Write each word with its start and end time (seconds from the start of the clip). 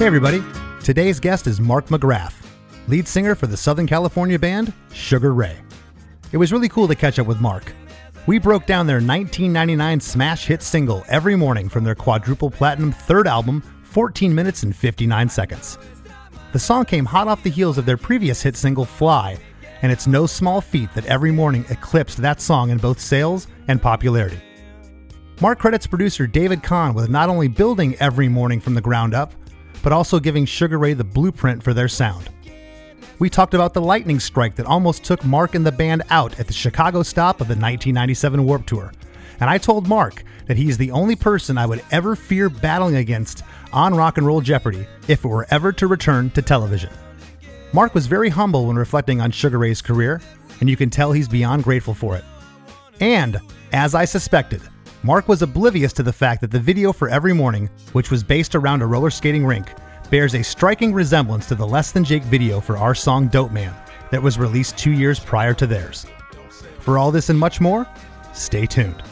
Hey, 0.00 0.06
everybody. 0.06 0.42
Today's 0.82 1.20
guest 1.20 1.46
is 1.46 1.60
Mark 1.60 1.88
McGrath, 1.88 2.32
lead 2.88 3.06
singer 3.06 3.34
for 3.34 3.46
the 3.46 3.56
Southern 3.58 3.86
California 3.86 4.38
band 4.38 4.72
Sugar 4.94 5.34
Ray. 5.34 5.58
It 6.32 6.38
was 6.38 6.54
really 6.54 6.70
cool 6.70 6.88
to 6.88 6.94
catch 6.94 7.18
up 7.18 7.26
with 7.26 7.38
Mark. 7.38 7.70
We 8.26 8.38
broke 8.38 8.64
down 8.64 8.86
their 8.86 8.94
1999 8.94 10.00
smash 10.00 10.46
hit 10.46 10.62
single 10.62 11.04
every 11.10 11.36
morning 11.36 11.68
from 11.68 11.84
their 11.84 11.94
quadruple 11.94 12.50
platinum 12.50 12.92
third 12.92 13.28
album, 13.28 13.60
14 13.82 14.34
minutes 14.34 14.62
and 14.62 14.74
59 14.74 15.28
seconds. 15.28 15.76
The 16.52 16.58
song 16.58 16.86
came 16.86 17.04
hot 17.04 17.28
off 17.28 17.42
the 17.42 17.50
heels 17.50 17.76
of 17.76 17.84
their 17.84 17.98
previous 17.98 18.40
hit 18.40 18.56
single, 18.56 18.86
Fly, 18.86 19.36
and 19.82 19.92
it's 19.92 20.06
no 20.06 20.24
small 20.24 20.62
feat 20.62 20.88
that 20.94 21.04
every 21.04 21.30
morning 21.30 21.66
eclipsed 21.68 22.16
that 22.22 22.40
song 22.40 22.70
in 22.70 22.78
both 22.78 23.00
sales 23.00 23.48
and 23.68 23.82
popularity. 23.82 24.40
Mark 25.42 25.58
credits 25.58 25.86
producer 25.86 26.26
David 26.26 26.62
Kahne 26.62 26.94
with 26.94 27.10
not 27.10 27.28
only 27.28 27.48
building 27.48 27.96
every 27.96 28.28
morning 28.28 28.60
from 28.60 28.72
the 28.72 28.80
ground 28.80 29.12
up, 29.12 29.34
but 29.82 29.92
also 29.92 30.20
giving 30.20 30.44
Sugar 30.44 30.78
Ray 30.78 30.94
the 30.94 31.04
blueprint 31.04 31.62
for 31.62 31.74
their 31.74 31.88
sound. 31.88 32.30
We 33.18 33.28
talked 33.28 33.54
about 33.54 33.74
the 33.74 33.82
lightning 33.82 34.18
strike 34.18 34.56
that 34.56 34.66
almost 34.66 35.04
took 35.04 35.24
Mark 35.24 35.54
and 35.54 35.66
the 35.66 35.72
band 35.72 36.02
out 36.10 36.38
at 36.40 36.46
the 36.46 36.52
Chicago 36.52 37.02
stop 37.02 37.40
of 37.40 37.48
the 37.48 37.52
1997 37.52 38.44
Warped 38.44 38.66
Tour. 38.66 38.92
And 39.40 39.50
I 39.50 39.58
told 39.58 39.86
Mark 39.86 40.22
that 40.46 40.56
he's 40.56 40.78
the 40.78 40.90
only 40.90 41.16
person 41.16 41.58
I 41.58 41.66
would 41.66 41.82
ever 41.90 42.16
fear 42.16 42.48
battling 42.48 42.96
against 42.96 43.42
on 43.72 43.94
Rock 43.94 44.18
and 44.18 44.26
Roll 44.26 44.40
Jeopardy 44.40 44.86
if 45.06 45.24
it 45.24 45.28
were 45.28 45.46
ever 45.50 45.70
to 45.72 45.86
return 45.86 46.30
to 46.30 46.42
television. 46.42 46.90
Mark 47.72 47.94
was 47.94 48.06
very 48.06 48.30
humble 48.30 48.66
when 48.66 48.76
reflecting 48.76 49.20
on 49.20 49.30
Sugar 49.30 49.58
Ray's 49.58 49.80
career, 49.80 50.20
and 50.60 50.68
you 50.68 50.76
can 50.76 50.90
tell 50.90 51.12
he's 51.12 51.28
beyond 51.28 51.62
grateful 51.62 51.94
for 51.94 52.16
it. 52.16 52.24
And, 53.00 53.38
as 53.72 53.94
I 53.94 54.04
suspected, 54.06 54.60
Mark 55.02 55.28
was 55.28 55.40
oblivious 55.40 55.94
to 55.94 56.02
the 56.02 56.12
fact 56.12 56.42
that 56.42 56.50
the 56.50 56.60
video 56.60 56.92
for 56.92 57.08
Every 57.08 57.32
Morning, 57.32 57.70
which 57.92 58.10
was 58.10 58.22
based 58.22 58.54
around 58.54 58.82
a 58.82 58.86
roller 58.86 59.08
skating 59.08 59.46
rink, 59.46 59.72
bears 60.10 60.34
a 60.34 60.42
striking 60.42 60.92
resemblance 60.92 61.46
to 61.46 61.54
the 61.54 61.66
Less 61.66 61.90
Than 61.90 62.04
Jake 62.04 62.22
video 62.24 62.60
for 62.60 62.76
our 62.76 62.94
song 62.94 63.28
Dope 63.28 63.50
Man 63.50 63.74
that 64.10 64.22
was 64.22 64.38
released 64.38 64.76
two 64.76 64.92
years 64.92 65.18
prior 65.18 65.54
to 65.54 65.66
theirs. 65.66 66.06
For 66.80 66.98
all 66.98 67.10
this 67.10 67.30
and 67.30 67.38
much 67.38 67.62
more, 67.62 67.86
stay 68.34 68.66
tuned. 68.66 69.02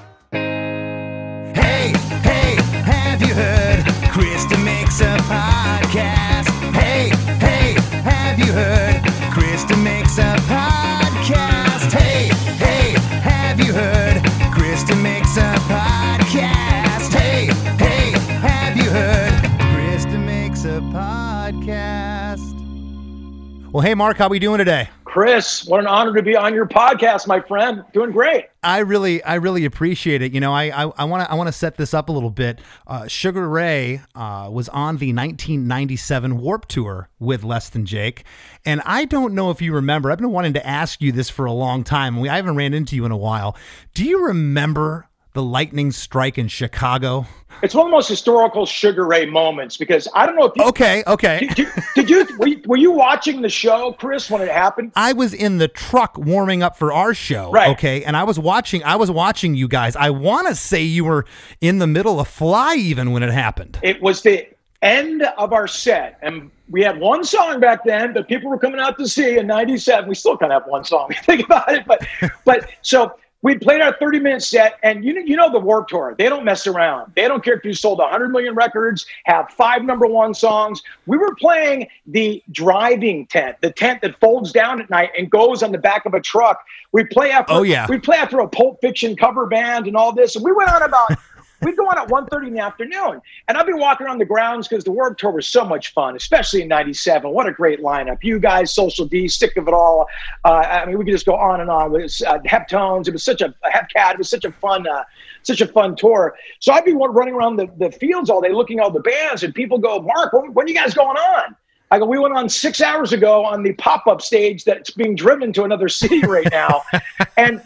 Well, 23.79 23.87
hey 23.87 23.95
Mark, 23.95 24.17
how 24.17 24.27
are 24.27 24.31
we 24.31 24.41
doing 24.41 24.59
today? 24.59 24.89
Chris, 25.05 25.65
what 25.65 25.79
an 25.79 25.87
honor 25.87 26.13
to 26.15 26.21
be 26.21 26.35
on 26.35 26.53
your 26.53 26.67
podcast, 26.67 27.29
my 27.29 27.39
friend. 27.39 27.85
Doing 27.93 28.11
great. 28.11 28.47
I 28.61 28.79
really, 28.79 29.23
I 29.23 29.37
really 29.37 29.65
appreciate 29.65 30.21
it. 30.21 30.33
You 30.33 30.41
know, 30.41 30.53
I, 30.53 30.91
I 30.99 31.05
want 31.05 31.25
to, 31.25 31.31
I 31.31 31.37
want 31.37 31.47
to 31.47 31.53
set 31.53 31.77
this 31.77 31.95
up 31.95 32.09
a 32.09 32.13
little 32.13 32.31
bit. 32.31 32.59
Uh, 32.89 33.07
Sugar 33.07 33.49
Ray 33.49 34.01
uh, 34.17 34.49
was 34.51 34.69
on 34.71 34.97
the 34.97 35.13
1997 35.13 36.39
Warped 36.39 36.69
Tour 36.69 37.09
with 37.21 37.45
Less 37.45 37.69
Than 37.69 37.87
Jake, 37.87 38.25
and 38.65 38.83
I 38.85 39.05
don't 39.05 39.33
know 39.33 39.53
if 39.53 39.63
you 39.63 39.73
remember. 39.73 40.11
I've 40.11 40.19
been 40.19 40.33
wanting 40.33 40.55
to 40.55 40.67
ask 40.67 41.01
you 41.01 41.13
this 41.13 41.31
for 41.31 41.45
a 41.45 41.53
long 41.53 41.85
time. 41.85 42.19
We, 42.19 42.29
I 42.29 42.35
haven't 42.35 42.57
ran 42.57 42.75
into 42.75 42.97
you 42.97 43.05
in 43.05 43.13
a 43.13 43.17
while. 43.17 43.57
Do 43.95 44.05
you 44.05 44.27
remember 44.27 45.08
the 45.39 45.43
lightning 45.45 45.93
strike 45.93 46.37
in 46.37 46.49
Chicago? 46.49 47.25
It's 47.63 47.73
one 47.73 47.87
of 47.87 47.91
the 47.91 47.97
most 47.97 48.09
historical 48.09 48.67
Sugar 48.67 49.07
Ray 49.07 49.25
moments 49.25 49.77
because 49.77 50.09
I 50.13 50.27
don't 50.27 50.35
know 50.35 50.47
if 50.47 50.53
you. 50.57 50.65
Okay, 50.65 51.05
okay. 51.07 51.49
Did, 51.55 51.69
did 51.95 52.11
you 52.11 52.27
were, 52.39 52.49
you 52.49 52.61
were 52.67 52.77
you 52.77 52.91
watching 52.91 53.41
the 53.41 53.49
show, 53.49 53.93
Chris, 53.93 54.29
when 54.29 54.43
it 54.43 54.49
happened? 54.49 54.91
I 54.97 55.13
was 55.13 55.33
in 55.33 55.59
the 55.59 55.69
truck 55.69 56.19
warming 56.19 56.65
up 56.65 56.77
for 56.77 56.93
our 56.93 57.15
show. 57.15 57.53
Right. 57.53 57.71
Okay. 57.71 58.03
And 58.03 58.17
I 58.17 58.25
was 58.25 58.37
watching 58.37 58.83
I 58.83 58.97
was 58.97 59.13
watching 59.13 59.55
you 59.55 59.69
guys. 59.69 59.95
I 59.95 60.11
wanna 60.11 60.57
say 60.57 60.83
you 60.83 61.05
were 61.05 61.25
in 61.61 61.79
the 61.79 61.87
middle 61.87 62.19
of 62.19 62.27
fly 62.27 62.75
even 62.75 63.13
when 63.13 63.23
it 63.23 63.31
happened. 63.31 63.79
It 63.85 64.03
was 64.03 64.23
the 64.23 64.49
end 64.83 65.23
of 65.23 65.53
our 65.53 65.69
set, 65.69 66.19
and 66.21 66.51
we 66.69 66.83
had 66.83 66.99
one 66.99 67.23
song 67.23 67.61
back 67.61 67.85
then 67.85 68.13
that 68.15 68.27
people 68.27 68.51
were 68.51 68.59
coming 68.59 68.81
out 68.81 68.99
to 68.99 69.07
see 69.07 69.39
in 69.39 69.47
'97. 69.47 70.09
We 70.09 70.17
still 70.17 70.37
kind 70.37 70.53
of 70.53 70.63
have 70.63 70.69
one 70.69 70.83
song. 70.83 71.13
Think 71.23 71.45
about 71.45 71.73
it, 71.73 71.85
but 71.87 72.05
but 72.45 72.69
so. 72.83 73.15
We 73.43 73.57
played 73.57 73.81
our 73.81 73.97
30 73.99 74.19
minute 74.19 74.43
set, 74.43 74.79
and 74.83 75.05
you 75.05 75.15
know, 75.15 75.21
you 75.21 75.37
know 75.37 75.51
the 75.51 75.61
Warped 75.61 75.91
Tour. 75.91 76.15
They 76.19 76.29
don't 76.29 76.45
mess 76.45 76.67
around. 76.67 77.13
They 77.15 77.29
don't 77.29 77.45
care 77.45 77.55
if 77.55 77.65
you 77.65 77.73
sold 77.73 77.99
100 77.99 78.31
million 78.31 78.55
records, 78.55 79.07
have 79.25 79.49
five 79.51 79.85
number 79.85 80.07
one 80.07 80.35
songs. 80.35 80.83
We 81.07 81.19
were 81.19 81.35
playing 81.37 81.89
the 82.07 82.43
driving 82.51 83.27
tent, 83.27 83.59
the 83.61 83.71
tent 83.71 84.03
that 84.03 84.19
folds 84.19 84.51
down 84.51 84.81
at 84.81 84.91
night 84.91 85.11
and 85.17 85.31
goes 85.31 85.63
on 85.63 85.71
the 85.71 85.79
back 85.79 86.05
of 86.05 86.15
a 86.15 86.21
truck. 86.21 86.65
We 86.91 87.05
play 87.05 87.31
after. 87.31 87.53
Oh, 87.53 87.63
yeah. 87.63 87.87
We 87.89 87.99
play 87.99 88.17
after 88.17 88.41
a 88.41 88.49
Pulp 88.49 88.81
Fiction 88.81 89.15
cover 89.17 89.47
band 89.47 89.87
and 89.87 89.97
all 89.97 90.13
this, 90.13 90.35
and 90.35 90.45
we 90.45 90.53
went 90.53 90.73
on 90.73 90.83
about. 90.83 91.13
We'd 91.61 91.77
go 91.77 91.87
on 91.87 91.99
at 91.99 92.09
1.30 92.09 92.49
in 92.49 92.53
the 92.55 92.61
afternoon. 92.61 93.21
And 93.49 93.59
I'd 93.59 93.67
be 93.67 93.73
walking 93.73 94.07
around 94.07 94.19
the 94.19 94.25
grounds 94.25 94.69
because 94.69 94.85
the 94.85 94.93
Warped 94.93 95.19
Tour 95.19 95.33
was 95.33 95.47
so 95.47 95.65
much 95.65 95.93
fun, 95.93 96.15
especially 96.15 96.63
in 96.63 96.69
97. 96.69 97.31
What 97.31 97.49
a 97.49 97.53
great 97.53 97.81
lineup. 97.81 98.19
You 98.23 98.39
guys, 98.39 98.73
Social 98.73 99.07
D, 99.07 99.27
Sick 99.27 99.57
of 99.57 99.67
It 99.67 99.75
All. 99.75 100.07
Uh, 100.45 100.59
I 100.59 100.87
mean, 100.87 100.99
we 100.99 101.05
could 101.05 101.15
just 101.15 101.27
go 101.27 101.35
on 101.35 101.61
and 101.61 101.69
on. 101.69 101.91
with 101.91 102.15
uh, 102.27 102.39
Heptones. 102.41 103.09
It 103.09 103.13
was 103.13 103.25
such 103.25 103.41
a, 103.41 103.55
Hepcat. 103.65 104.13
It 104.13 104.19
was 104.19 104.31
such 104.31 104.45
a 104.45 104.53
fun, 104.53 104.87
uh, 104.87 105.03
such 105.43 105.61
a 105.61 105.67
fun 105.67 105.97
tour. 105.97 106.37
So 106.61 106.73
I'd 106.73 106.85
be 106.85 106.95
running 106.95 107.35
around 107.35 107.57
the, 107.57 107.69
the 107.79 107.91
fields 107.91 108.31
all 108.31 108.41
day 108.41 108.53
looking 108.53 108.79
at 108.79 108.85
all 108.85 108.91
the 108.93 109.01
bands 109.01 109.43
and 109.43 109.53
people 109.53 109.79
go, 109.79 110.01
Mark, 110.01 110.33
when, 110.33 110.55
when 110.55 110.67
are 110.67 110.69
you 110.69 110.75
guys 110.75 110.95
going 110.95 111.17
on? 111.17 111.57
I 111.91 111.99
go, 111.99 112.05
we 112.05 112.19
went 112.19 112.35
on 112.35 112.49
six 112.49 112.81
hours 112.81 113.13
ago 113.13 113.45
on 113.45 113.63
the 113.63 113.73
pop-up 113.73 114.21
stage 114.21 114.65
that's 114.65 114.91
being 114.91 115.15
driven 115.15 115.53
to 115.55 115.65
another 115.65 115.89
city 115.89 116.21
right 116.23 116.49
now. 116.51 116.83
and 117.37 117.63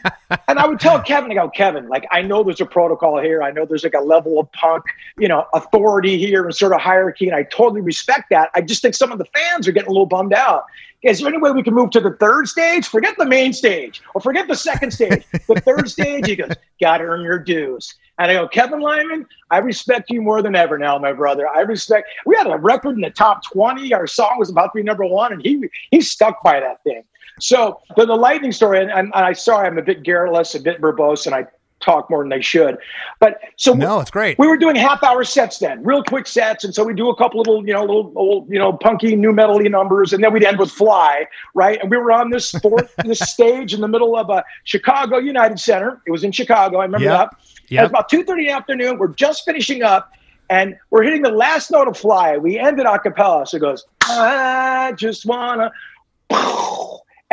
and 0.48 0.58
I 0.58 0.66
would 0.66 0.78
tell 0.80 1.00
Kevin, 1.02 1.32
I 1.32 1.34
go, 1.34 1.48
Kevin, 1.48 1.88
like 1.88 2.06
I 2.10 2.22
know 2.22 2.42
there's 2.42 2.60
a 2.60 2.66
protocol 2.66 3.20
here. 3.20 3.42
I 3.42 3.50
know 3.50 3.66
there's 3.66 3.84
like 3.84 3.94
a 3.94 4.00
level 4.00 4.38
of 4.38 4.50
punk, 4.52 4.84
you 5.18 5.28
know, 5.28 5.46
authority 5.54 6.18
here 6.18 6.44
and 6.44 6.54
sort 6.54 6.72
of 6.72 6.80
hierarchy. 6.80 7.26
And 7.26 7.34
I 7.34 7.42
totally 7.44 7.80
respect 7.80 8.30
that. 8.30 8.50
I 8.54 8.60
just 8.60 8.82
think 8.82 8.94
some 8.94 9.10
of 9.10 9.18
the 9.18 9.24
fans 9.26 9.66
are 9.66 9.72
getting 9.72 9.88
a 9.88 9.92
little 9.92 10.06
bummed 10.06 10.34
out. 10.34 10.64
Is 11.02 11.18
there 11.18 11.28
any 11.28 11.38
way 11.38 11.50
we 11.50 11.64
can 11.64 11.74
move 11.74 11.90
to 11.90 12.00
the 12.00 12.12
third 12.12 12.46
stage? 12.46 12.86
Forget 12.86 13.16
the 13.18 13.26
main 13.26 13.52
stage 13.52 14.00
or 14.14 14.20
forget 14.20 14.46
the 14.46 14.54
second 14.54 14.92
stage. 14.92 15.24
The 15.32 15.60
third 15.60 15.90
stage, 15.90 16.28
he 16.28 16.36
goes, 16.36 16.52
gotta 16.80 17.04
earn 17.04 17.22
your 17.22 17.40
dues. 17.40 17.94
And 18.22 18.30
I 18.30 18.34
go, 18.34 18.46
Kevin 18.46 18.78
Lyman, 18.78 19.26
I 19.50 19.58
respect 19.58 20.08
you 20.08 20.22
more 20.22 20.42
than 20.42 20.54
ever 20.54 20.78
now, 20.78 20.96
my 20.96 21.12
brother. 21.12 21.48
I 21.48 21.62
respect. 21.62 22.08
We 22.24 22.36
had 22.36 22.46
a 22.46 22.56
record 22.56 22.94
in 22.94 23.00
the 23.00 23.10
top 23.10 23.42
20. 23.52 23.92
Our 23.92 24.06
song 24.06 24.36
was 24.38 24.48
about 24.48 24.66
to 24.66 24.76
be 24.76 24.84
number 24.84 25.04
one, 25.04 25.32
and 25.32 25.42
he 25.42 25.68
he 25.90 26.00
stuck 26.00 26.40
by 26.44 26.60
that 26.60 26.84
thing. 26.84 27.02
So 27.40 27.80
the, 27.96 28.06
the 28.06 28.14
lightning 28.14 28.52
story, 28.52 28.80
and, 28.80 28.92
and 28.92 29.12
I 29.12 29.32
sorry, 29.32 29.66
I'm 29.66 29.76
a 29.76 29.82
bit 29.82 30.04
garrulous, 30.04 30.54
a 30.54 30.60
bit 30.60 30.80
verbose, 30.80 31.26
and 31.26 31.34
I 31.34 31.46
talk 31.82 32.08
more 32.08 32.22
than 32.22 32.30
they 32.30 32.40
should. 32.40 32.78
But 33.18 33.40
so 33.56 33.74
no, 33.74 34.00
it's 34.00 34.10
great. 34.10 34.38
We 34.38 34.46
were 34.46 34.56
doing 34.56 34.76
half 34.76 35.02
hour 35.02 35.24
sets 35.24 35.58
then, 35.58 35.82
real 35.84 36.02
quick 36.02 36.26
sets, 36.26 36.64
and 36.64 36.74
so 36.74 36.84
we 36.84 36.94
do 36.94 37.08
a 37.10 37.16
couple 37.16 37.38
little, 37.40 37.66
you 37.66 37.72
know, 37.72 37.80
little 37.80 38.12
old, 38.16 38.50
you 38.50 38.58
know, 38.58 38.72
punky 38.72 39.14
new 39.16 39.32
metally 39.32 39.70
numbers, 39.70 40.12
and 40.12 40.22
then 40.22 40.32
we'd 40.32 40.44
end 40.44 40.58
with 40.58 40.70
"Fly," 40.70 41.26
right? 41.54 41.78
And 41.80 41.90
we 41.90 41.96
were 41.96 42.12
on 42.12 42.30
this 42.30 42.50
fourth 42.52 42.94
this 43.04 43.18
stage 43.20 43.74
in 43.74 43.80
the 43.80 43.88
middle 43.88 44.16
of 44.16 44.30
a 44.30 44.44
Chicago 44.64 45.18
United 45.18 45.60
Center. 45.60 46.00
It 46.06 46.10
was 46.10 46.24
in 46.24 46.32
Chicago. 46.32 46.78
I 46.78 46.84
remember 46.84 47.04
Yep. 47.06 47.30
that. 47.30 47.36
Yep. 47.68 47.78
It 47.78 47.82
was 47.84 47.90
about 47.90 48.08
two 48.08 48.24
thirty 48.24 48.42
in 48.42 48.48
the 48.48 48.54
afternoon. 48.54 48.98
We're 48.98 49.08
just 49.08 49.44
finishing 49.44 49.82
up. 49.82 50.12
And 50.50 50.76
we're 50.90 51.02
hitting 51.02 51.22
the 51.22 51.30
last 51.30 51.70
note 51.70 51.88
of 51.88 51.96
fly. 51.96 52.36
We 52.36 52.58
ended 52.58 52.84
a 52.84 52.98
cappella. 52.98 53.46
So 53.46 53.56
it 53.56 53.60
goes, 53.60 53.86
I 54.02 54.92
just 54.98 55.24
wanna 55.24 55.72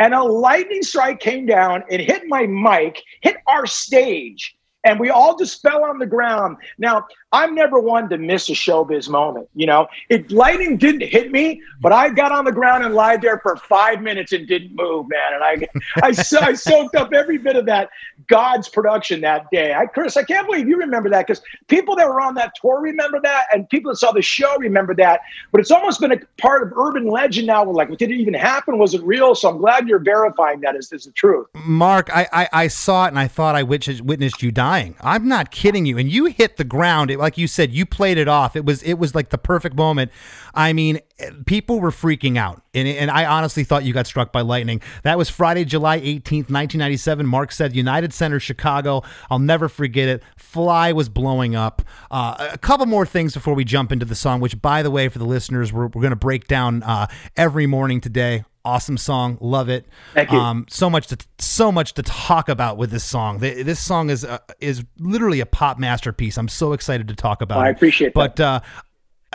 and 0.00 0.14
a 0.14 0.22
lightning 0.22 0.82
strike 0.82 1.20
came 1.20 1.44
down. 1.46 1.84
And 1.90 2.00
hit 2.00 2.22
my 2.26 2.46
mic, 2.46 3.02
hit 3.20 3.36
our 3.46 3.66
stage, 3.66 4.56
and 4.84 4.98
we 4.98 5.10
all 5.10 5.36
just 5.36 5.60
fell 5.62 5.84
on 5.84 5.98
the 5.98 6.06
ground. 6.06 6.56
Now, 6.78 7.06
I'm 7.32 7.54
never 7.54 7.78
one 7.78 8.08
to 8.08 8.18
miss 8.18 8.48
a 8.48 8.52
showbiz 8.52 9.08
moment. 9.08 9.48
You 9.54 9.66
know, 9.66 9.88
it 10.08 10.30
lightning 10.30 10.76
didn't 10.76 11.02
hit 11.02 11.30
me, 11.30 11.62
but 11.80 11.92
I 11.92 12.08
got 12.08 12.32
on 12.32 12.44
the 12.44 12.52
ground 12.52 12.84
and 12.84 12.94
lied 12.94 13.22
there 13.22 13.38
for 13.40 13.56
five 13.56 14.02
minutes 14.02 14.32
and 14.32 14.48
didn't 14.48 14.74
move, 14.74 15.06
man. 15.08 15.34
And 15.34 15.44
I, 15.44 15.68
I, 16.06 16.46
I 16.46 16.54
soaked 16.54 16.96
up 16.96 17.12
every 17.12 17.38
bit 17.38 17.56
of 17.56 17.66
that 17.66 17.90
God's 18.26 18.68
production 18.68 19.20
that 19.20 19.50
day. 19.50 19.74
I, 19.74 19.86
Chris, 19.86 20.16
I 20.16 20.22
can't 20.22 20.46
believe 20.46 20.68
you 20.68 20.76
remember 20.76 21.08
that 21.10 21.26
because 21.26 21.42
people 21.68 21.94
that 21.96 22.06
were 22.06 22.20
on 22.20 22.34
that 22.34 22.54
tour 22.60 22.80
remember 22.80 23.20
that, 23.22 23.46
and 23.52 23.68
people 23.68 23.92
that 23.92 23.96
saw 23.96 24.12
the 24.12 24.22
show 24.22 24.56
remember 24.58 24.94
that. 24.96 25.20
But 25.52 25.60
it's 25.60 25.70
almost 25.70 26.00
been 26.00 26.12
a 26.12 26.18
part 26.38 26.62
of 26.62 26.72
urban 26.76 27.06
legend 27.06 27.46
now. 27.46 27.64
We're 27.64 27.74
like, 27.74 27.96
did 27.96 28.10
it 28.10 28.16
even 28.16 28.34
happen? 28.34 28.78
Was 28.78 28.94
it 28.94 29.02
real? 29.02 29.34
So 29.34 29.50
I'm 29.50 29.58
glad 29.58 29.88
you're 29.88 29.98
verifying 29.98 30.60
that 30.60 30.74
as, 30.74 30.92
as 30.92 31.04
the 31.04 31.12
truth. 31.12 31.46
Mark, 31.54 32.08
I, 32.12 32.26
I, 32.32 32.48
I 32.52 32.68
saw 32.68 33.04
it 33.04 33.08
and 33.08 33.18
I 33.18 33.28
thought 33.28 33.54
I 33.54 33.62
witnessed, 33.62 34.42
you 34.42 34.50
you 34.50 34.52
dying. 34.70 34.94
I'm 35.00 35.26
not 35.26 35.50
kidding 35.50 35.84
you. 35.84 35.98
And 35.98 36.10
you 36.10 36.26
hit 36.26 36.56
the 36.56 36.64
ground. 36.64 37.10
It, 37.10 37.18
like 37.18 37.36
you 37.36 37.46
said, 37.48 37.72
you 37.72 37.84
played 37.84 38.18
it 38.18 38.28
off. 38.28 38.54
It 38.54 38.64
was 38.64 38.82
it 38.82 38.94
was 38.94 39.14
like 39.14 39.30
the 39.30 39.38
perfect 39.38 39.76
moment. 39.76 40.12
I 40.54 40.72
mean, 40.72 41.00
people 41.46 41.80
were 41.80 41.90
freaking 41.90 42.36
out. 42.36 42.62
And, 42.72 42.86
and 42.86 43.10
I 43.10 43.24
honestly 43.24 43.64
thought 43.64 43.84
you 43.84 43.92
got 43.92 44.06
struck 44.06 44.32
by 44.32 44.42
lightning. 44.42 44.80
That 45.02 45.18
was 45.18 45.28
Friday, 45.28 45.64
July 45.64 45.98
18th, 46.00 46.50
1997. 46.50 47.26
Mark 47.26 47.50
said 47.50 47.74
United 47.74 48.12
Center, 48.12 48.38
Chicago. 48.38 49.02
I'll 49.28 49.40
never 49.40 49.68
forget 49.68 50.08
it. 50.08 50.22
Fly 50.36 50.92
was 50.92 51.08
blowing 51.08 51.56
up. 51.56 51.82
Uh, 52.10 52.48
a 52.52 52.58
couple 52.58 52.86
more 52.86 53.06
things 53.06 53.34
before 53.34 53.54
we 53.54 53.64
jump 53.64 53.90
into 53.90 54.04
the 54.04 54.14
song, 54.14 54.40
which, 54.40 54.60
by 54.62 54.82
the 54.82 54.90
way, 54.90 55.08
for 55.08 55.18
the 55.18 55.24
listeners, 55.24 55.72
we're, 55.72 55.86
we're 55.86 56.02
going 56.02 56.10
to 56.10 56.16
break 56.16 56.46
down 56.46 56.82
uh, 56.84 57.06
every 57.36 57.66
morning 57.66 58.00
today. 58.00 58.44
Awesome 58.64 58.98
song, 58.98 59.38
love 59.40 59.70
it. 59.70 59.86
Thank 60.12 60.30
you. 60.32 60.38
Um, 60.38 60.66
so 60.68 60.90
much 60.90 61.06
to 61.08 61.16
so 61.38 61.72
much 61.72 61.94
to 61.94 62.02
talk 62.02 62.48
about 62.50 62.76
with 62.76 62.90
this 62.90 63.04
song. 63.04 63.38
This 63.38 63.80
song 63.80 64.10
is 64.10 64.24
uh, 64.24 64.38
is 64.60 64.84
literally 64.98 65.40
a 65.40 65.46
pop 65.46 65.78
masterpiece. 65.78 66.36
I'm 66.36 66.48
so 66.48 66.74
excited 66.74 67.08
to 67.08 67.14
talk 67.14 67.40
about. 67.40 67.58
I 67.58 67.68
it. 67.68 67.76
appreciate 67.76 68.08
that. 68.08 68.36
But 68.36 68.40
uh, 68.40 68.60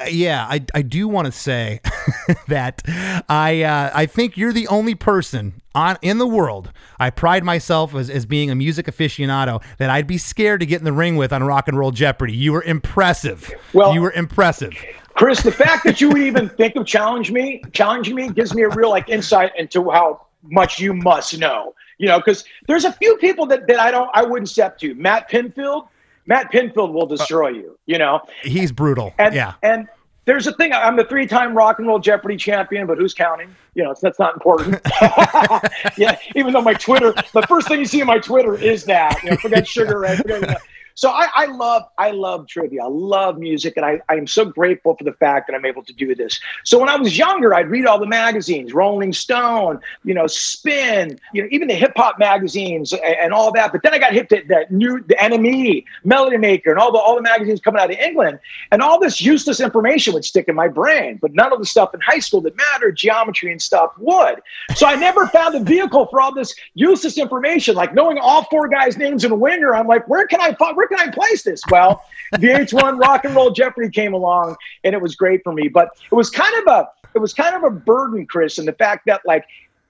yeah, 0.10 0.46
I 0.48 0.64
I 0.76 0.84
do 0.84 1.08
want 1.08 1.26
to 1.26 1.32
say 1.32 1.82
that 2.50 2.84
I 3.28 3.64
uh, 3.64 3.92
I 3.96 4.06
think 4.06 4.38
you're 4.38 4.54
the 4.54 4.68
only 4.68 4.94
person 4.94 5.62
on 5.74 5.98
in 6.04 6.20
the 6.20 6.28
world. 6.28 6.72
I 7.00 7.10
pride 7.10 7.44
myself 7.44 7.96
as, 7.96 8.12
as 8.12 8.28
being 8.28 8.52
a 8.52 8.56
music 8.56 8.86
aficionado 8.86 9.64
that 9.78 9.90
I'd 9.90 10.06
be 10.06 10.20
scared 10.20 10.60
to 10.60 10.68
get 10.68 10.80
in 10.80 10.86
the 10.86 10.94
ring 10.94 11.16
with 11.16 11.34
on 11.34 11.44
Rock 11.44 11.68
and 11.68 11.78
Roll 11.80 11.92
Jeopardy. 11.92 12.34
You 12.34 12.54
were 12.54 12.64
impressive. 12.64 13.52
Well- 13.74 13.94
you 13.94 14.02
were 14.02 14.12
impressive. 14.12 14.74
Chris, 15.16 15.42
the 15.42 15.52
fact 15.52 15.86
that 15.86 16.02
you 16.02 16.10
would 16.10 16.22
even 16.22 16.50
think 16.50 16.76
of 16.76 16.86
challenge 16.86 17.32
me, 17.32 17.64
challenging 17.72 18.16
me, 18.16 18.30
gives 18.30 18.54
me 18.54 18.64
a 18.64 18.70
real 18.70 18.90
like 18.90 19.10
insight 19.10 19.52
into 19.58 19.90
how 19.90 20.26
much 20.44 20.80
you 20.80 20.94
must 20.94 21.38
know. 21.40 21.74
You 21.98 22.08
know, 22.08 22.20
because 22.20 22.44
there's 22.68 22.84
a 22.84 22.92
few 22.92 23.16
people 23.18 23.46
that, 23.48 23.68
that 23.68 23.80
I 23.80 23.90
don't, 23.90 24.10
I 24.14 24.24
wouldn't 24.24 24.50
step 24.50 24.78
to. 24.80 24.94
Matt 24.96 25.30
Pinfield, 25.30 25.88
Matt 26.26 26.52
Pinfield 26.52 26.92
will 26.92 27.06
destroy 27.06 27.50
you. 27.50 27.80
You 27.86 27.98
know, 27.98 28.22
He's 28.44 28.74
brutal. 28.74 29.14
and 29.18 29.34
yeah. 29.34 29.54
and 29.64 29.88
there's 30.26 30.48
a 30.48 30.54
thing. 30.54 30.74
I'm 30.74 30.98
the 30.98 31.06
three-time 31.06 31.56
Rock 31.56 31.80
and 31.80 31.88
Roll 31.88 32.00
Jeopardy 32.00 32.36
champion, 32.36 32.88
but 32.88 32.98
who's 32.98 33.14
counting? 33.14 33.56
You 33.76 33.84
know, 33.84 33.96
that's 34.02 34.20
not 34.20 34.34
important. 34.34 34.82
yeah, 35.98 36.18
even 36.36 36.52
though 36.52 36.62
my 36.62 36.74
Twitter, 36.74 37.14
the 37.32 37.44
first 37.44 37.68
thing 37.68 37.80
you 37.80 37.86
see 37.86 38.02
on 38.02 38.08
my 38.08 38.20
Twitter 38.20 38.56
is 38.56 38.84
that. 38.86 39.22
You 39.24 39.32
know, 39.32 39.38
forget 39.38 39.68
Sugar 39.68 40.00
Ray. 40.00 40.18
Forget 40.18 40.42
that. 40.42 40.62
So 40.96 41.10
I, 41.10 41.28
I 41.36 41.46
love 41.48 41.84
I 41.98 42.12
love 42.12 42.48
trivia. 42.48 42.84
I 42.84 42.88
love 42.88 43.38
music, 43.38 43.74
and 43.76 43.86
I, 43.86 44.02
I 44.08 44.16
am 44.16 44.28
so 44.28 44.46
grateful 44.46 44.96
for 44.96 45.04
the 45.04 45.14
fact 45.14 45.48
that 45.48 45.56
I'm 45.56 45.66
able 45.66 45.84
to 45.84 45.94
do 45.94 46.16
this. 46.16 46.40
So 46.64 46.80
when 46.80 46.88
I 46.88 46.96
was 46.96 47.18
younger, 47.18 47.54
I'd 47.54 47.70
read 47.70 47.86
all 47.86 48.00
the 48.00 48.06
magazines, 48.08 48.74
Rolling 48.74 49.12
Stone, 49.12 49.82
you 50.06 50.14
know, 50.14 50.26
Spin, 50.28 51.20
you 51.34 51.42
know, 51.42 51.50
even 51.52 51.68
the 51.68 51.74
hip 51.74 51.92
hop 51.98 52.18
magazines 52.18 52.94
and, 52.94 53.02
and 53.04 53.34
all 53.34 53.52
that. 53.52 53.74
But 53.74 53.84
then 53.84 53.94
I 53.94 54.00
got 54.00 54.14
hit 54.14 54.30
to 54.30 54.42
that 54.48 54.72
new 54.72 55.02
the 55.02 55.16
NME, 55.16 55.84
Melody 56.06 56.38
Maker, 56.38 56.72
and 56.72 56.80
all 56.80 56.94
the 56.94 56.98
all 56.98 57.16
the 57.16 57.22
magazines 57.22 57.60
coming 57.60 57.82
out 57.82 57.92
of 57.92 57.98
England, 57.98 58.40
and 58.72 58.82
all 58.82 58.98
this 58.98 59.22
useless 59.22 59.60
information 59.60 60.14
would 60.14 60.24
stick 60.24 60.48
in 60.48 60.56
my 60.56 60.70
brain, 60.70 61.20
but 61.22 61.34
none 61.34 61.52
of 61.52 61.60
the 61.60 61.66
stuff 61.66 61.94
in 61.94 62.00
high 62.00 62.20
school 62.20 62.40
that 62.42 62.56
mattered, 62.56 62.96
geometry 62.96 63.52
and 63.52 63.62
stuff, 63.62 63.92
would. 63.98 64.42
So 64.76 64.88
I 64.88 64.96
never 64.96 65.28
found 65.28 65.56
a 65.56 65.60
vehicle 65.60 66.06
for 66.08 66.22
all 66.22 66.34
this 66.34 66.56
useless 66.74 67.18
information, 67.18 67.76
like 67.76 67.94
knowing 67.94 68.18
all 68.18 68.46
four 68.46 68.70
guys' 68.70 68.98
names 68.98 69.26
in 69.26 69.32
a 69.32 69.36
winger. 69.36 69.76
I'm 69.76 69.88
like, 69.88 70.08
where 70.08 70.26
can 70.26 70.40
I 70.40 70.54
fi- 70.54 70.72
where 70.86 70.98
can 70.98 71.10
I 71.10 71.12
place 71.12 71.44
this? 71.44 71.62
Well, 71.70 72.04
VH1 72.36 73.00
Rock 73.00 73.26
and 73.26 73.36
Roll 73.36 73.52
Jeopardy 73.52 73.90
came 73.90 74.14
along, 74.14 74.56
and 74.84 74.94
it 74.94 75.02
was 75.02 75.16
great 75.16 75.44
for 75.44 75.54
me. 75.54 75.68
But 75.68 75.90
it 76.12 76.16
was 76.16 76.30
kind 76.30 76.56
of 76.60 76.74
a 76.74 76.88
it 77.14 77.20
was 77.20 77.34
kind 77.34 77.56
of 77.56 77.64
a 77.64 77.72
burden, 77.72 78.26
Chris, 78.26 78.58
and 78.58 78.68
the 78.68 78.74
fact 78.74 79.06
that 79.06 79.22
like 79.26 79.46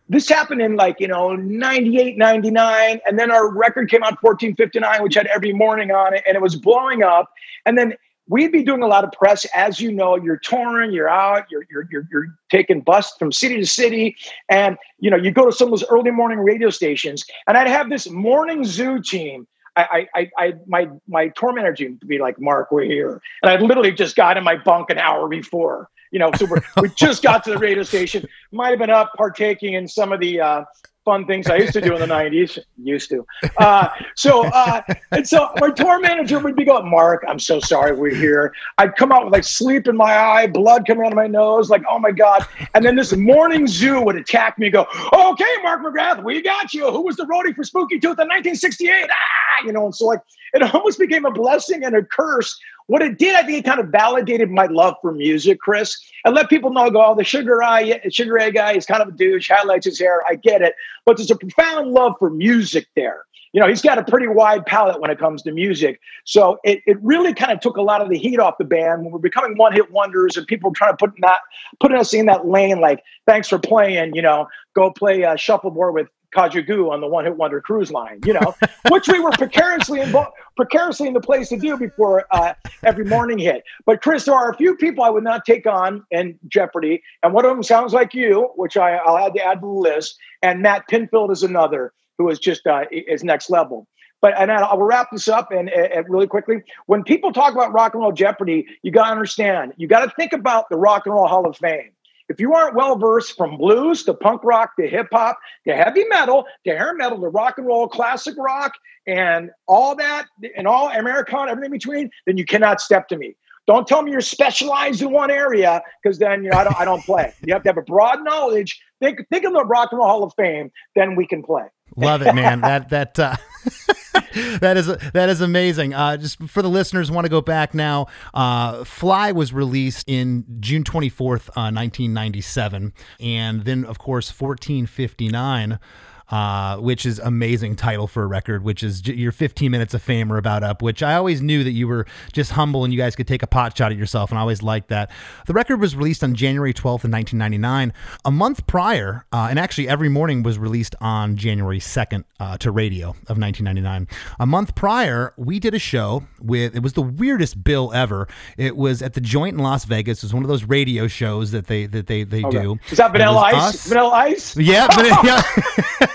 this 0.07 0.29
happened 0.29 0.61
in 0.61 0.75
like 0.75 0.99
you 0.99 1.07
know 1.07 1.35
98 1.35 2.17
99 2.17 3.01
and 3.07 3.17
then 3.17 3.31
our 3.31 3.51
record 3.51 3.89
came 3.89 4.03
out 4.03 4.21
1459 4.21 5.01
which 5.01 5.15
had 5.15 5.25
every 5.27 5.51
morning 5.51 5.89
on 5.89 6.13
it 6.13 6.23
and 6.27 6.35
it 6.35 6.41
was 6.43 6.55
blowing 6.55 7.01
up 7.01 7.31
and 7.65 7.75
then 7.75 7.95
we'd 8.27 8.51
be 8.51 8.61
doing 8.61 8.83
a 8.83 8.87
lot 8.87 9.03
of 9.03 9.11
press 9.13 9.47
as 9.55 9.81
you 9.81 9.91
know 9.91 10.15
you're 10.15 10.37
touring 10.37 10.91
you're 10.91 11.09
out 11.09 11.45
you're 11.49 11.65
you're 11.71 11.87
you're, 11.89 12.07
you're 12.11 12.27
taking 12.51 12.81
bus 12.81 13.15
from 13.17 13.31
city 13.31 13.55
to 13.55 13.65
city 13.65 14.15
and 14.47 14.77
you 14.99 15.09
know 15.09 15.17
you 15.17 15.31
go 15.31 15.43
to 15.43 15.51
some 15.51 15.69
of 15.69 15.71
those 15.71 15.89
early 15.89 16.11
morning 16.11 16.37
radio 16.37 16.69
stations 16.69 17.25
and 17.47 17.57
i'd 17.57 17.67
have 17.67 17.89
this 17.89 18.07
morning 18.07 18.63
zoo 18.63 19.01
team 19.01 19.47
I, 19.77 20.07
I, 20.15 20.31
I, 20.37 20.53
my, 20.67 20.89
my 21.07 21.27
tour 21.29 21.53
manager 21.53 21.89
would 21.89 22.07
be 22.07 22.19
like, 22.19 22.39
Mark, 22.39 22.71
we're 22.71 22.83
here. 22.83 23.21
And 23.41 23.51
I 23.51 23.57
literally 23.57 23.91
just 23.91 24.15
got 24.15 24.37
in 24.37 24.43
my 24.43 24.55
bunk 24.55 24.89
an 24.89 24.97
hour 24.97 25.27
before, 25.27 25.89
you 26.11 26.19
know, 26.19 26.31
so 26.37 26.47
we 26.81 26.89
just 26.95 27.21
got 27.21 27.43
to 27.43 27.51
the 27.51 27.57
radio 27.57 27.83
station, 27.83 28.25
might 28.51 28.69
have 28.69 28.79
been 28.79 28.89
up 28.89 29.11
partaking 29.17 29.73
in 29.73 29.87
some 29.87 30.13
of 30.13 30.19
the, 30.19 30.39
uh, 30.39 30.63
fun 31.05 31.25
things 31.25 31.47
I 31.47 31.57
used 31.57 31.73
to 31.73 31.81
do 31.81 31.93
in 31.93 31.99
the 31.99 32.07
'90s. 32.07 32.59
Used 32.83 33.09
to. 33.09 33.25
Uh, 33.57 33.87
so 34.15 34.45
uh, 34.47 34.81
and 35.11 35.27
so 35.27 35.49
my 35.59 35.69
tour 35.69 35.99
manager 35.99 36.39
would 36.39 36.55
be 36.55 36.65
going, 36.65 36.89
Mark, 36.89 37.23
I'm 37.27 37.39
so 37.39 37.59
sorry 37.59 37.95
we're 37.95 38.13
here. 38.13 38.53
I'd 38.77 38.95
come 38.95 39.11
out 39.11 39.23
with 39.23 39.33
like 39.33 39.43
sleep 39.43 39.87
in 39.87 39.95
my 39.95 40.17
eye, 40.17 40.47
blood 40.47 40.85
coming 40.85 41.05
out 41.05 41.11
of 41.11 41.15
my 41.15 41.27
nose, 41.27 41.69
like 41.69 41.83
oh 41.89 41.99
my 41.99 42.11
god. 42.11 42.45
And 42.73 42.83
then 42.83 42.95
this 42.95 43.15
morning 43.15 43.67
zoo 43.67 44.01
would 44.01 44.15
attack 44.15 44.57
me 44.57 44.69
go, 44.69 44.85
okay, 45.13 45.55
Mark 45.63 45.83
McGrath, 45.83 46.23
we 46.23 46.41
got 46.41 46.73
you. 46.73 46.91
Who 46.91 47.01
was 47.01 47.15
the 47.15 47.25
roadie 47.25 47.55
for 47.55 47.63
Spooky 47.63 47.99
Tooth 47.99 48.19
in 48.19 48.27
1968? 48.27 49.09
Ah, 49.09 49.65
you 49.65 49.71
know. 49.71 49.85
And 49.85 49.95
so 49.95 50.05
like 50.05 50.19
it 50.55 50.73
almost 50.73 50.99
became 50.99 51.25
a 51.25 51.31
blessing 51.31 51.83
and 51.83 51.95
a 51.95 52.03
curse. 52.03 52.57
What 52.87 53.01
it 53.01 53.17
did, 53.17 53.35
I 53.35 53.43
think, 53.43 53.59
it 53.59 53.65
kind 53.65 53.79
of 53.79 53.87
validated 53.87 54.51
my 54.51 54.67
love 54.67 54.95
for 55.01 55.11
music, 55.11 55.59
Chris, 55.59 55.97
and 56.23 56.35
let 56.35 56.49
people 56.49 56.71
know, 56.71 56.89
go, 56.91 57.03
oh, 57.03 57.15
the 57.15 57.23
Sugar 57.23 57.63
Eye, 57.63 57.99
Sugar 58.09 58.33
Ray 58.33 58.51
guy 58.51 58.73
is 58.73 58.85
kind 58.85 59.01
of 59.01 59.07
a 59.07 59.11
douche, 59.11 59.49
highlights 59.49 59.85
his 59.85 59.99
hair. 59.99 60.21
I 60.29 60.35
get 60.35 60.61
it, 60.61 60.75
but 61.03 61.17
there's 61.17 61.31
a 61.31 61.35
profound 61.35 61.91
love 61.91 62.13
for 62.19 62.29
music 62.29 62.87
there. 62.95 63.25
You 63.53 63.61
know, 63.61 63.69
he's 63.69 63.81
got 63.81 63.97
a 63.97 64.03
pretty 64.03 64.27
wide 64.27 64.65
palette 64.65 64.99
when 64.99 65.09
it 65.09 65.17
comes 65.17 65.41
to 65.43 65.51
music. 65.53 66.01
So 66.25 66.59
it, 66.65 66.81
it 66.85 66.97
really 67.01 67.33
kind 67.33 67.53
of 67.53 67.61
took 67.61 67.77
a 67.77 67.81
lot 67.81 68.01
of 68.01 68.09
the 68.09 68.17
heat 68.17 68.37
off 68.37 68.57
the 68.57 68.65
band 68.65 69.03
when 69.03 69.13
we're 69.13 69.19
becoming 69.19 69.57
one 69.57 69.71
hit 69.71 69.91
wonders 69.91 70.35
and 70.35 70.45
people 70.45 70.73
trying 70.73 70.91
to 70.91 70.97
put 70.97 71.13
that 71.21 71.39
putting 71.79 71.97
us 71.97 72.13
in 72.13 72.25
that 72.25 72.45
lane. 72.45 72.81
Like, 72.81 73.01
thanks 73.25 73.47
for 73.47 73.57
playing. 73.57 74.13
You 74.13 74.21
know, 74.21 74.49
go 74.75 74.91
play 74.91 75.23
uh, 75.23 75.37
shuffleboard 75.37 75.93
with 75.93 76.09
Kajagoogoo 76.35 76.91
on 76.91 77.01
the 77.01 77.07
One 77.07 77.25
Hit 77.25 77.37
Wonder 77.37 77.61
Cruise 77.61 77.91
Line, 77.91 78.19
you 78.25 78.33
know, 78.33 78.55
which 78.89 79.07
we 79.07 79.19
were 79.19 79.31
precariously 79.31 80.03
precariously 80.55 81.07
in 81.07 81.13
the 81.13 81.21
place 81.21 81.49
to 81.49 81.57
do 81.57 81.77
before 81.77 82.25
uh, 82.31 82.53
every 82.83 83.05
morning 83.05 83.37
hit. 83.37 83.63
But 83.85 84.01
Chris, 84.01 84.25
there 84.25 84.35
are 84.35 84.49
a 84.49 84.55
few 84.55 84.75
people 84.75 85.03
I 85.03 85.09
would 85.09 85.23
not 85.23 85.45
take 85.45 85.65
on 85.65 86.05
in 86.11 86.37
Jeopardy, 86.47 87.01
and 87.23 87.33
one 87.33 87.45
of 87.45 87.51
them 87.51 87.63
sounds 87.63 87.93
like 87.93 88.13
you, 88.13 88.51
which 88.55 88.77
I, 88.77 88.99
will 89.05 89.17
add 89.17 89.33
to 89.35 89.43
add 89.43 89.55
to 89.55 89.61
the 89.61 89.67
list, 89.67 90.17
and 90.41 90.61
Matt 90.61 90.87
Pinfield 90.89 91.31
is 91.31 91.43
another 91.43 91.93
who 92.17 92.29
is 92.29 92.39
just 92.39 92.67
uh, 92.67 92.83
is 92.91 93.23
next 93.23 93.49
level. 93.49 93.87
But 94.21 94.33
and 94.37 94.51
I'll 94.51 94.81
wrap 94.81 95.09
this 95.11 95.27
up 95.27 95.51
and, 95.51 95.69
and, 95.69 96.09
really 96.09 96.27
quickly. 96.27 96.63
When 96.87 97.03
people 97.03 97.31
talk 97.31 97.53
about 97.53 97.73
Rock 97.73 97.93
and 97.93 98.01
Roll 98.01 98.11
Jeopardy, 98.11 98.65
you 98.81 98.91
got 98.91 99.05
to 99.05 99.11
understand, 99.11 99.73
you 99.77 99.87
got 99.87 100.05
to 100.05 100.11
think 100.15 100.33
about 100.33 100.69
the 100.69 100.77
Rock 100.77 101.05
and 101.05 101.13
Roll 101.13 101.27
Hall 101.27 101.45
of 101.47 101.57
Fame. 101.57 101.91
If 102.27 102.39
you 102.39 102.53
aren't 102.53 102.75
well 102.75 102.97
versed 102.97 103.37
from 103.37 103.57
blues 103.57 104.03
to 104.05 104.13
punk 104.13 104.43
rock 104.43 104.75
to 104.79 104.87
hip 104.87 105.07
hop 105.11 105.37
to 105.67 105.75
heavy 105.75 106.05
metal 106.05 106.45
to 106.65 106.71
hair 106.71 106.93
metal 106.95 107.19
to 107.21 107.27
rock 107.27 107.57
and 107.57 107.67
roll, 107.67 107.87
classic 107.87 108.35
rock, 108.37 108.73
and 109.07 109.51
all 109.67 109.95
that, 109.95 110.25
and 110.57 110.67
all 110.67 110.89
Americana, 110.89 111.51
everything 111.51 111.65
in 111.65 111.71
between, 111.71 112.09
then 112.25 112.37
you 112.37 112.45
cannot 112.45 112.81
step 112.81 113.07
to 113.09 113.17
me. 113.17 113.35
Don't 113.67 113.87
tell 113.87 114.01
me 114.03 114.11
you're 114.11 114.21
specialized 114.21 115.01
in 115.01 115.11
one 115.11 115.31
area 115.31 115.81
because 116.01 116.19
then 116.19 116.43
you 116.43 116.51
know 116.51 116.57
I 116.57 116.63
don't 116.63 116.79
I 116.79 116.85
don't 116.85 117.03
play. 117.03 117.33
You 117.45 117.53
have 117.53 117.63
to 117.63 117.69
have 117.69 117.77
a 117.77 117.81
broad 117.81 118.23
knowledge. 118.23 118.79
Think 118.99 119.27
think 119.29 119.43
of 119.43 119.53
the 119.53 119.65
Rock 119.65 119.89
and 119.91 119.99
Roll 119.99 120.07
Hall 120.07 120.23
of 120.23 120.33
Fame, 120.35 120.71
then 120.95 121.15
we 121.15 121.25
can 121.25 121.43
play. 121.43 121.65
Love 121.95 122.21
it, 122.21 122.33
man. 122.35 122.61
that 122.61 122.89
that 122.89 123.17
uh, 123.19 123.35
that 124.59 124.75
is 124.77 124.87
that 125.13 125.29
is 125.29 125.41
amazing. 125.41 125.93
Uh, 125.93 126.17
just 126.17 126.41
for 126.43 126.61
the 126.61 126.69
listeners, 126.69 127.11
want 127.11 127.25
to 127.25 127.29
go 127.29 127.41
back 127.41 127.73
now. 127.73 128.07
Uh, 128.33 128.83
Fly 128.83 129.31
was 129.31 129.53
released 129.53 130.03
in 130.07 130.45
June 130.59 130.83
twenty 130.83 131.09
fourth, 131.09 131.49
uh, 131.55 131.69
nineteen 131.69 132.13
ninety 132.13 132.41
seven, 132.41 132.93
and 133.19 133.65
then 133.65 133.85
of 133.85 133.99
course 133.99 134.29
fourteen 134.29 134.85
fifty 134.85 135.29
nine 135.29 135.79
uh, 136.29 136.77
which 136.77 137.05
is 137.05 137.19
amazing 137.19 137.75
title 137.75 138.07
for 138.07 138.23
a 138.23 138.27
record, 138.27 138.63
which 138.63 138.83
is 138.83 139.01
j- 139.01 139.13
your 139.13 139.31
15 139.31 139.71
minutes 139.71 139.93
of 139.93 140.01
fame 140.01 140.31
are 140.31 140.37
about 140.37 140.63
up, 140.63 140.81
which 140.81 141.03
I 141.03 141.15
always 141.15 141.41
knew 141.41 141.63
that 141.63 141.71
you 141.71 141.87
were 141.87 142.05
just 142.33 142.51
humble 142.51 142.83
and 142.83 142.93
you 142.93 142.99
guys 142.99 143.15
could 143.15 143.27
take 143.27 143.43
a 143.43 143.47
pot 143.47 143.77
shot 143.77 143.91
at 143.91 143.97
yourself, 143.97 144.31
and 144.31 144.37
I 144.37 144.41
always 144.41 144.61
liked 144.61 144.89
that. 144.89 145.11
The 145.47 145.53
record 145.53 145.79
was 145.79 145.95
released 145.95 146.23
on 146.23 146.35
January 146.35 146.73
12th 146.73 147.05
in 147.05 147.11
1999. 147.11 147.93
A 148.23 148.31
month 148.31 148.65
prior, 148.67 149.25
uh, 149.31 149.47
and 149.49 149.59
actually 149.59 149.87
every 149.87 150.09
morning 150.09 150.43
was 150.43 150.57
released 150.57 150.95
on 151.01 151.35
January 151.37 151.79
2nd 151.79 152.23
uh, 152.39 152.57
to 152.57 152.71
radio 152.71 153.09
of 153.27 153.37
1999. 153.37 154.07
A 154.39 154.45
month 154.45 154.75
prior, 154.75 155.33
we 155.37 155.59
did 155.59 155.73
a 155.73 155.79
show 155.79 156.23
with, 156.41 156.75
it 156.75 156.83
was 156.83 156.93
the 156.93 157.01
weirdest 157.01 157.63
bill 157.63 157.91
ever. 157.93 158.27
It 158.57 158.75
was 158.75 159.01
at 159.01 159.13
the 159.13 159.21
Joint 159.21 159.57
in 159.57 159.63
Las 159.63 159.85
Vegas. 159.85 160.19
It 160.19 160.23
was 160.23 160.33
one 160.33 160.43
of 160.43 160.49
those 160.49 160.63
radio 160.63 161.07
shows 161.07 161.51
that 161.51 161.67
they 161.67 161.85
that 161.87 162.07
they, 162.07 162.23
they 162.23 162.43
okay. 162.43 162.61
do. 162.61 162.79
Is 162.89 162.97
that 162.97 163.11
Vanilla 163.11 163.39
Ice? 163.39 163.55
Us. 163.55 163.87
Vanilla 163.87 164.11
Ice? 164.11 164.57
Yeah. 164.57 164.87
yeah. 165.23 166.07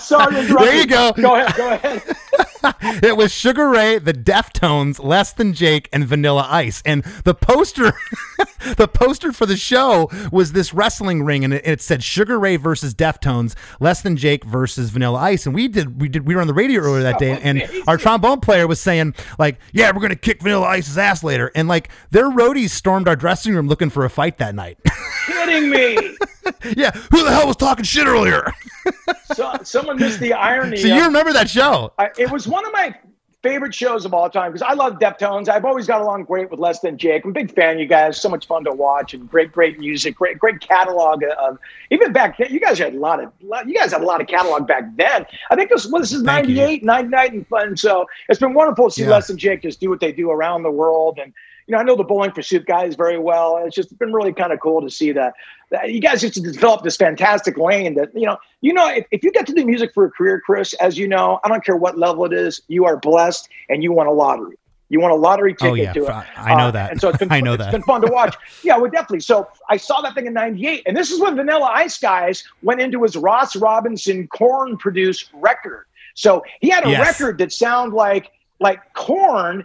Sorry, 0.00 0.46
there 0.46 0.74
you 0.74 0.86
go. 0.86 1.12
Go 1.12 1.36
ahead. 1.36 1.56
Go 1.56 1.72
ahead. 1.72 2.16
it 3.02 3.16
was 3.16 3.32
Sugar 3.32 3.68
Ray, 3.68 3.98
the 3.98 4.12
Deftones, 4.12 5.02
Less 5.02 5.32
Than 5.32 5.52
Jake, 5.52 5.88
and 5.92 6.06
Vanilla 6.06 6.46
Ice. 6.48 6.82
And 6.84 7.02
the 7.24 7.34
poster, 7.34 7.92
the 8.76 8.88
poster 8.88 9.32
for 9.32 9.46
the 9.46 9.56
show 9.56 10.08
was 10.30 10.52
this 10.52 10.72
wrestling 10.72 11.24
ring, 11.24 11.44
and 11.44 11.54
it, 11.54 11.66
it, 11.66 11.80
said 11.80 12.02
Sugar 12.02 12.38
Ray 12.38 12.56
versus 12.56 12.94
Deftones, 12.94 13.54
Less 13.80 14.02
Than 14.02 14.16
Jake 14.16 14.44
versus 14.44 14.90
Vanilla 14.90 15.18
Ice. 15.18 15.46
And 15.46 15.54
we 15.54 15.68
did, 15.68 16.00
we 16.00 16.08
did, 16.08 16.26
we 16.26 16.34
were 16.34 16.40
on 16.40 16.46
the 16.46 16.54
radio 16.54 16.80
earlier 16.80 17.02
that 17.02 17.18
day, 17.18 17.38
and 17.42 17.62
our 17.86 17.96
trombone 17.96 18.40
player 18.40 18.66
was 18.66 18.80
saying 18.80 19.14
like, 19.38 19.58
"Yeah, 19.72 19.90
we're 19.92 20.02
gonna 20.02 20.16
kick 20.16 20.42
Vanilla 20.42 20.66
Ice's 20.66 20.98
ass 20.98 21.24
later." 21.24 21.50
And 21.54 21.68
like, 21.68 21.90
their 22.10 22.30
roadies 22.30 22.70
stormed 22.70 23.08
our 23.08 23.16
dressing 23.16 23.54
room 23.54 23.68
looking 23.68 23.90
for 23.90 24.04
a 24.04 24.10
fight 24.10 24.38
that 24.38 24.54
night. 24.54 24.78
Kidding 25.26 25.70
me? 25.70 26.16
yeah. 26.76 26.90
Who 27.10 27.24
the 27.24 27.30
hell 27.30 27.46
was 27.46 27.56
talking 27.56 27.84
shit 27.84 28.06
earlier? 28.06 28.52
so, 29.34 29.51
someone 29.62 29.98
missed 29.98 30.20
the 30.20 30.32
irony. 30.32 30.76
So 30.76 30.88
you 30.88 31.04
remember 31.04 31.32
that 31.32 31.50
show? 31.50 31.92
I, 31.98 32.10
it 32.18 32.30
was 32.30 32.46
one 32.46 32.66
of 32.66 32.72
my 32.72 32.94
favorite 33.42 33.74
shows 33.74 34.04
of 34.04 34.14
all 34.14 34.30
time 34.30 34.52
because 34.52 34.62
I 34.62 34.74
love 34.74 34.94
Deftones. 34.94 35.48
I've 35.48 35.64
always 35.64 35.86
got 35.86 36.00
along 36.00 36.24
great 36.24 36.50
with 36.50 36.60
Less 36.60 36.80
Than 36.80 36.96
Jake. 36.96 37.24
I'm 37.24 37.30
a 37.30 37.34
big 37.34 37.52
fan 37.52 37.74
of 37.74 37.80
you 37.80 37.86
guys. 37.86 38.20
So 38.20 38.28
much 38.28 38.46
fun 38.46 38.64
to 38.64 38.70
watch 38.70 39.14
and 39.14 39.28
great, 39.28 39.52
great 39.52 39.78
music, 39.78 40.14
great, 40.16 40.38
great 40.38 40.60
catalog 40.60 41.22
of 41.38 41.58
even 41.90 42.12
back 42.12 42.38
then. 42.38 42.48
You 42.50 42.60
guys 42.60 42.78
had 42.78 42.94
a 42.94 42.98
lot 42.98 43.22
of 43.22 43.32
you 43.40 43.74
guys 43.74 43.92
had 43.92 44.00
a 44.00 44.06
lot 44.06 44.20
of 44.20 44.28
catalog 44.28 44.66
back 44.66 44.84
then. 44.96 45.26
I 45.50 45.56
think 45.56 45.70
this 45.70 45.90
well, 45.90 46.00
this 46.00 46.12
is 46.12 46.22
98, 46.22 46.84
99 46.84 47.28
and 47.28 47.46
fun. 47.48 47.76
So 47.76 48.06
it's 48.28 48.40
been 48.40 48.54
wonderful 48.54 48.86
to 48.86 48.90
see 48.90 49.02
yeah. 49.02 49.10
Less 49.10 49.26
Than 49.26 49.38
Jake 49.38 49.62
just 49.62 49.80
do 49.80 49.90
what 49.90 50.00
they 50.00 50.12
do 50.12 50.30
around 50.30 50.62
the 50.62 50.70
world 50.70 51.18
and 51.20 51.32
you 51.66 51.72
know, 51.72 51.78
I 51.78 51.82
know 51.82 51.96
the 51.96 52.04
Bowling 52.04 52.32
for 52.32 52.42
Soup 52.42 52.64
guys 52.64 52.94
very 52.94 53.18
well. 53.18 53.62
It's 53.64 53.76
just 53.76 53.96
been 53.98 54.12
really 54.12 54.32
kind 54.32 54.52
of 54.52 54.60
cool 54.60 54.80
to 54.80 54.90
see 54.90 55.12
that, 55.12 55.34
that 55.70 55.92
you 55.92 56.00
guys 56.00 56.20
just 56.20 56.42
developed 56.42 56.84
this 56.84 56.96
fantastic 56.96 57.56
lane 57.56 57.94
that, 57.94 58.14
you 58.14 58.26
know, 58.26 58.36
you 58.60 58.72
know, 58.72 58.88
if, 58.88 59.06
if 59.10 59.22
you 59.22 59.32
get 59.32 59.46
to 59.46 59.52
do 59.52 59.64
music 59.64 59.92
for 59.94 60.04
a 60.04 60.10
career, 60.10 60.40
Chris, 60.44 60.74
as 60.74 60.98
you 60.98 61.06
know, 61.06 61.40
I 61.44 61.48
don't 61.48 61.64
care 61.64 61.76
what 61.76 61.98
level 61.98 62.24
it 62.24 62.32
is, 62.32 62.60
you 62.68 62.84
are 62.84 62.96
blessed 62.96 63.48
and 63.68 63.82
you 63.82 63.92
won 63.92 64.06
a 64.06 64.12
lottery. 64.12 64.56
You 64.88 65.00
want 65.00 65.12
a 65.12 65.16
lottery 65.16 65.54
ticket 65.54 65.70
oh, 65.70 65.74
yeah. 65.74 65.92
to 65.94 66.04
it. 66.04 66.24
I 66.36 66.54
know 66.54 66.66
uh, 66.66 66.70
that. 66.72 66.90
And 66.90 67.00
so 67.00 67.08
it's 67.08 67.18
been, 67.20 67.32
I 67.32 67.40
know 67.40 67.54
it's 67.54 67.64
that. 67.64 67.72
been 67.72 67.82
fun 67.82 68.02
to 68.02 68.12
watch. 68.12 68.36
yeah, 68.62 68.76
well, 68.76 68.90
definitely. 68.90 69.20
So 69.20 69.48
I 69.70 69.78
saw 69.78 70.02
that 70.02 70.14
thing 70.14 70.26
in 70.26 70.34
98. 70.34 70.82
And 70.84 70.94
this 70.94 71.10
is 71.10 71.18
when 71.18 71.34
Vanilla 71.34 71.70
Ice 71.72 71.98
guys 71.98 72.44
went 72.62 72.82
into 72.82 73.02
his 73.02 73.16
Ross 73.16 73.56
Robinson 73.56 74.28
Korn 74.28 74.76
produced 74.76 75.30
record. 75.32 75.86
So 76.14 76.44
he 76.60 76.68
had 76.68 76.86
a 76.86 76.90
yes. 76.90 77.06
record 77.06 77.38
that 77.38 77.52
sounded 77.52 77.96
like 77.96 78.32
like 78.60 78.80
Korn, 78.92 79.64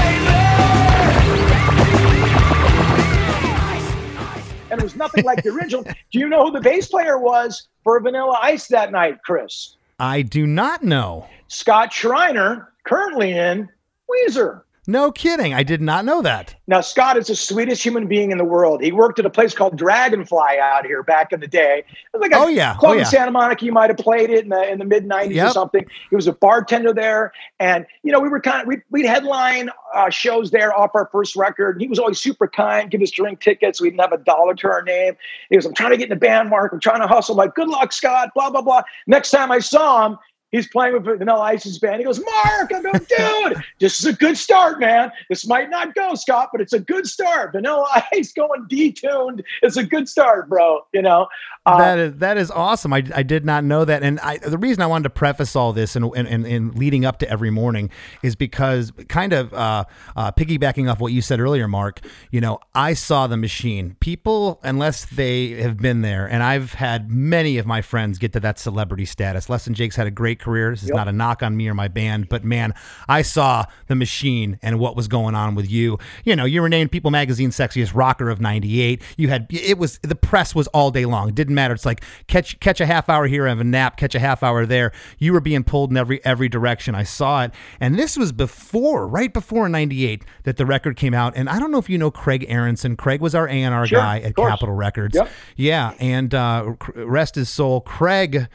and 4.71 4.79
it 4.79 4.83
was 4.83 4.95
nothing 4.95 5.23
like 5.23 5.43
the 5.43 5.49
original. 5.49 5.83
Do 5.83 6.19
you 6.19 6.27
know 6.27 6.45
who 6.45 6.51
the 6.51 6.61
bass 6.61 6.87
player 6.87 7.19
was 7.19 7.67
for 7.83 7.99
Vanilla 7.99 8.39
Ice 8.41 8.67
that 8.69 8.91
night, 8.91 9.19
Chris? 9.23 9.75
I 9.99 10.23
do 10.23 10.47
not 10.47 10.81
know. 10.81 11.27
Scott 11.47 11.93
Shriner, 11.93 12.71
currently 12.85 13.33
in 13.37 13.69
Weezer. 14.09 14.61
No 14.87 15.11
kidding. 15.11 15.53
I 15.53 15.61
did 15.61 15.79
not 15.79 16.05
know 16.05 16.23
that. 16.23 16.55
Now, 16.65 16.81
Scott 16.81 17.15
is 17.15 17.27
the 17.27 17.35
sweetest 17.35 17.83
human 17.83 18.07
being 18.07 18.31
in 18.31 18.39
the 18.39 18.45
world. 18.45 18.81
He 18.81 18.91
worked 18.91 19.19
at 19.19 19.25
a 19.27 19.29
place 19.29 19.53
called 19.53 19.77
Dragonfly 19.77 20.57
out 20.59 20.87
here 20.87 21.03
back 21.03 21.31
in 21.31 21.39
the 21.39 21.47
day. 21.47 21.83
It 21.87 22.17
was 22.17 22.21
like 22.21 22.31
a 22.31 22.37
oh, 22.37 22.47
yeah. 22.47 22.75
club 22.77 22.91
oh, 22.91 22.93
yeah. 22.95 23.01
in 23.01 23.05
Santa 23.05 23.29
Monica. 23.29 23.63
You 23.63 23.73
might 23.73 23.91
have 23.91 23.97
played 23.97 24.31
it 24.31 24.45
in 24.45 24.49
the 24.49 24.71
in 24.71 24.79
the 24.79 24.85
mid 24.85 25.07
90s 25.07 25.33
yep. 25.33 25.49
or 25.49 25.51
something. 25.51 25.85
He 26.09 26.15
was 26.15 26.25
a 26.25 26.33
bartender 26.33 26.93
there. 26.93 27.31
And, 27.59 27.85
you 28.01 28.11
know, 28.11 28.19
we 28.19 28.27
were 28.27 28.39
kind 28.39 28.63
of, 28.63 28.67
we, 28.67 28.77
we'd 28.89 29.05
headline 29.05 29.69
uh, 29.93 30.09
shows 30.09 30.49
there 30.49 30.75
off 30.75 30.91
our 30.95 31.07
first 31.11 31.35
record. 31.35 31.79
He 31.79 31.87
was 31.87 31.99
always 31.99 32.19
super 32.19 32.47
kind, 32.47 32.89
give 32.89 33.03
us 33.03 33.11
drink 33.11 33.39
tickets. 33.39 33.79
We 33.79 33.91
didn't 33.91 34.01
have 34.01 34.13
a 34.13 34.17
dollar 34.17 34.55
to 34.55 34.67
our 34.67 34.81
name. 34.81 35.15
He 35.51 35.57
was, 35.57 35.67
I'm 35.67 35.75
trying 35.75 35.91
to 35.91 35.97
get 35.97 36.05
in 36.05 36.09
the 36.09 36.15
band, 36.15 36.49
Mark. 36.49 36.73
I'm 36.73 36.79
trying 36.79 37.01
to 37.01 37.07
hustle. 37.07 37.33
I'm 37.33 37.37
like, 37.45 37.53
good 37.53 37.67
luck, 37.67 37.93
Scott, 37.93 38.29
blah, 38.33 38.49
blah, 38.49 38.63
blah. 38.63 38.81
Next 39.05 39.29
time 39.29 39.51
I 39.51 39.59
saw 39.59 40.07
him, 40.07 40.17
He's 40.51 40.67
playing 40.67 40.93
with 40.93 41.05
Vanilla 41.05 41.39
Ice's 41.41 41.79
band. 41.79 41.97
He 41.97 42.03
goes, 42.03 42.19
Mark, 42.19 42.71
I'm 42.73 42.83
go, 42.83 42.91
dude, 42.91 43.63
this 43.79 43.99
is 43.99 44.05
a 44.05 44.13
good 44.13 44.37
start, 44.37 44.79
man. 44.79 45.11
This 45.29 45.47
might 45.47 45.69
not 45.69 45.95
go, 45.95 46.13
Scott, 46.15 46.49
but 46.51 46.61
it's 46.61 46.73
a 46.73 46.79
good 46.79 47.07
start. 47.07 47.53
Vanilla 47.53 47.87
Ice 48.13 48.33
going 48.33 48.65
detuned. 48.65 49.43
It's 49.61 49.77
a 49.77 49.83
good 49.83 50.09
start, 50.09 50.49
bro. 50.49 50.85
You 50.93 51.01
know, 51.01 51.27
uh, 51.63 51.77
that 51.77 51.99
is 51.99 52.13
that 52.15 52.37
is 52.37 52.49
awesome. 52.49 52.91
I, 52.91 53.03
I 53.13 53.21
did 53.21 53.45
not 53.45 53.63
know 53.63 53.85
that, 53.85 54.01
and 54.01 54.19
I, 54.21 54.39
the 54.39 54.57
reason 54.57 54.81
I 54.81 54.87
wanted 54.87 55.03
to 55.03 55.09
preface 55.11 55.55
all 55.55 55.73
this 55.73 55.95
and 55.95 56.11
and, 56.15 56.27
and, 56.27 56.43
and 56.43 56.75
leading 56.75 57.05
up 57.05 57.19
to 57.19 57.29
every 57.29 57.51
morning 57.51 57.91
is 58.23 58.35
because 58.35 58.91
kind 59.09 59.31
of 59.31 59.53
uh, 59.53 59.85
uh, 60.15 60.31
piggybacking 60.31 60.91
off 60.91 60.99
what 60.99 61.13
you 61.13 61.21
said 61.21 61.39
earlier, 61.39 61.67
Mark. 61.67 61.99
You 62.31 62.41
know, 62.41 62.59
I 62.73 62.95
saw 62.95 63.27
the 63.27 63.37
machine. 63.37 63.95
People, 63.99 64.59
unless 64.63 65.05
they 65.05 65.49
have 65.61 65.77
been 65.77 66.01
there, 66.01 66.25
and 66.25 66.41
I've 66.41 66.73
had 66.73 67.11
many 67.11 67.59
of 67.59 67.67
my 67.67 67.83
friends 67.83 68.17
get 68.17 68.33
to 68.33 68.39
that 68.39 68.57
celebrity 68.57 69.05
status. 69.05 69.47
Less 69.47 69.65
Than 69.65 69.75
Jake's 69.75 69.97
had 69.97 70.07
a 70.07 70.11
great 70.11 70.39
career. 70.39 70.71
This 70.71 70.81
is 70.81 70.89
yep. 70.89 70.97
not 70.97 71.07
a 71.07 71.11
knock 71.11 71.43
on 71.43 71.55
me 71.55 71.67
or 71.67 71.75
my 71.75 71.89
band, 71.89 72.27
but 72.27 72.43
man, 72.43 72.73
I 73.07 73.21
saw 73.21 73.65
the 73.85 73.95
machine 73.95 74.57
and 74.63 74.79
what 74.79 74.95
was 74.95 75.07
going 75.07 75.35
on 75.35 75.53
with 75.53 75.69
you. 75.69 75.99
You 76.25 76.35
know, 76.35 76.45
you 76.45 76.59
were 76.59 76.69
named 76.69 76.91
People 76.91 77.11
Magazine's 77.11 77.55
sexiest 77.55 77.93
rocker 77.93 78.31
of 78.31 78.41
'98. 78.41 78.99
You 79.15 79.29
had 79.29 79.45
it 79.51 79.77
was 79.77 79.99
the 79.99 80.15
press 80.15 80.55
was 80.55 80.65
all 80.69 80.89
day 80.89 81.05
long. 81.05 81.29
It 81.29 81.50
didn't 81.51 81.55
matter. 81.55 81.73
It's 81.73 81.85
like 81.85 82.03
catch 82.27 82.59
catch 82.59 82.81
a 82.81 82.85
half 82.85 83.09
hour 83.09 83.27
here, 83.27 83.47
have 83.47 83.59
a 83.59 83.63
nap, 83.63 83.97
catch 83.97 84.15
a 84.15 84.19
half 84.19 84.41
hour 84.41 84.65
there. 84.65 84.91
You 85.19 85.33
were 85.33 85.41
being 85.41 85.63
pulled 85.63 85.91
in 85.91 85.97
every 85.97 86.23
every 86.25 86.49
direction. 86.49 86.95
I 86.95 87.03
saw 87.03 87.43
it, 87.43 87.51
and 87.79 87.99
this 87.99 88.17
was 88.17 88.31
before, 88.31 89.07
right 89.07 89.31
before 89.33 89.67
'98, 89.69 90.23
that 90.43 90.57
the 90.57 90.65
record 90.65 90.95
came 90.95 91.13
out. 91.13 91.33
And 91.35 91.49
I 91.49 91.59
don't 91.59 91.71
know 91.71 91.77
if 91.77 91.89
you 91.89 91.97
know 91.97 92.09
Craig 92.11 92.45
Aronson. 92.47 92.95
Craig 92.95 93.21
was 93.21 93.35
our 93.35 93.47
A 93.47 93.51
and 93.51 93.73
R 93.75 93.85
guy 93.87 94.19
at 94.19 94.35
Capitol 94.35 94.75
Records. 94.75 95.15
Yep. 95.15 95.29
Yeah, 95.57 95.93
and 95.99 96.33
uh, 96.33 96.73
rest 96.95 97.35
his 97.35 97.49
soul, 97.49 97.81
Craig. 97.81 98.47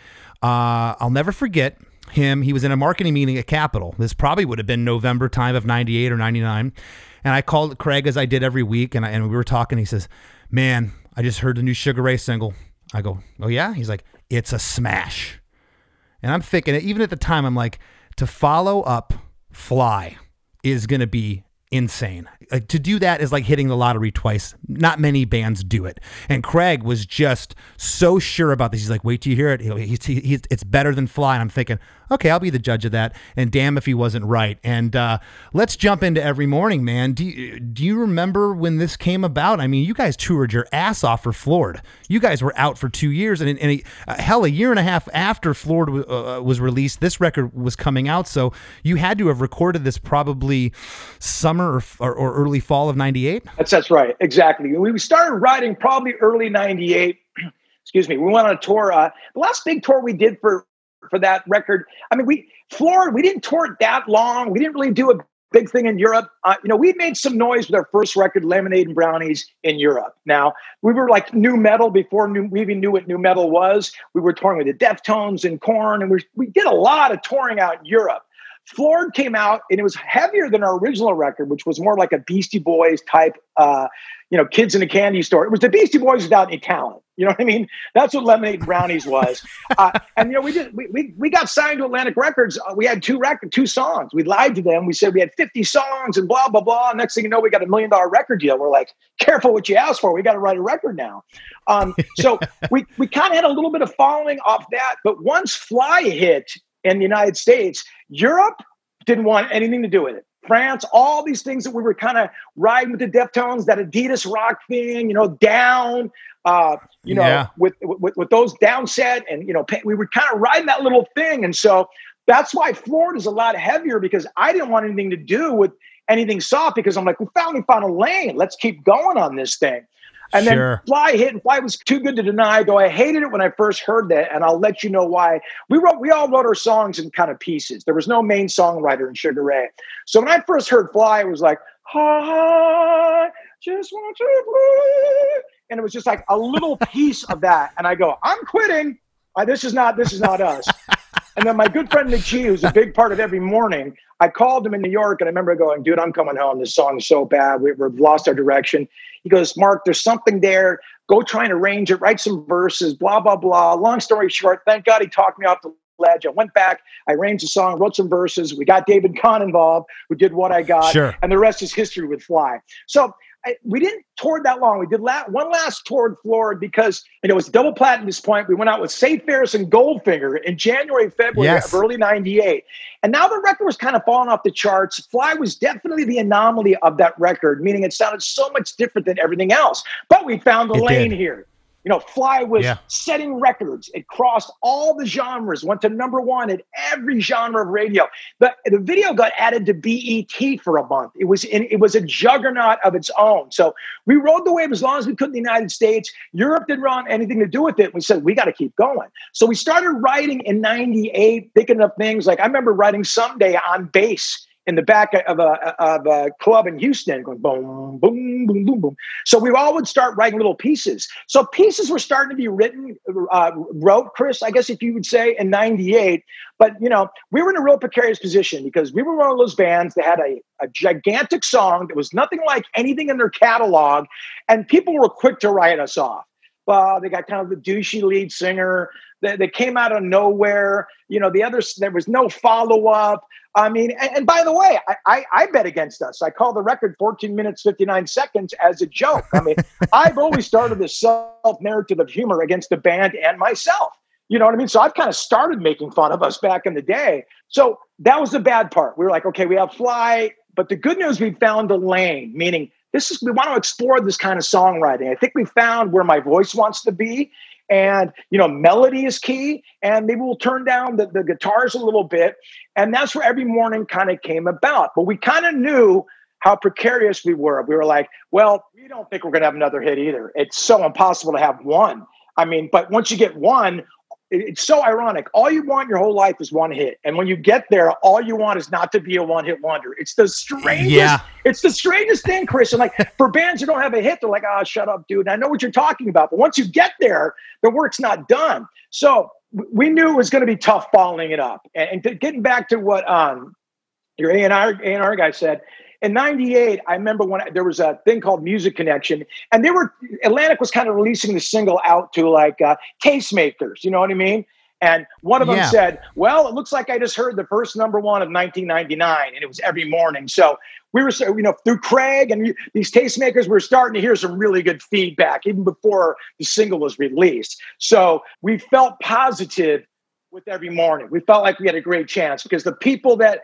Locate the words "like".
13.89-14.05, 17.55-17.79, 22.51-22.69, 23.33-23.45, 28.91-29.05, 71.09-71.33, 81.97-82.13, 98.71-98.95, 127.05-127.21, 141.41-141.59, 146.07-146.25, 212.27-212.41, 232.47-232.65, 259.11-259.25, 277.85-278.09, 292.81-292.95, 294.31-294.43, 312.29-312.61, 316.71-316.91, 331.43-331.59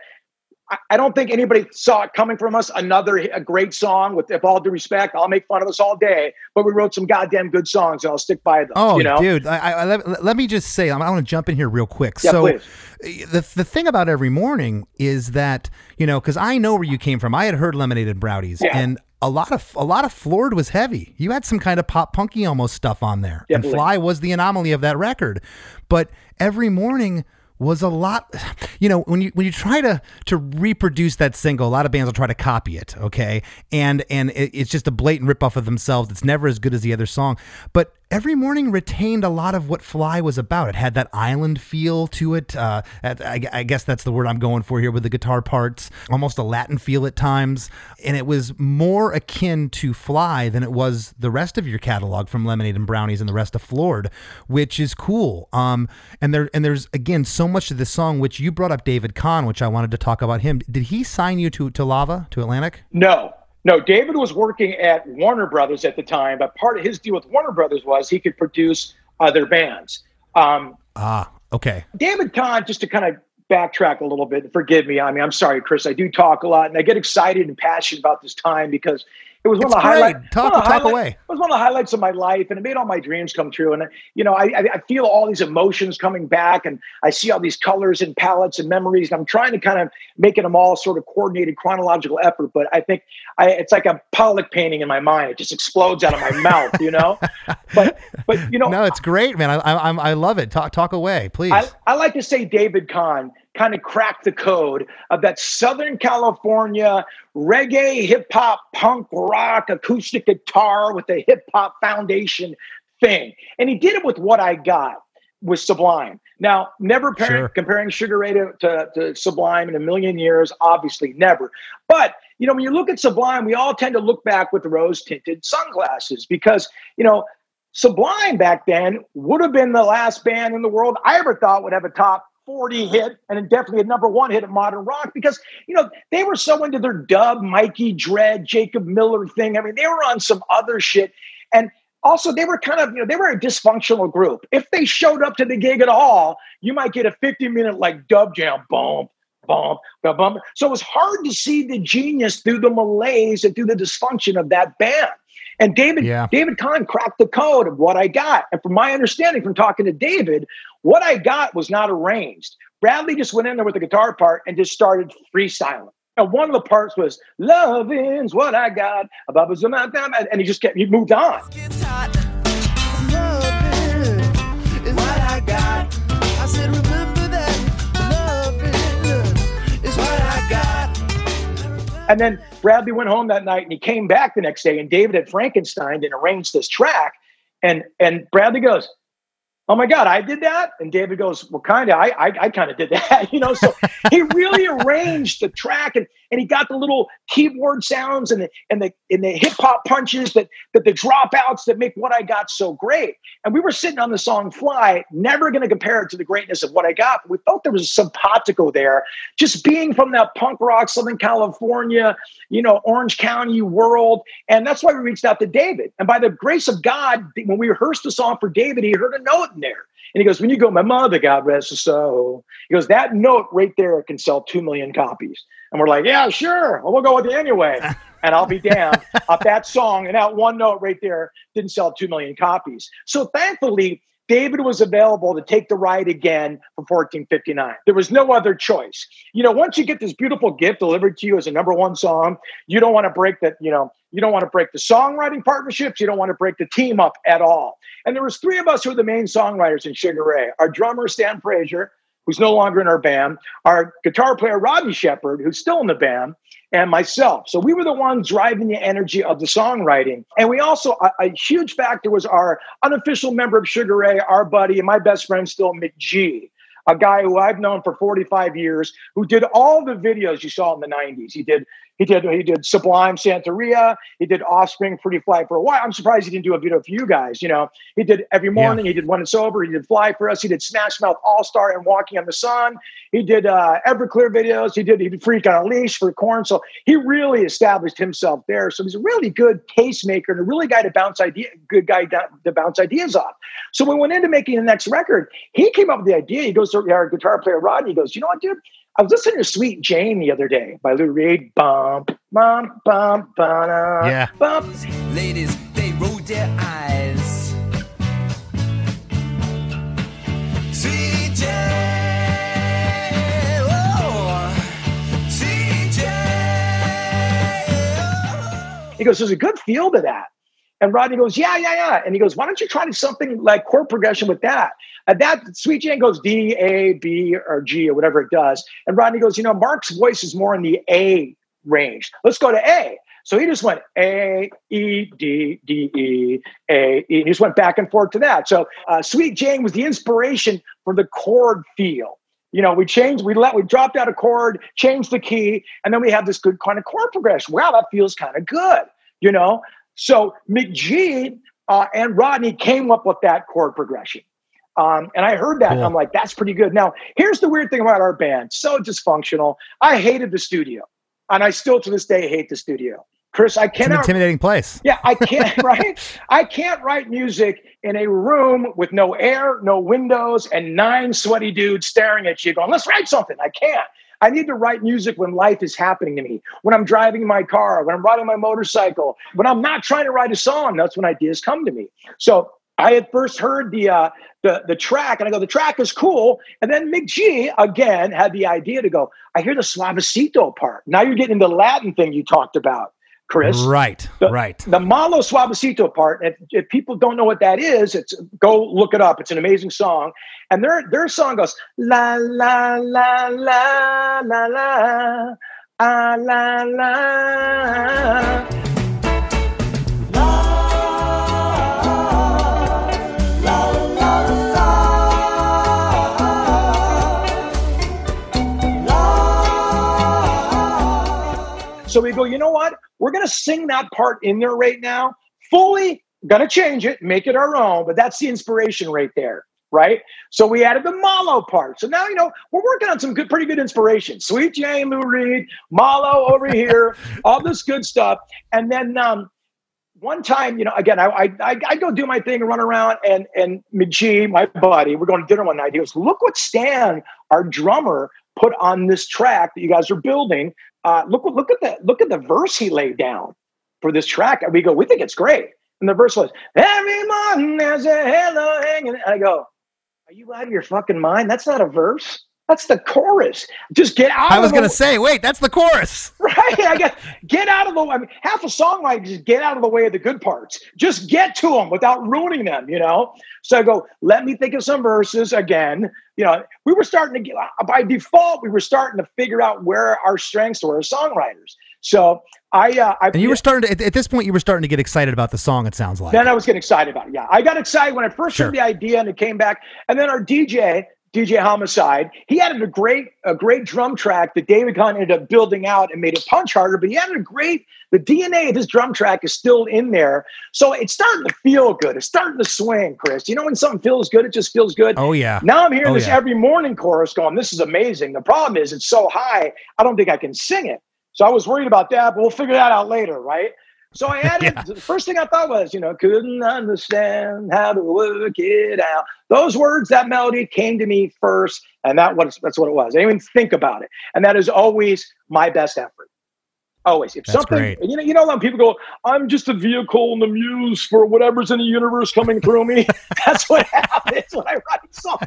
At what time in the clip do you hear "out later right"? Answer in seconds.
512.71-513.51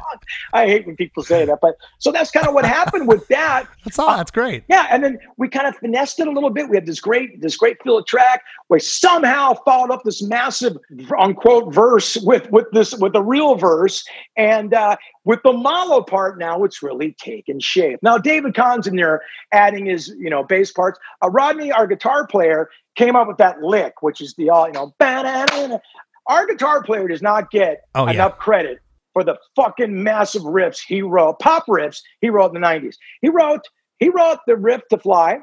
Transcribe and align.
I 0.53 0.67
hate 0.67 0.85
when 0.85 0.95
people 0.95 1.23
say 1.23 1.45
that, 1.45 1.59
but 1.61 1.77
so 1.97 2.11
that's 2.11 2.31
kind 2.31 2.47
of 2.47 2.53
what 2.53 2.65
happened 2.65 3.07
with 3.07 3.27
that. 3.29 3.65
That's 3.83 3.97
all. 3.97 4.15
That's 4.15 4.31
great. 4.31 4.63
Yeah, 4.67 4.87
and 4.91 5.03
then 5.03 5.19
we 5.37 5.49
kind 5.49 5.67
of 5.67 5.75
finessed 5.77 6.19
it 6.19 6.27
a 6.27 6.31
little 6.31 6.49
bit. 6.49 6.69
We 6.69 6.77
had 6.77 6.85
this 6.85 6.99
great, 6.99 7.41
this 7.41 7.57
great 7.57 7.81
fill 7.83 7.97
of 7.97 8.05
track. 8.05 8.43
We 8.69 8.79
somehow 8.79 9.53
followed 9.65 9.91
up 9.91 10.03
this 10.03 10.21
massive 10.21 10.77
unquote 11.17 11.73
verse 11.73 12.17
with 12.17 12.51
with 12.51 12.65
this 12.73 12.93
with 12.97 13.15
a 13.15 13.21
real 13.21 13.55
verse, 13.55 14.03
and 14.35 14.73
uh, 14.73 14.97
with 15.23 15.39
the 15.43 15.53
Malo 15.53 16.01
part 16.01 16.37
now, 16.37 16.63
it's 16.65 16.83
really 16.83 17.13
taken 17.13 17.59
shape. 17.61 17.99
Now 18.01 18.17
David 18.17 18.55
Kahne's 18.55 18.85
in 18.85 18.97
there 18.97 19.21
adding 19.53 19.85
his 19.85 20.09
you 20.19 20.29
know 20.29 20.43
bass 20.43 20.71
parts. 20.71 20.99
Uh, 21.23 21.29
Rodney, 21.29 21.71
our 21.71 21.87
guitar 21.87 22.27
player, 22.27 22.69
came 22.95 23.15
up 23.15 23.27
with 23.27 23.37
that 23.37 23.61
lick, 23.61 24.01
which 24.01 24.19
is 24.19 24.33
the 24.37 24.49
all 24.49 24.67
you 24.67 24.73
know. 24.73 24.93
Our 26.27 26.45
guitar 26.45 26.83
player 26.83 27.07
does 27.07 27.21
not 27.21 27.49
get 27.51 27.81
Oh, 27.95 28.05
yeah. 28.05 28.11
enough 28.11 28.37
credit 28.37 28.79
for 29.13 29.23
the 29.23 29.37
fucking 29.55 30.03
massive 30.03 30.41
riffs 30.41 30.79
he 30.85 31.01
wrote, 31.01 31.39
pop 31.39 31.65
riffs 31.67 32.01
he 32.19 32.29
wrote 32.29 32.53
in 32.53 32.59
the 32.61 32.67
90s. 32.67 32.95
He 33.21 33.29
wrote 33.29 33.61
he 33.99 34.09
wrote 34.09 34.39
the 34.45 34.57
riff 34.57 34.81
to 34.89 34.97
fly. 34.97 35.39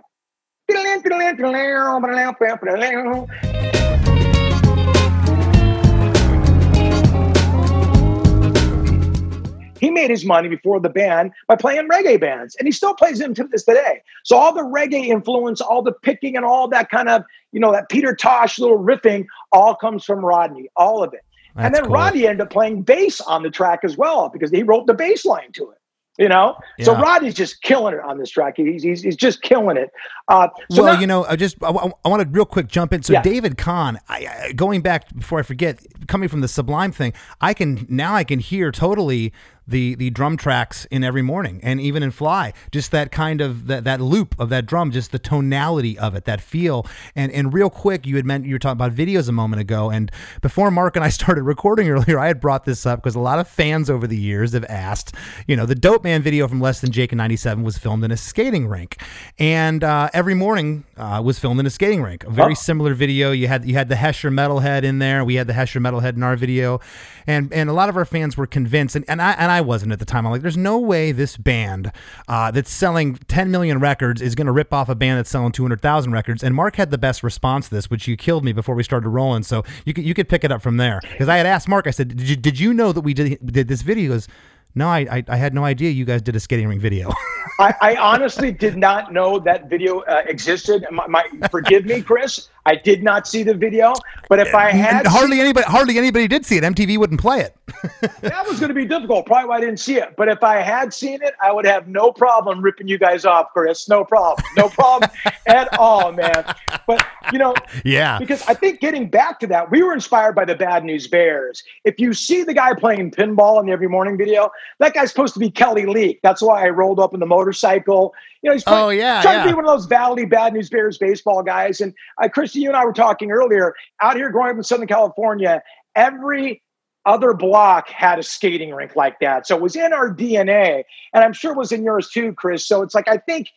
He 9.81 9.91
made 9.91 10.09
his 10.09 10.25
money 10.25 10.49
before 10.49 10.81
the 10.81 10.89
band 10.89 11.33
by 11.47 11.57
playing 11.57 11.89
reggae 11.91 12.19
bands, 12.19 12.57
and 12.57 12.67
he 12.67 12.73
still 12.73 12.95
plays 12.95 13.19
them 13.19 13.35
to 13.35 13.45
this 13.45 13.65
today. 13.65 14.01
So 14.23 14.37
all 14.39 14.55
the 14.55 14.63
reggae 14.63 15.09
influence, 15.09 15.61
all 15.61 15.83
the 15.83 15.93
picking, 15.93 16.37
and 16.37 16.45
all 16.45 16.69
that 16.69 16.89
kind 16.89 17.11
of, 17.11 17.23
you 17.53 17.61
know, 17.61 17.71
that 17.73 17.91
Peter 17.91 18.17
Tosh 18.17 18.59
little 18.59 18.79
riffing, 18.79 19.27
all 19.53 19.75
comes 19.75 20.05
from 20.05 20.25
Rodney, 20.25 20.71
all 20.77 21.05
of 21.05 21.13
it. 21.13 21.21
and 21.57 21.75
then 21.75 21.83
cool. 21.83 21.93
Rodney 21.93 22.27
ended 22.27 22.41
up 22.41 22.51
playing 22.51 22.83
bass 22.83 23.21
on 23.21 23.43
the 23.43 23.51
track 23.51 23.81
as 23.83 23.99
well 23.99 24.31
because 24.31 24.51
he 24.51 24.63
wrote 24.63 24.87
the 24.87 24.95
bass 24.95 25.27
line 25.27 25.53
to 25.53 25.71
it. 25.71 25.79
You 26.17 26.29
know, 26.29 26.57
so 26.81 26.93
Yeah. 26.93 27.01
Rodney's 27.01 27.35
just 27.35 27.61
killing 27.63 27.93
it 27.93 28.01
on 28.01 28.19
this 28.19 28.31
track. 28.31 28.55
He's 28.57 28.85
he's, 28.85 29.03
he's 29.03 29.17
just 29.17 29.43
killing 29.43 29.77
it. 29.77 29.91
Uh, 30.29 30.47
so 30.71 30.85
well, 30.85 30.95
now- 30.95 31.01
you 31.01 31.09
know, 31.09 31.25
I 31.25 31.35
just 31.35 31.57
I, 31.63 31.71
want 31.71 32.23
to 32.23 32.29
real 32.31 32.45
quick 32.45 32.69
jump 32.69 32.93
in. 32.93 33.03
So 33.03 33.15
Yeah. 33.15 33.23
David 33.23 33.57
Kahne, 33.57 33.99
I, 34.09 34.27
I, 34.49 34.53
going 34.53 34.81
back 34.81 35.13
before 35.13 35.41
I 35.41 35.43
forget, 35.43 35.85
coming 36.07 36.29
from 36.29 36.41
the 36.41 36.47
Sublime 36.47 36.93
thing, 36.93 37.15
I 37.41 37.53
can 37.53 37.85
now 37.89 38.15
I 38.15 38.23
can 38.23 38.39
hear 38.39 38.71
totally 38.71 39.33
the 39.67 39.95
the 39.95 40.11
drum 40.11 40.37
tracks 40.37 40.85
in 40.91 41.03
every 41.03 41.23
morning 41.23 41.61
and 41.63 41.81
even 41.81 42.03
in 42.03 42.11
Fly, 42.11 42.53
just 42.71 42.91
that 42.91 43.11
kind 43.11 43.41
of 43.41 43.67
that, 43.67 43.85
that 43.85 44.01
loop 44.01 44.35
of 44.39 44.49
that 44.51 44.67
drum, 44.67 44.91
just 44.91 45.11
the 45.13 45.19
tonality 45.19 45.99
of 45.99 46.15
it, 46.15 46.25
that 46.27 46.41
feel. 46.41 46.87
And 47.17 47.33
and 47.33 47.53
real 47.53 47.71
quick, 47.71 48.07
you 48.07 48.17
had 48.17 48.25
meant 48.27 48.45
you 48.47 48.55
were 48.55 48.59
talking 48.59 48.73
about 48.81 48.93
videos 48.93 49.29
a 49.29 49.33
moment 49.33 49.61
ago, 49.61 49.91
and 49.91 50.11
before 50.43 50.71
Mark 50.71 50.97
and 50.97 51.05
I 51.05 51.09
started 51.21 51.43
recording 51.45 51.89
earlier, 51.89 52.19
I 52.19 52.27
had 52.27 52.41
brought 52.41 52.65
this 52.65 52.85
up 52.87 53.01
because 53.03 53.15
a 53.15 53.21
lot 53.21 53.39
of 53.39 53.49
fans 53.49 53.89
over 53.89 54.07
the 54.07 54.17
years 54.19 54.53
have 54.53 54.65
asked, 54.69 55.15
you 55.47 55.57
know, 55.57 55.67
the 55.67 55.75
Dope 55.75 56.05
Man 56.05 56.23
video 56.23 56.47
from 56.49 56.61
Less 56.61 56.81
Than 56.81 56.91
Jake 56.93 57.13
in 57.13 57.19
'97 57.19 57.65
was 57.65 57.79
filmed 57.79 58.05
in 58.05 58.11
a 58.11 58.17
skating 58.17 58.67
rink, 58.67 58.97
and 59.39 59.83
uh, 59.83 60.11
every 60.13 60.35
morning 60.35 60.85
uh, 60.97 61.23
was 61.25 61.39
filmed 61.39 61.61
in 61.61 61.67
a 61.67 61.71
skating 61.71 62.03
rink. 62.03 62.25
A 62.25 62.31
very 62.31 62.53
Oh. 62.53 62.55
similar 62.55 62.95
video. 62.95 63.33
You 63.33 63.49
had 63.49 63.65
you 63.65 63.75
had 63.75 63.89
the 63.89 63.95
Hesher 63.97 64.31
Metalhead 64.31 64.83
in 64.85 64.99
there. 64.99 65.25
We 65.25 65.35
had 65.37 65.47
the 65.47 65.53
Hesher 65.55 65.81
Metalhead 65.81 66.17
in 66.17 66.23
our 66.23 66.37
video, 66.37 66.81
and 67.27 67.53
and 67.53 67.69
a 67.71 67.73
lot 67.73 67.89
of 67.89 67.97
our 67.97 68.05
fans 68.05 68.37
were 68.37 68.47
convinced, 68.47 68.95
and, 68.97 69.05
and 69.09 69.21
I 69.23 69.33
and 69.33 69.51
I 69.51 69.54
wasn't 69.61 69.93
at 69.93 69.99
the 69.99 70.05
time. 70.05 70.27
I'm 70.27 70.33
like, 70.33 70.43
there's 70.43 70.57
no 70.57 70.79
way 70.79 71.13
this 71.13 71.37
band 71.37 71.93
uh, 72.29 72.51
that's 72.51 72.71
selling 72.71 73.17
10 73.29 73.51
million 73.51 73.81
records 73.81 74.21
is 74.21 74.35
going 74.35 74.47
to 74.47 74.53
rip 74.53 74.73
off 74.73 74.89
a 74.89 74.95
band 74.95 75.19
that's 75.19 75.31
selling 75.31 75.53
200,000 75.53 76.13
records. 76.13 76.43
And 76.43 76.55
Mark 76.55 76.77
had 76.77 76.91
the 76.91 76.99
best 76.99 77.23
response 77.23 77.69
to 77.69 77.75
this, 77.75 77.91
which 77.91 78.09
you 78.09 78.17
killed 78.17 78.45
me 78.45 78.53
before 78.53 78.75
we 78.75 78.83
started 78.83 79.09
rolling. 79.09 79.43
So 79.43 79.65
you 79.85 79.95
could 79.95 80.05
you 80.05 80.15
could 80.15 80.29
pick 80.29 80.45
it 80.45 80.53
up 80.53 80.63
from 80.63 80.77
there 80.77 81.01
because 81.03 81.29
I 81.29 81.37
had 81.37 81.47
asked 81.47 81.69
Mark. 81.69 81.87
I 81.87 81.91
said, 81.91 82.09
did 82.09 82.29
you 82.29 82.37
did 82.37 82.59
you 82.59 82.75
know 82.75 82.93
that 82.93 83.03
we 83.03 83.15
did 83.15 83.39
did 83.45 83.69
this 83.69 83.83
video? 83.83 84.03
He 84.03 84.09
goes. 84.09 84.29
No, 84.77 84.89
I, 84.89 85.07
I 85.09 85.25
I 85.29 85.37
had 85.37 85.55
no 85.55 85.65
idea 85.65 85.91
you 85.91 86.05
guys 86.05 86.21
did 86.21 86.35
a 86.35 86.41
skating 86.41 86.67
rink 86.67 86.83
video. 86.83 87.13
I, 87.61 87.75
I 87.81 87.97
honestly 87.97 88.51
did 88.51 88.77
not 88.77 89.13
know 89.13 89.39
that 89.39 89.71
video 89.71 90.01
uh, 90.01 90.23
existed. 90.27 90.85
My, 90.91 91.07
my, 91.07 91.25
forgive 91.51 91.85
me, 91.85 92.03
Chris. 92.03 92.49
I 92.67 92.75
did 92.75 93.03
not 93.03 93.29
see 93.29 93.43
the 93.43 93.55
video, 93.55 93.93
but 94.29 94.41
if 94.41 94.55
I 94.55 94.71
had 94.71 95.07
And 95.07 95.07
hardly 95.07 95.41
anybody 95.41 95.67
hardly 95.67 95.97
anybody 95.99 96.27
did 96.27 96.45
see 96.45 96.57
it. 96.57 96.65
MTV 96.65 96.99
wouldn't 96.99 97.21
play 97.21 97.41
it. 97.41 97.57
that 98.21 98.47
was 98.47 98.61
going 98.61 98.69
to 98.69 98.75
be 98.75 98.85
difficult. 98.85 99.25
Probably 99.27 99.49
why 99.49 99.57
I 99.57 99.61
didn't 99.61 99.81
see 99.81 99.97
it. 99.97 100.15
But 100.17 100.29
if 100.29 100.43
I 100.45 100.61
had 100.61 100.93
seen 100.93 101.23
it, 101.23 101.33
I 101.43 101.51
would 101.51 101.65
have 101.65 101.89
no 101.89 102.13
problem 102.13 102.61
ripping 102.61 102.89
you 102.89 102.99
guys 102.99 103.25
off, 103.25 103.47
Chris. 103.53 103.89
No 103.89 104.05
problem. 104.05 104.45
No 104.57 104.69
problem 104.69 105.11
at 105.47 105.79
all, 105.79 106.13
man. 106.13 106.45
But 106.87 107.07
you 107.33 107.39
know, 107.39 107.55
Yeah. 107.85 108.19
because 108.19 108.43
I 108.47 108.55
think 108.55 108.81
getting 108.81 109.09
back 109.09 109.41
to 109.41 109.47
that, 109.47 109.71
we 109.71 109.83
were 109.83 109.95
inspired 109.95 110.35
by 110.35 110.45
the 110.45 110.55
Bad 110.55 110.85
News 110.85 111.07
Bears. 111.09 111.63
If 111.85 111.95
you 111.99 112.13
see 112.13 112.43
the 112.43 112.53
guy 112.55 112.75
playing 112.75 113.13
pinball 113.13 113.59
in 113.61 113.67
the 113.67 113.73
Every 113.73 113.89
Morning 113.89 114.19
video, 114.19 114.51
that 114.81 114.93
guy's 114.93 115.11
supposed 115.11 115.33
to 115.35 115.41
be 115.41 115.51
Kelly 115.51 115.87
Leak. 115.87 116.21
That's 116.23 116.43
why 116.43 116.65
I 116.67 116.69
rolled 116.69 117.01
up 117.01 117.15
in 117.15 117.21
the 117.21 117.27
motorcycle. 117.27 118.13
You 118.43 118.51
know, 118.51 118.55
he's 118.55 118.65
Oh, 118.67 118.91
yeah, 118.91 119.23
trying 119.23 119.39
yeah. 119.39 119.45
to 119.45 119.51
be 119.51 119.55
one 119.55 119.65
of 119.65 119.71
those 119.71 119.87
Valley 119.87 120.27
Bad 120.27 120.53
News 120.53 120.69
Bears 120.69 120.99
baseball 120.99 121.43
guys. 121.43 121.81
And 121.81 121.95
uh, 122.23 122.29
Christy, 122.29 122.61
you 122.61 122.69
and 122.69 122.77
I 122.77 122.85
were 122.85 122.93
talking 122.93 123.31
earlier. 123.31 123.75
Out 124.03 124.17
here, 124.17 124.29
growing 124.31 124.51
up 124.51 124.57
in 124.59 124.63
Southern 124.65 124.87
California, 124.87 125.63
every 125.97 126.61
other 127.07 127.35
block 127.35 127.89
had 127.89 128.19
a 128.19 128.23
skating 128.23 128.73
rink 128.75 128.97
like 128.97 129.19
that. 129.21 129.47
So 129.47 129.57
it 129.57 129.63
was 129.63 129.77
in 129.77 129.93
our 129.93 130.13
DNA, 130.13 130.85
and 131.13 131.25
I'm 131.25 131.33
sure 131.33 131.53
it 131.53 131.59
was 131.59 131.73
in 131.73 131.85
yours 131.85 132.09
too, 132.09 132.33
Chris. 132.33 132.67
So 132.67 132.83
it's 132.83 132.95
like 132.95 133.09
I 133.09 133.19
think 133.19 133.49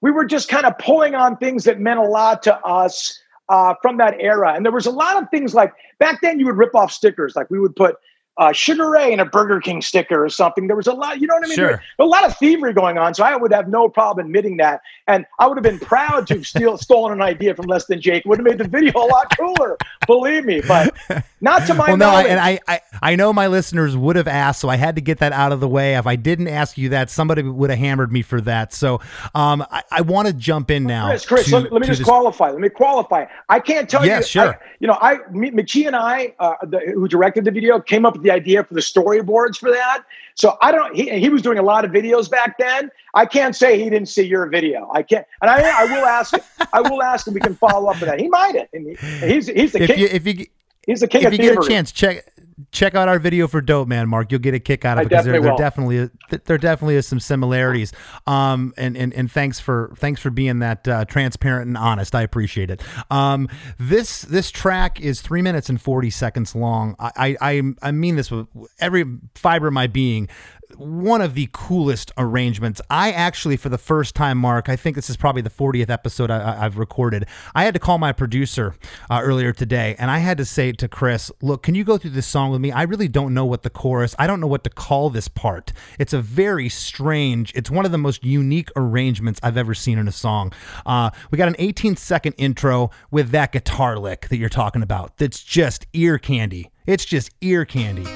we 0.00 0.10
were 0.10 0.24
just 0.24 0.48
kind 0.48 0.66
of 0.66 0.76
pulling 0.78 1.14
on 1.14 1.36
things 1.36 1.64
that 1.64 1.80
meant 1.80 1.98
a 1.98 2.04
lot 2.04 2.42
to 2.44 2.56
us 2.60 3.18
uh, 3.48 3.74
from 3.82 3.96
that 3.98 4.16
era. 4.20 4.54
And 4.54 4.64
there 4.64 4.72
was 4.72 4.86
a 4.86 4.90
lot 4.90 5.22
of 5.22 5.28
things 5.30 5.54
like 5.54 5.72
back 5.98 6.20
then 6.20 6.38
you 6.38 6.46
would 6.46 6.56
rip 6.56 6.74
off 6.74 6.92
stickers, 6.92 7.36
like 7.36 7.50
we 7.50 7.58
would 7.58 7.76
put 7.76 7.96
uh, 8.38 8.52
Sugar 8.52 8.90
Ray 8.90 9.12
and 9.12 9.20
a 9.20 9.24
Burger 9.24 9.60
King 9.60 9.80
sticker 9.80 10.22
or 10.24 10.28
something. 10.28 10.66
There 10.66 10.76
was 10.76 10.86
a 10.86 10.92
lot, 10.92 11.20
you 11.20 11.26
know 11.26 11.34
what 11.34 11.44
I 11.44 11.48
mean? 11.48 11.56
Sure. 11.56 11.82
A 11.98 12.04
lot 12.04 12.24
of 12.24 12.36
thievery 12.36 12.72
going 12.72 12.98
on. 12.98 13.14
So 13.14 13.24
I 13.24 13.34
would 13.36 13.52
have 13.52 13.68
no 13.68 13.88
problem 13.88 14.26
admitting 14.26 14.58
that. 14.58 14.82
And 15.06 15.24
I 15.38 15.46
would 15.46 15.56
have 15.56 15.64
been 15.64 15.78
proud 15.78 16.26
to 16.28 16.34
have 16.34 16.46
steal, 16.46 16.76
stolen 16.86 17.12
an 17.12 17.22
idea 17.22 17.54
from 17.54 17.66
Less 17.66 17.86
Than 17.86 18.00
Jake. 18.00 18.24
Would 18.26 18.38
have 18.38 18.46
made 18.46 18.58
the 18.58 18.68
video 18.68 18.92
a 18.98 19.06
lot 19.06 19.34
cooler, 19.38 19.78
believe 20.06 20.44
me. 20.44 20.60
But 20.60 20.94
not 21.40 21.66
to 21.66 21.74
my 21.74 21.88
well, 21.88 21.96
no, 21.96 22.10
I, 22.10 22.22
and 22.24 22.40
I, 22.40 22.58
I, 22.68 22.80
I 23.02 23.16
know 23.16 23.32
my 23.32 23.46
listeners 23.46 23.96
would 23.96 24.16
have 24.16 24.28
asked, 24.28 24.60
so 24.60 24.68
I 24.68 24.76
had 24.76 24.96
to 24.96 25.00
get 25.00 25.18
that 25.18 25.32
out 25.32 25.52
of 25.52 25.60
the 25.60 25.68
way. 25.68 25.96
If 25.96 26.06
I 26.06 26.16
didn't 26.16 26.48
ask 26.48 26.76
you 26.76 26.90
that, 26.90 27.08
somebody 27.08 27.42
would 27.42 27.70
have 27.70 27.78
hammered 27.78 28.12
me 28.12 28.22
for 28.22 28.40
that. 28.42 28.74
So, 28.74 29.00
um, 29.34 29.64
I, 29.70 29.82
I 29.90 30.00
want 30.02 30.28
to 30.28 30.34
jump 30.34 30.70
in 30.70 30.84
now. 30.84 31.08
Chris, 31.08 31.26
Chris, 31.26 31.44
to- 31.46 31.54
let 31.54 31.64
me, 31.64 31.70
let 31.70 31.80
me 31.82 31.86
just 31.86 32.00
this- 32.00 32.08
qualify. 32.08 32.50
Let 32.50 32.60
me 32.60 32.68
qualify. 32.68 33.24
I 33.48 33.60
can't 33.60 33.88
tell 33.88 34.04
Yeah, 34.04 34.18
you. 34.18 34.24
sure. 34.24 34.54
I, 34.54 34.58
you 34.80 34.86
know, 34.86 34.98
I, 35.00 35.16
McG 35.32 35.86
and 35.86 35.96
I, 35.96 36.34
uh, 36.38 36.54
the, 36.64 36.80
who 36.94 37.08
directed 37.08 37.44
the 37.44 37.50
video, 37.50 37.80
came 37.80 38.04
up 38.04 38.14
with 38.14 38.25
the 38.26 38.32
idea 38.32 38.64
for 38.64 38.74
the 38.74 38.80
storyboards 38.80 39.56
for 39.58 39.70
that. 39.70 40.02
So 40.34 40.58
I 40.60 40.72
don't. 40.72 40.94
He, 40.94 41.08
he 41.18 41.28
was 41.28 41.40
doing 41.42 41.58
a 41.58 41.62
lot 41.62 41.84
of 41.84 41.90
videos 41.90 42.30
back 42.30 42.58
then. 42.58 42.90
I 43.14 43.24
can't 43.24 43.56
say 43.56 43.78
he 43.82 43.88
didn't 43.88 44.08
see 44.08 44.24
your 44.26 44.46
video. 44.48 44.90
I 44.92 45.02
can't, 45.02 45.26
and 45.40 45.50
I, 45.50 45.82
I 45.82 45.84
will 45.84 46.04
ask. 46.04 46.34
him. 46.34 46.40
I 46.72 46.80
will 46.82 47.02
ask 47.02 47.26
him. 47.26 47.34
We 47.34 47.40
can 47.40 47.54
follow 47.54 47.88
up 47.88 48.00
with 48.00 48.08
that. 48.10 48.20
He 48.20 48.28
might 48.28 48.54
have. 48.54 48.68
And 48.72 48.86
he, 48.86 49.26
he's 49.26 49.46
he's 49.46 49.72
the 49.72 49.82
If 49.82 49.90
king. 49.90 49.98
you 49.98 50.06
if 50.06 50.26
you 50.26 50.46
he's 50.86 51.00
the 51.00 51.08
king 51.08 51.22
if 51.22 51.32
you 51.32 51.38
get 51.38 51.56
a 51.56 51.66
chance, 51.66 51.90
check 51.92 52.24
check 52.72 52.94
out 52.94 53.08
our 53.08 53.18
video 53.18 53.46
for 53.46 53.60
Dope 53.60 53.88
Man, 53.88 54.08
Mark. 54.08 54.32
You'll 54.32 54.40
get 54.40 54.54
a 54.54 54.60
kick 54.60 54.84
out 54.84 54.98
of 54.98 55.00
I 55.00 55.02
it 55.02 55.08
because 55.10 55.24
there, 55.24 55.34
definitely 55.56 55.98
there 55.98 56.08
definitely 56.08 56.40
there 56.44 56.58
definitely 56.58 56.96
is 56.96 57.06
some 57.06 57.20
similarities. 57.20 57.92
Um, 58.26 58.72
and 58.76 58.96
and 58.96 59.12
and 59.12 59.30
thanks 59.30 59.60
for 59.60 59.92
thanks 59.96 60.20
for 60.20 60.30
being 60.30 60.60
that 60.60 60.88
uh, 60.88 61.04
transparent 61.04 61.68
and 61.68 61.76
honest. 61.76 62.14
I 62.14 62.22
appreciate 62.22 62.70
it. 62.70 62.82
Um, 63.10 63.48
this 63.78 64.22
this 64.22 64.50
track 64.50 65.00
is 65.00 65.20
three 65.20 65.42
minutes 65.42 65.68
and 65.68 65.80
forty 65.80 66.10
seconds 66.10 66.54
long. 66.54 66.96
I 66.98 67.12
I 67.16 67.36
I, 67.40 67.62
I 67.82 67.90
mean 67.92 68.16
this 68.16 68.30
with 68.30 68.48
every 68.80 69.04
fiber 69.34 69.68
of 69.68 69.74
my 69.74 69.86
being. 69.86 70.28
One 70.76 71.20
of 71.20 71.34
the 71.34 71.48
coolest 71.52 72.12
arrangements. 72.18 72.80
I 72.90 73.12
actually, 73.12 73.56
for 73.56 73.68
the 73.68 73.78
first 73.78 74.14
time, 74.14 74.38
Mark, 74.38 74.68
I 74.68 74.76
think 74.76 74.96
this 74.96 75.08
is 75.08 75.16
probably 75.16 75.42
the 75.42 75.50
40th 75.50 75.90
episode 75.90 76.30
I, 76.30 76.64
I've 76.64 76.76
recorded. 76.76 77.26
I 77.54 77.64
had 77.64 77.74
to 77.74 77.80
call 77.80 77.98
my 77.98 78.12
producer 78.12 78.74
uh, 79.10 79.20
earlier 79.22 79.52
today, 79.52 79.94
and 79.98 80.10
I 80.10 80.18
had 80.18 80.38
to 80.38 80.44
say 80.44 80.72
to 80.72 80.88
Chris, 80.88 81.30
"Look, 81.40 81.62
can 81.62 81.74
you 81.74 81.84
go 81.84 81.98
through 81.98 82.10
this 82.10 82.26
song 82.26 82.50
with 82.50 82.60
me? 82.60 82.72
I 82.72 82.82
really 82.82 83.08
don't 83.08 83.32
know 83.32 83.44
what 83.44 83.62
the 83.62 83.70
chorus. 83.70 84.14
I 84.18 84.26
don't 84.26 84.40
know 84.40 84.46
what 84.46 84.64
to 84.64 84.70
call 84.70 85.10
this 85.10 85.28
part. 85.28 85.72
It's 85.98 86.12
a 86.12 86.20
very 86.20 86.68
strange. 86.68 87.52
It's 87.54 87.70
one 87.70 87.84
of 87.84 87.92
the 87.92 87.98
most 87.98 88.24
unique 88.24 88.70
arrangements 88.76 89.40
I've 89.42 89.56
ever 89.56 89.74
seen 89.74 89.98
in 89.98 90.08
a 90.08 90.12
song. 90.12 90.52
Uh, 90.84 91.10
we 91.30 91.38
got 91.38 91.48
an 91.48 91.56
18 91.58 91.96
second 91.96 92.34
intro 92.38 92.90
with 93.10 93.30
that 93.30 93.52
guitar 93.52 93.98
lick 93.98 94.28
that 94.28 94.36
you're 94.36 94.48
talking 94.48 94.82
about. 94.82 95.16
That's 95.18 95.42
just 95.42 95.86
ear 95.92 96.18
candy. 96.18 96.70
It's 96.86 97.04
just 97.04 97.30
ear 97.40 97.64
candy." 97.64 98.06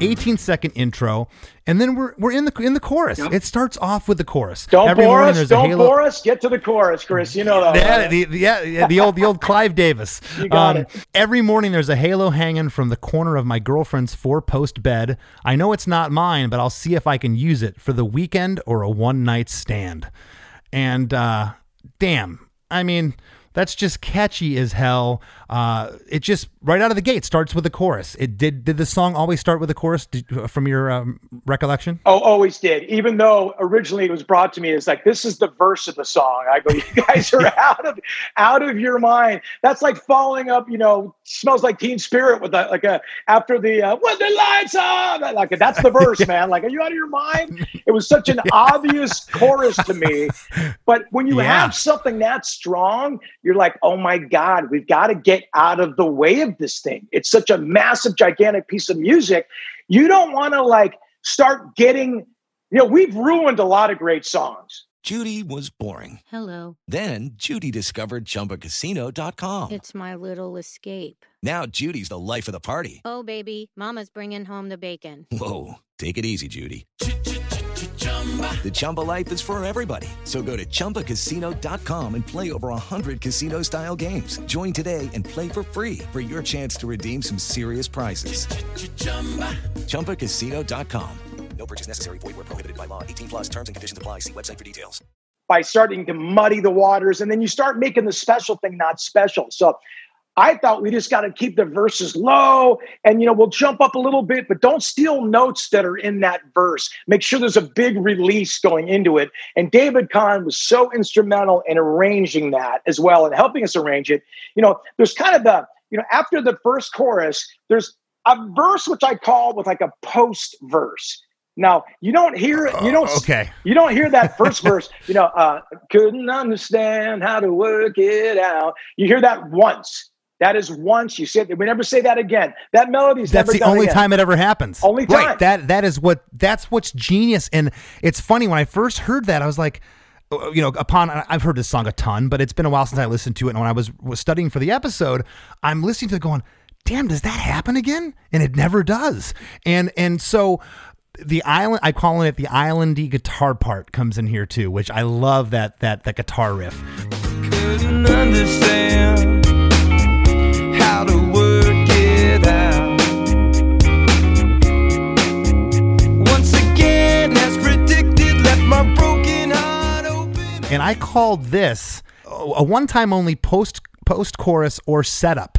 18 0.00 0.36
second 0.36 0.70
intro, 0.72 1.28
and 1.66 1.80
then 1.80 1.94
we're 1.94 2.14
we're 2.18 2.32
in 2.32 2.44
the 2.44 2.52
in 2.62 2.74
the 2.74 2.80
chorus. 2.80 3.18
It 3.18 3.42
starts 3.44 3.76
off 3.78 4.08
with 4.08 4.18
the 4.18 4.24
chorus. 4.24 4.66
Don't 4.66 4.88
Every 4.88 5.04
bore 5.04 5.14
morning 5.18 5.30
us. 5.30 5.36
there's 5.36 5.50
a 5.50 5.54
Don't 5.54 5.68
halo. 5.70 5.86
bore 5.86 6.02
us. 6.02 6.22
Get 6.22 6.40
to 6.42 6.48
the 6.48 6.58
chorus, 6.58 7.04
Chris. 7.04 7.34
You 7.34 7.44
know 7.44 7.60
that. 7.72 8.10
The, 8.10 8.24
the- 8.24 8.38
yeah, 8.38 8.86
the 8.86 9.00
old 9.00 9.16
the 9.16 9.24
old 9.24 9.40
Clive 9.40 9.74
Davis. 9.74 10.20
Um, 10.38 10.42
You 10.44 10.48
got 10.50 10.76
it. 10.76 11.06
Every 11.14 11.42
morning 11.42 11.72
there's 11.72 11.88
a 11.88 11.96
halo 11.96 12.30
hanging 12.30 12.68
from 12.68 12.88
the 12.88 12.96
corner 12.96 13.36
of 13.36 13.46
my 13.46 13.58
girlfriend's 13.58 14.14
four 14.14 14.40
post 14.42 14.82
bed. 14.82 15.18
I 15.44 15.56
know 15.56 15.72
it's 15.72 15.86
not 15.86 16.12
mine, 16.12 16.48
but 16.50 16.60
I'll 16.60 16.70
see 16.70 16.94
if 16.94 17.06
I 17.06 17.18
can 17.18 17.34
use 17.36 17.62
it 17.62 17.80
for 17.80 17.92
the 17.92 18.04
weekend 18.04 18.60
or 18.66 18.82
a 18.82 18.90
one 18.90 19.24
night 19.24 19.48
stand. 19.48 20.10
and 20.72 21.12
uh, 21.14 21.52
damn, 21.98 22.48
I 22.70 22.82
mean, 22.82 23.14
that's 23.52 23.74
just 23.74 24.00
catchy 24.00 24.58
as 24.58 24.72
hell. 24.74 25.22
Uh, 25.48 25.92
it 26.08 26.20
just 26.20 26.48
right 26.62 26.80
out 26.80 26.90
of 26.90 26.96
the 26.96 27.02
gate 27.02 27.24
starts 27.24 27.54
with 27.54 27.64
a 27.66 27.70
chorus. 27.70 28.16
It 28.18 28.36
did. 28.36 28.64
Did 28.64 28.76
the 28.78 28.86
song 28.86 29.14
always 29.14 29.38
start 29.38 29.60
with 29.60 29.70
a 29.70 29.74
chorus 29.74 30.06
did, 30.06 30.50
from 30.50 30.66
your 30.66 30.90
um, 30.90 31.20
recollection? 31.46 32.00
Oh, 32.04 32.18
always 32.18 32.58
did. 32.58 32.84
Even 32.84 33.16
though 33.16 33.54
originally 33.58 34.04
it 34.04 34.10
was 34.10 34.22
brought 34.22 34.52
to 34.54 34.60
me 34.60 34.72
as 34.72 34.86
like 34.86 35.04
this 35.04 35.24
is 35.24 35.38
the 35.38 35.48
verse 35.48 35.86
of 35.86 35.94
the 35.94 36.04
song. 36.04 36.44
I 36.50 36.60
go, 36.60 36.74
you 36.94 37.02
guys 37.04 37.32
are 37.32 37.46
out 37.58 37.86
of 37.86 37.98
out 38.36 38.62
of 38.62 38.78
your 38.78 38.98
mind. 38.98 39.40
That's 39.62 39.82
like 39.82 39.98
following 39.98 40.50
up. 40.50 40.68
You 40.68 40.78
know, 40.78 41.14
smells 41.24 41.62
like 41.62 41.78
Teen 41.78 41.98
Spirit 41.98 42.42
with 42.42 42.54
a, 42.54 42.68
like 42.70 42.84
a 42.84 43.00
after 43.28 43.58
the 43.58 43.82
uh, 43.82 43.96
when 44.00 44.18
the 44.18 44.30
lights 44.30 44.74
on. 44.74 45.20
Like 45.34 45.50
that's 45.50 45.80
the 45.80 45.90
verse, 45.90 46.20
yeah. 46.20 46.26
man. 46.26 46.50
Like, 46.50 46.64
are 46.64 46.68
you 46.68 46.82
out 46.82 46.88
of 46.88 46.94
your 46.94 47.08
mind? 47.08 47.66
It 47.86 47.92
was 47.92 48.08
such 48.08 48.28
an 48.28 48.40
obvious 48.52 49.24
chorus 49.26 49.76
to 49.76 49.94
me. 49.94 50.28
But 50.86 51.04
when 51.10 51.26
you 51.26 51.38
yeah. 51.38 51.62
have 51.62 51.74
something 51.74 52.18
that 52.18 52.46
strong, 52.46 53.20
you're 53.42 53.54
like, 53.54 53.76
oh 53.82 53.96
my 53.96 54.18
god, 54.18 54.70
we've 54.70 54.86
got 54.86 55.08
to 55.08 55.14
get 55.14 55.35
out 55.54 55.80
of 55.80 55.96
the 55.96 56.06
way 56.06 56.40
of 56.40 56.56
this 56.58 56.80
thing. 56.80 57.06
It's 57.12 57.30
such 57.30 57.50
a 57.50 57.58
massive, 57.58 58.16
gigantic 58.16 58.68
piece 58.68 58.88
of 58.88 58.98
music. 58.98 59.48
You 59.88 60.08
don't 60.08 60.32
want 60.32 60.54
to 60.54 60.62
like 60.62 60.94
start 61.22 61.76
getting, 61.76 62.26
you 62.70 62.78
know, 62.78 62.84
we've 62.84 63.14
ruined 63.14 63.58
a 63.58 63.64
lot 63.64 63.90
of 63.90 63.98
great 63.98 64.24
songs. 64.24 64.86
Judy 65.02 65.44
was 65.44 65.70
boring. 65.70 66.18
Hello. 66.26 66.76
Then 66.88 67.30
Judy 67.36 67.70
discovered 67.70 68.24
chumbacasino.com. 68.24 69.70
It's 69.70 69.94
my 69.94 70.16
little 70.16 70.56
escape. 70.56 71.24
Now 71.44 71.64
Judy's 71.64 72.08
the 72.08 72.18
life 72.18 72.48
of 72.48 72.52
the 72.52 72.60
party. 72.60 73.02
Oh, 73.04 73.22
baby, 73.22 73.70
Mama's 73.76 74.10
bringing 74.10 74.44
home 74.44 74.68
the 74.68 74.78
bacon. 74.78 75.26
Whoa. 75.30 75.76
Take 75.98 76.18
it 76.18 76.24
easy, 76.24 76.48
Judy. 76.48 76.86
The 78.62 78.70
Chumba 78.72 79.02
life 79.02 79.30
is 79.30 79.40
for 79.40 79.64
everybody. 79.64 80.08
So 80.24 80.42
go 80.42 80.56
to 80.56 80.66
ChumbaCasino.com 80.66 82.14
and 82.16 82.26
play 82.26 82.50
over 82.50 82.68
100 82.68 83.20
casino 83.20 83.62
style 83.62 83.94
games. 83.94 84.38
Join 84.46 84.72
today 84.72 85.08
and 85.14 85.24
play 85.24 85.48
for 85.48 85.62
free 85.62 85.98
for 86.12 86.20
your 86.20 86.42
chance 86.42 86.74
to 86.78 86.88
redeem 86.88 87.22
some 87.22 87.38
serious 87.38 87.86
prizes. 87.86 88.46
Ch-ch-chumba. 88.46 89.56
ChumbaCasino.com. 89.86 91.10
No 91.58 91.66
purchase 91.66 91.88
necessary. 91.88 92.18
Void 92.18 92.36
where 92.36 92.44
prohibited 92.44 92.76
by 92.76 92.86
law. 92.86 93.02
18 93.02 93.28
plus 93.28 93.48
terms 93.48 93.68
and 93.68 93.76
conditions 93.76 93.98
apply. 93.98 94.20
See 94.20 94.32
website 94.32 94.58
for 94.58 94.64
details. 94.64 95.02
By 95.48 95.62
starting 95.62 96.04
to 96.06 96.14
muddy 96.14 96.60
the 96.60 96.72
waters, 96.72 97.20
and 97.20 97.30
then 97.30 97.40
you 97.40 97.48
start 97.48 97.78
making 97.78 98.04
the 98.04 98.12
special 98.12 98.56
thing 98.56 98.76
not 98.76 99.00
special. 99.00 99.46
So 99.50 99.78
I 100.36 100.56
thought 100.56 100.82
we 100.82 100.90
just 100.90 101.10
got 101.10 101.22
to 101.22 101.32
keep 101.32 101.56
the 101.56 101.64
verses 101.64 102.14
low 102.14 102.78
and, 103.04 103.20
you 103.20 103.26
know, 103.26 103.32
we'll 103.32 103.46
jump 103.46 103.80
up 103.80 103.94
a 103.94 103.98
little 103.98 104.22
bit, 104.22 104.48
but 104.48 104.60
don't 104.60 104.82
steal 104.82 105.22
notes 105.22 105.70
that 105.70 105.84
are 105.86 105.96
in 105.96 106.20
that 106.20 106.42
verse. 106.54 106.90
Make 107.06 107.22
sure 107.22 107.38
there's 107.38 107.56
a 107.56 107.62
big 107.62 107.96
release 107.96 108.58
going 108.58 108.88
into 108.88 109.16
it. 109.16 109.30
And 109.56 109.70
David 109.70 110.10
Kahne 110.10 110.44
was 110.44 110.56
so 110.56 110.92
instrumental 110.92 111.62
in 111.66 111.78
arranging 111.78 112.50
that 112.50 112.82
as 112.86 113.00
well 113.00 113.24
and 113.24 113.34
helping 113.34 113.64
us 113.64 113.74
arrange 113.74 114.10
it. 114.10 114.22
You 114.54 114.62
know, 114.62 114.78
there's 114.98 115.14
kind 115.14 115.34
of 115.34 115.44
the, 115.44 115.66
you 115.90 115.96
know, 115.96 116.04
after 116.12 116.42
the 116.42 116.58
first 116.62 116.92
chorus, 116.92 117.46
there's 117.68 117.96
a 118.26 118.36
verse 118.54 118.86
which 118.86 119.02
I 119.02 119.14
call 119.14 119.54
with 119.54 119.66
like 119.66 119.80
a 119.80 119.92
post 120.02 120.56
verse. 120.62 121.22
Now 121.56 121.84
you 122.02 122.12
don't 122.12 122.36
hear 122.36 122.66
you 122.82 122.90
don't 122.90 123.08
uh, 123.08 123.16
okay 123.16 123.50
you 123.64 123.72
don't 123.72 123.92
hear 123.92 124.10
that 124.10 124.36
first 124.36 124.62
verse. 124.62 124.90
You 125.06 125.14
know, 125.14 125.24
uh, 125.24 125.62
couldn't 125.90 126.28
understand 126.28 127.22
how 127.22 127.40
to 127.40 127.50
work 127.50 127.96
it 127.96 128.36
out. 128.36 128.74
You 128.96 129.06
hear 129.06 129.22
that 129.22 129.50
once, 129.50 130.10
that 130.40 130.54
is 130.56 130.70
once 130.70 131.18
you 131.18 131.26
said 131.26 131.48
we 131.56 131.64
never 131.64 131.82
say 131.82 132.00
that 132.02 132.18
again. 132.18 132.52
That 132.72 132.90
melody 132.90 133.22
is 133.22 133.32
that's 133.32 133.52
the 133.52 133.62
only 133.62 133.84
again. 133.84 133.94
time 133.94 134.12
it 134.12 134.20
ever 134.20 134.36
happens. 134.36 134.82
Only 134.82 135.06
time. 135.06 135.26
Right. 135.26 135.38
That 135.38 135.68
that 135.68 135.84
is 135.84 135.98
what 135.98 136.24
that's 136.32 136.70
what's 136.70 136.92
genius. 136.92 137.48
And 137.52 137.70
it's 138.02 138.20
funny 138.20 138.46
when 138.46 138.58
I 138.58 138.64
first 138.64 138.98
heard 138.98 139.26
that 139.26 139.40
I 139.40 139.46
was 139.46 139.58
like, 139.58 139.80
uh, 140.30 140.50
you 140.50 140.60
know, 140.60 140.68
upon 140.68 141.10
I've 141.10 141.42
heard 141.42 141.56
this 141.56 141.68
song 141.68 141.86
a 141.86 141.92
ton, 141.92 142.28
but 142.28 142.40
it's 142.40 142.52
been 142.52 142.66
a 142.66 142.70
while 142.70 142.84
since 142.84 142.98
I 142.98 143.06
listened 143.06 143.36
to 143.36 143.48
it. 143.48 143.50
And 143.50 143.60
when 143.60 143.68
I 143.68 143.72
was 143.72 143.90
was 143.98 144.20
studying 144.20 144.50
for 144.50 144.58
the 144.58 144.70
episode, 144.70 145.24
I'm 145.62 145.82
listening 145.82 146.10
to 146.10 146.16
it 146.16 146.22
going, 146.22 146.42
damn, 146.84 147.08
does 147.08 147.22
that 147.22 147.28
happen 147.28 147.76
again? 147.76 148.14
And 148.30 148.42
it 148.42 148.56
never 148.56 148.82
does. 148.82 149.32
And 149.64 149.90
and 149.96 150.20
so 150.20 150.60
the 151.18 151.42
island 151.44 151.80
I 151.82 151.92
call 151.92 152.20
it 152.20 152.36
the 152.36 152.44
islandy 152.44 153.08
guitar 153.08 153.54
part 153.54 153.90
comes 153.90 154.18
in 154.18 154.26
here 154.26 154.44
too, 154.44 154.70
which 154.70 154.90
I 154.90 155.00
love 155.00 155.50
that 155.50 155.80
that 155.80 156.04
that 156.04 156.16
guitar 156.16 156.52
riff. 156.52 156.82
Couldn't 157.50 158.06
understand 158.06 159.35
And 170.70 170.82
I 170.82 170.94
called 170.94 171.46
this 171.46 172.02
a 172.26 172.62
one-time 172.62 173.12
only 173.12 173.36
post 173.36 173.80
post 174.04 174.36
chorus 174.38 174.80
or 174.86 175.02
setup 175.02 175.58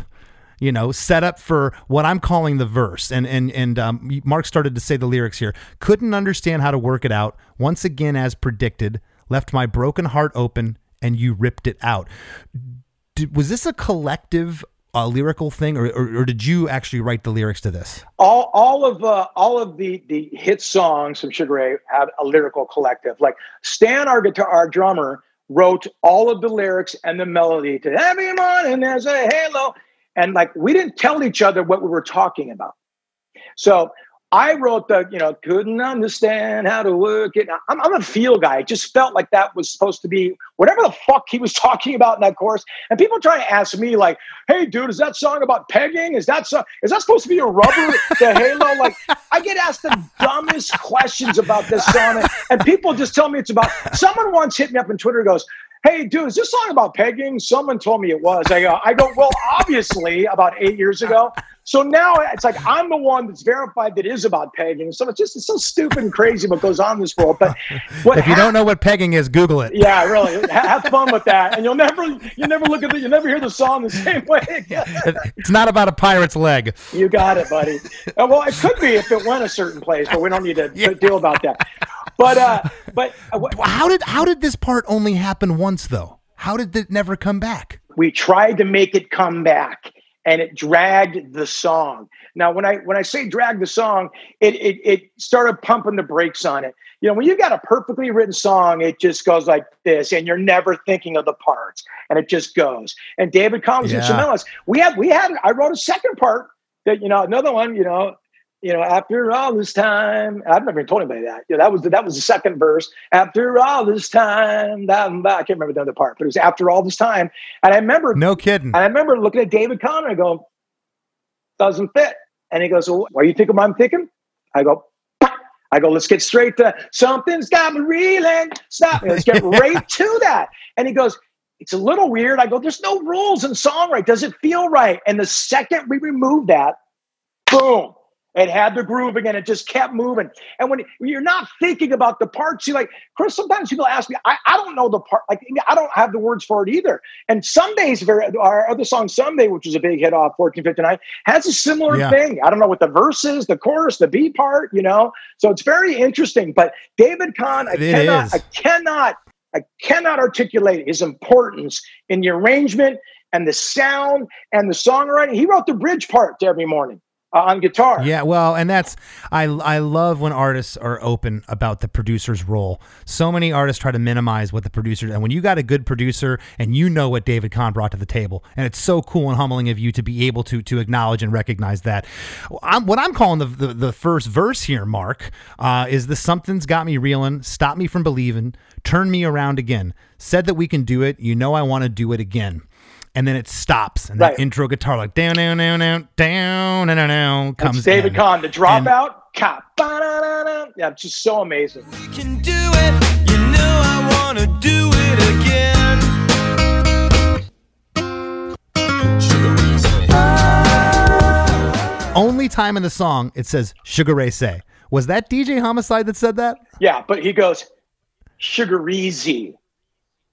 you 0.60 0.72
know, 0.72 0.92
set 0.92 1.24
up 1.24 1.40
for 1.40 1.74
what 1.88 2.06
I'm 2.06 2.20
calling 2.20 2.58
the 2.58 2.66
verse. 2.66 3.12
And 3.12 3.28
and 3.28 3.52
and 3.52 3.78
um, 3.78 4.22
Mark 4.24 4.46
started 4.46 4.74
to 4.76 4.82
say 4.82 4.98
the 4.98 5.06
lyrics 5.06 5.40
here. 5.40 5.54
Couldn't 5.80 6.14
understand 6.14 6.62
how 6.62 6.72
to 6.72 6.80
work 6.80 7.06
it 7.06 7.12
out. 7.12 7.38
Once 7.58 7.86
again, 7.86 8.16
as 8.16 8.36
predicted, 8.36 9.00
left 9.30 9.54
my 9.54 9.66
broken 9.66 10.06
heart 10.06 10.32
open, 10.34 10.78
and 11.02 11.16
you 11.16 11.34
ripped 11.34 11.68
it 11.68 11.78
out. 11.82 12.08
Did, 13.16 13.36
was 13.36 13.50
this 13.50 13.66
a 13.66 13.74
collective 13.74 14.66
a 15.04 15.08
lyrical 15.08 15.52
thing, 15.52 15.78
or, 15.78 15.88
or, 15.88 16.18
or, 16.18 16.26
did 16.26 16.46
you 16.46 16.68
actually 16.70 17.02
write 17.02 17.24
the 17.24 17.30
lyrics 17.32 17.62
to 17.62 17.72
this? 17.72 18.04
All, 18.18 18.50
all 18.54 18.86
of 18.86 19.04
uh, 19.04 19.28
all 19.36 19.60
of 19.60 19.78
the 19.78 20.04
the 20.08 20.30
hit 20.34 20.62
songs 20.62 21.22
from 21.22 21.32
Sugar 21.32 21.54
Ray 21.54 21.78
have 21.90 22.10
a 22.20 22.26
lyrical 22.26 22.66
collective. 22.66 23.16
Like 23.20 23.36
Stan, 23.62 24.08
our 24.08 24.22
guitar, 24.22 24.48
our 24.48 24.68
drummer, 24.68 25.24
wrote 25.50 25.88
all 26.02 26.30
of 26.30 26.42
the 26.42 26.50
lyrics 26.50 26.96
and 27.04 27.20
the 27.20 27.26
melody 27.26 27.80
to 27.80 27.92
"Every 27.92 28.34
Morning 28.34 28.80
There's 28.80 29.06
a 29.06 29.28
Halo," 29.28 29.74
and 30.16 30.34
like 30.34 30.56
we 30.56 30.74
didn't 30.74 30.98
tell 30.98 31.24
each 31.24 31.42
other 31.42 31.64
what 31.64 31.82
we 31.82 31.90
were 31.90 32.02
talking 32.02 32.52
about. 32.52 32.76
So 33.56 33.92
I 34.32 34.56
wrote 34.56 34.88
the, 34.88 35.08
you 35.10 35.20
know, 35.20 35.34
couldn't 35.34 35.80
understand 35.80 36.68
how 36.68 36.84
to 36.84 36.96
work 36.96 37.38
it. 37.38 37.48
I'm, 37.70 37.82
I'm 37.82 37.94
a 37.94 38.02
feel 38.02 38.38
guy. 38.38 38.60
It 38.60 38.68
just 38.68 38.92
felt 38.92 39.14
like 39.14 39.30
that 39.32 39.56
was 39.56 39.72
supposed 39.72 40.02
to 40.02 40.08
be 40.08 40.36
whatever 40.58 40.82
the 40.82 40.94
fuck 41.06 41.26
he 41.30 41.40
was 41.40 41.54
talking 41.68 41.96
about 41.96 42.18
in 42.18 42.22
that 42.22 42.36
course. 42.36 42.64
And 42.90 43.00
people 43.00 43.20
try 43.20 43.38
to 43.38 43.52
ask 43.52 43.78
me, 43.78 43.96
like, 43.96 44.18
hey, 44.48 44.66
dude, 44.66 44.90
is 44.90 44.98
that 44.98 45.16
song 45.16 45.42
about 45.42 45.70
pegging? 45.70 46.16
Is 46.16 46.26
that 46.26 46.46
so? 46.46 46.64
Is 46.84 46.92
that 46.92 47.02
supposed 47.02 47.24
to 47.24 47.30
be 47.30 47.40
a 47.40 47.46
rubber, 47.46 47.94
the 48.20 48.34
halo? 48.38 48.76
Like, 48.80 48.96
I 49.32 49.40
get 49.40 49.58
asked 49.58 49.84
the 49.84 50.04
dumbest 50.20 50.78
questions 50.80 51.38
about 51.38 51.68
this 51.68 51.86
song. 51.86 52.18
And, 52.18 52.28
and 52.52 52.62
people 52.62 52.94
just 52.94 53.16
tell 53.16 53.30
me 53.30 53.40
it's 53.40 53.50
about, 53.50 53.70
someone 53.96 54.32
once 54.32 54.58
hit 54.58 54.72
me 54.72 54.80
up 54.80 54.90
on 54.90 54.98
Twitter 54.98 55.24
goes, 55.24 55.46
hey, 55.84 56.06
dude, 56.06 56.28
is 56.28 56.36
this 56.36 56.52
song 56.52 56.70
about 56.70 56.94
pegging? 56.96 57.40
Someone 57.40 57.80
told 57.80 58.02
me 58.02 58.12
it 58.12 58.22
was. 58.22 58.46
I 58.52 58.62
go, 58.62 58.80
I 58.84 58.94
go, 58.94 59.12
well, 59.16 59.30
obviously, 59.60 60.26
about 60.26 60.54
eight 60.60 60.78
years 60.78 61.02
ago. 61.02 61.32
So 61.68 61.84
now 61.84 62.16
it's 62.16 62.46
like 62.46 62.56
I'm 62.66 62.90
the 62.90 62.96
one 62.96 63.28
that's 63.28 63.42
verified 63.42 63.94
that 63.98 64.06
is 64.06 64.24
about 64.24 64.54
pegging. 64.54 64.94
So 64.94 65.10
it's 65.10 65.18
just 65.18 65.36
it's 65.36 65.48
so 65.48 65.58
stupid 65.58 65.98
and 65.98 66.14
crazy 66.14 66.48
what 66.48 66.62
goes 66.62 66.80
on 66.80 66.96
in 66.96 67.02
this 67.02 67.18
world. 67.18 67.36
But 67.42 67.58
what 68.04 68.18
if 68.18 68.26
you 68.26 68.36
don't 68.36 68.54
know 68.54 68.64
what 68.64 68.80
pegging 68.80 69.12
is, 69.12 69.28
Google 69.28 69.62
it. 69.62 69.76
Yeah, 69.76 70.06
really, 70.06 70.47
have 70.50 70.84
fun 70.86 71.12
with 71.12 71.24
that, 71.26 71.56
and 71.56 71.64
you'll 71.64 71.76
never 71.76 72.04
you 72.04 72.48
never 72.48 72.66
look 72.66 72.84
at 72.84 72.92
the 72.92 73.00
you 73.00 73.08
never 73.08 73.28
hear 73.28 73.40
the 73.40 73.50
song 73.50 73.84
the 73.84 73.90
same 73.90 74.26
way. 74.26 74.42
it's 75.38 75.50
not 75.50 75.68
about 75.68 75.88
a 75.88 75.92
pirate's 75.92 76.36
leg. 76.36 76.76
You 76.94 77.10
got 77.10 77.38
it, 77.38 77.50
buddy. 77.50 77.80
Uh, 78.18 78.28
well, 78.30 78.44
it 78.44 78.54
could 78.56 78.80
be 78.80 78.96
if 78.96 79.12
it 79.12 79.26
went 79.26 79.44
a 79.44 79.50
certain 79.50 79.82
place, 79.82 80.08
but 80.10 80.22
we 80.22 80.30
don't 80.30 80.44
need 80.44 80.58
to 80.58 80.72
yeah. 80.76 80.94
deal 80.94 81.18
about 81.18 81.42
that. 81.44 81.68
But 82.18 82.38
uh, 82.38 82.64
but 82.94 83.16
uh, 83.32 83.40
how 83.64 83.88
did 83.88 84.02
how 84.04 84.26
did 84.26 84.42
this 84.42 84.56
part 84.56 84.86
only 84.88 85.14
happen 85.14 85.58
once 85.58 85.88
though? 85.88 86.20
How 86.36 86.58
did 86.58 86.76
it 86.76 86.90
never 86.90 87.16
come 87.16 87.40
back? 87.40 87.80
We 87.96 88.12
tried 88.12 88.58
to 88.58 88.66
make 88.66 88.96
it 88.96 89.10
come 89.10 89.44
back 89.44 89.92
and 90.26 90.42
it 90.42 90.54
dragged 90.54 91.34
the 91.34 91.48
song. 91.48 92.10
Now, 92.38 92.52
when 92.52 92.66
I 92.66 92.78
when 92.78 92.96
I 92.96 93.02
say 93.02 93.28
drag 93.28 93.60
the 93.60 93.66
song, 93.66 94.10
it, 94.40 94.56
it 94.56 94.80
it 94.84 95.12
started 95.18 95.62
pumping 95.62 95.96
the 95.96 96.04
brakes 96.04 96.46
on 96.46 96.64
it. 96.64 96.76
You 97.02 97.08
know, 97.08 97.14
when 97.14 97.26
you've 97.26 97.40
got 97.40 97.52
a 97.52 97.58
perfectly 97.60 98.12
written 98.12 98.34
song, 98.34 98.82
it 98.82 99.00
just 99.00 99.26
goes 99.26 99.48
like 99.48 99.66
this, 99.84 100.14
and 100.14 100.28
you're 100.28 100.38
never 100.38 100.76
thinking 100.86 101.18
of 101.18 101.26
the 101.26 101.34
parts, 101.34 101.84
and 102.10 102.18
it 102.20 102.30
just 102.30 102.56
goes. 102.56 102.96
And 103.18 103.32
David 103.32 103.64
Collins 103.64 103.92
yeah. 103.92 104.06
and 104.06 104.20
Chamelis, 104.20 104.46
we 104.68 104.80
had 104.80 104.98
we 104.98 105.10
had 105.10 105.32
I 105.44 105.52
wrote 105.52 105.72
a 105.74 105.78
second 105.78 106.16
part 106.18 106.50
that 106.86 107.02
you 107.02 107.10
know 107.10 107.24
another 107.24 107.52
one, 107.52 107.76
you 107.76 107.84
know, 107.84 108.16
you 108.62 108.74
know, 108.74 108.82
after 108.82 109.32
all 109.32 109.54
this 109.54 109.74
time, 109.74 110.42
I've 110.50 110.66
never 110.66 110.84
told 110.84 111.02
anybody 111.02 111.26
that. 111.26 111.44
You 111.48 111.58
know, 111.58 111.64
that 111.64 111.72
was 111.72 111.82
the, 111.84 111.90
that 111.90 112.04
was 112.04 112.16
the 112.16 112.22
second 112.22 112.58
verse. 112.58 112.90
After 113.12 113.60
all 113.60 113.86
this 113.86 114.10
time, 114.10 114.88
that, 114.88 115.12
I 115.12 115.44
can't 115.44 115.60
remember 115.60 115.74
the 115.74 115.82
other 115.82 115.94
part, 115.94 116.18
but 116.18 116.26
it 116.26 116.28
was 116.28 116.38
after 116.38 116.70
all 116.70 116.82
this 116.82 116.96
time. 116.96 117.30
And 117.62 117.74
I 117.74 117.78
remember, 117.78 118.16
no 118.16 118.36
kidding. 118.36 118.68
And 118.68 118.78
I 118.78 118.86
remember 118.86 119.20
looking 119.20 119.42
at 119.42 119.52
David 119.52 119.80
Connor 119.80 120.10
and 120.10 120.18
go, 120.18 120.48
doesn't 121.60 121.90
fit. 121.96 122.16
And 122.52 122.64
he 122.64 122.70
goes, 122.70 122.90
well, 122.90 123.08
what 123.12 123.24
do 123.24 123.28
you 123.28 123.34
think 123.34 123.50
I'm 123.58 123.74
thinking? 123.74 124.10
I 124.56 124.64
go, 124.64 124.86
I 125.72 125.80
go, 125.80 125.90
let's 125.90 126.08
get 126.08 126.22
straight 126.22 126.58
to 126.58 126.74
something's 126.92 127.50
got 127.50 127.74
me 127.74 127.82
reeling. 127.82 128.52
Stop. 128.70 129.04
Let's 129.04 129.24
get 129.24 129.44
right 129.44 129.88
to 129.88 130.20
that. 130.22 130.50
And 130.78 130.88
he 130.88 130.94
goes, 130.94 131.18
it's 131.60 131.74
a 131.74 131.78
little 131.78 132.10
weird. 132.10 132.40
I 132.40 132.48
go, 132.48 132.60
there's 132.60 132.82
no 132.82 133.00
rules 133.02 133.44
in 133.44 133.52
songwriting. 133.52 134.06
Does 134.06 134.24
it 134.24 134.34
feel 134.42 134.70
right? 134.70 135.00
And 135.08 135.20
the 135.20 135.26
second 135.26 135.88
we 135.90 135.98
remove 135.98 136.48
that, 136.48 136.76
boom, 137.52 137.94
It 138.38 138.52
had 138.52 138.76
the 138.76 138.84
groove 138.84 139.16
again. 139.16 139.36
It 139.36 139.48
just 139.48 139.68
kept 139.68 139.96
moving. 139.96 140.30
And 140.60 140.70
when, 140.70 140.82
you're 141.00 141.22
not 141.22 141.48
thinking 141.60 141.92
about 141.92 142.20
the 142.20 142.28
parts, 142.28 142.68
you 142.68 142.76
like, 142.76 142.90
Chris, 143.16 143.36
sometimes 143.36 143.70
people 143.70 143.88
ask 143.88 144.12
me, 144.12 144.16
I, 144.26 144.38
I 144.46 144.58
don't 144.58 144.76
know 144.76 144.90
the 144.90 145.00
part. 145.00 145.24
Like, 145.28 145.42
I 145.68 145.74
don't 145.74 145.92
have 145.94 146.12
the 146.12 146.20
words 146.20 146.46
for 146.46 146.62
it 146.62 146.74
either. 146.74 147.02
And 147.28 147.44
Someday's 147.44 148.04
very, 148.04 148.28
our 148.38 148.70
other 148.70 148.84
song, 148.84 149.08
Sunday, 149.08 149.48
which 149.48 149.66
was 149.66 149.74
a 149.74 149.80
big 149.80 150.00
hit 150.00 150.14
off 150.14 150.34
1459, 150.38 151.00
has 151.26 151.48
a 151.48 151.52
similar 151.52 151.98
Yeah. 151.98 152.12
thing. 152.12 152.40
I 152.44 152.52
don't 152.52 152.60
know 152.60 152.68
what 152.68 152.80
the 152.80 152.88
verse 152.88 153.26
is, 153.26 153.48
the 153.48 153.58
chorus, 153.58 153.98
the 153.98 154.08
B 154.08 154.30
part, 154.30 154.70
you 154.72 154.84
know? 154.84 155.12
So 155.38 155.50
it's 155.50 155.64
very 155.64 155.96
interesting. 155.96 156.54
But 156.54 156.74
David 156.96 157.34
Kahne, 157.36 157.68
I 157.68 157.74
It 157.74 157.80
cannot, 157.80 158.26
is. 158.28 158.34
I 158.36 158.40
cannot, 158.56 159.16
I 159.56 159.62
cannot 159.82 160.20
articulate 160.20 160.88
his 160.88 161.02
importance 161.02 161.82
in 162.08 162.22
the 162.22 162.30
arrangement 162.30 163.00
and 163.34 163.48
the 163.48 163.54
sound 163.54 164.28
and 164.52 164.70
the 164.70 164.76
songwriting. 164.76 165.34
He 165.34 165.48
wrote 165.48 165.66
the 165.66 165.74
bridge 165.74 166.08
part 166.08 166.40
to 166.40 166.46
every 166.46 166.66
morning 166.66 167.02
on 167.34 167.60
guitar. 167.60 168.02
Yeah, 168.04 168.22
well, 168.22 168.56
and 168.56 168.70
that's 168.70 168.96
I 169.32 169.44
I 169.44 169.80
love 169.80 170.22
when 170.22 170.32
artists 170.32 170.78
are 170.78 171.02
open 171.02 171.44
about 171.48 171.82
the 171.82 171.88
producer's 171.88 172.44
role. 172.44 172.82
So 173.06 173.32
many 173.32 173.52
artists 173.52 173.82
try 173.82 173.92
to 173.92 174.00
minimize 174.00 174.54
what 174.54 174.64
the 174.64 174.70
producer 174.70 175.12
and 175.12 175.22
when 175.22 175.32
you 175.32 175.42
got 175.42 175.58
a 175.58 175.64
good 175.64 175.86
producer 175.86 176.40
and 176.58 176.76
you 176.76 176.90
know 176.90 177.10
what 177.10 177.26
David 177.26 177.52
Kahne 177.52 177.74
brought 177.74 177.92
to 177.92 177.98
the 177.98 178.06
table, 178.06 178.44
and 178.56 178.66
it's 178.66 178.80
so 178.80 179.02
cool 179.02 179.30
and 179.30 179.38
humbling 179.38 179.70
of 179.70 179.78
you 179.78 179.92
to 179.92 180.02
be 180.02 180.26
able 180.28 180.44
to 180.44 180.62
to 180.62 180.80
acknowledge 180.80 181.22
and 181.22 181.32
recognize 181.32 181.82
that. 181.82 182.06
I'm, 182.64 182.86
what 182.86 183.00
I'm 183.00 183.14
calling 183.14 183.40
the, 183.40 183.46
the 183.46 183.74
the 183.74 183.94
first 183.94 184.28
verse 184.28 184.64
here, 184.64 184.86
Mark, 184.86 185.32
uh, 185.60 185.88
is 185.90 186.08
the 186.08 186.16
something's 186.16 186.66
got 186.66 186.86
me 186.86 186.98
reeling, 186.98 187.42
stop 187.44 187.78
me 187.78 187.88
from 187.88 188.04
believing, 188.04 188.56
turn 188.84 189.12
me 189.12 189.24
around 189.24 189.60
again. 189.60 189.94
Said 190.20 190.48
that 190.48 190.56
we 190.56 190.68
can 190.68 190.84
do 190.84 191.04
it. 191.04 191.20
You 191.20 191.36
know 191.36 191.54
I 191.54 191.62
want 191.62 191.84
to 191.84 191.90
do 191.90 192.12
it 192.12 192.20
again. 192.20 192.64
And 193.18 193.28
then 193.28 193.36
it 193.36 193.48
stops, 193.48 194.12
and 194.12 194.22
that 194.22 194.34
Right. 194.34 194.40
intro 194.40 194.68
guitar 194.68 194.96
like 194.96 195.16
down, 195.16 195.34
down, 195.38 195.58
down, 195.58 195.80
down, 195.80 196.08
down, 196.18 196.86
down, 196.86 196.98
down, 196.98 197.10
down 197.10 197.56
comes 197.56 197.78
That's 197.78 197.86
David 197.86 198.14
in. 198.14 198.20
Kahne, 198.20 198.42
the 198.44 198.48
dropout. 198.48 199.16
Ka- 199.36 199.62
Yeah, 200.78 200.90
it's 200.90 201.02
just 201.02 201.24
so 201.24 201.42
amazing. 201.42 201.84
You 202.00 202.10
can 202.10 202.38
do 202.44 202.52
it. 202.54 203.30
You 203.32 203.38
know 203.40 203.82
I 203.84 204.24
wanna 204.24 204.46
do 204.60 204.92
it 204.94 205.20
again. 205.36 205.98
only 212.16 212.48
time 212.50 212.78
in 212.78 212.84
the 212.84 212.90
song 212.90 213.32
it 213.36 213.46
says 213.46 213.74
Sugar 213.84 214.16
Ray 214.16 214.30
Say. 214.32 214.62
Was 214.92 215.08
that 215.08 215.30
DJ 215.30 215.60
Homicide 215.60 216.06
that 216.08 216.16
said 216.16 216.36
that? 216.38 216.58
Yeah, 216.80 217.04
but 217.08 217.24
he 217.24 217.32
goes, 217.34 217.66
Sugar 218.38 218.88
Easy. 218.90 219.56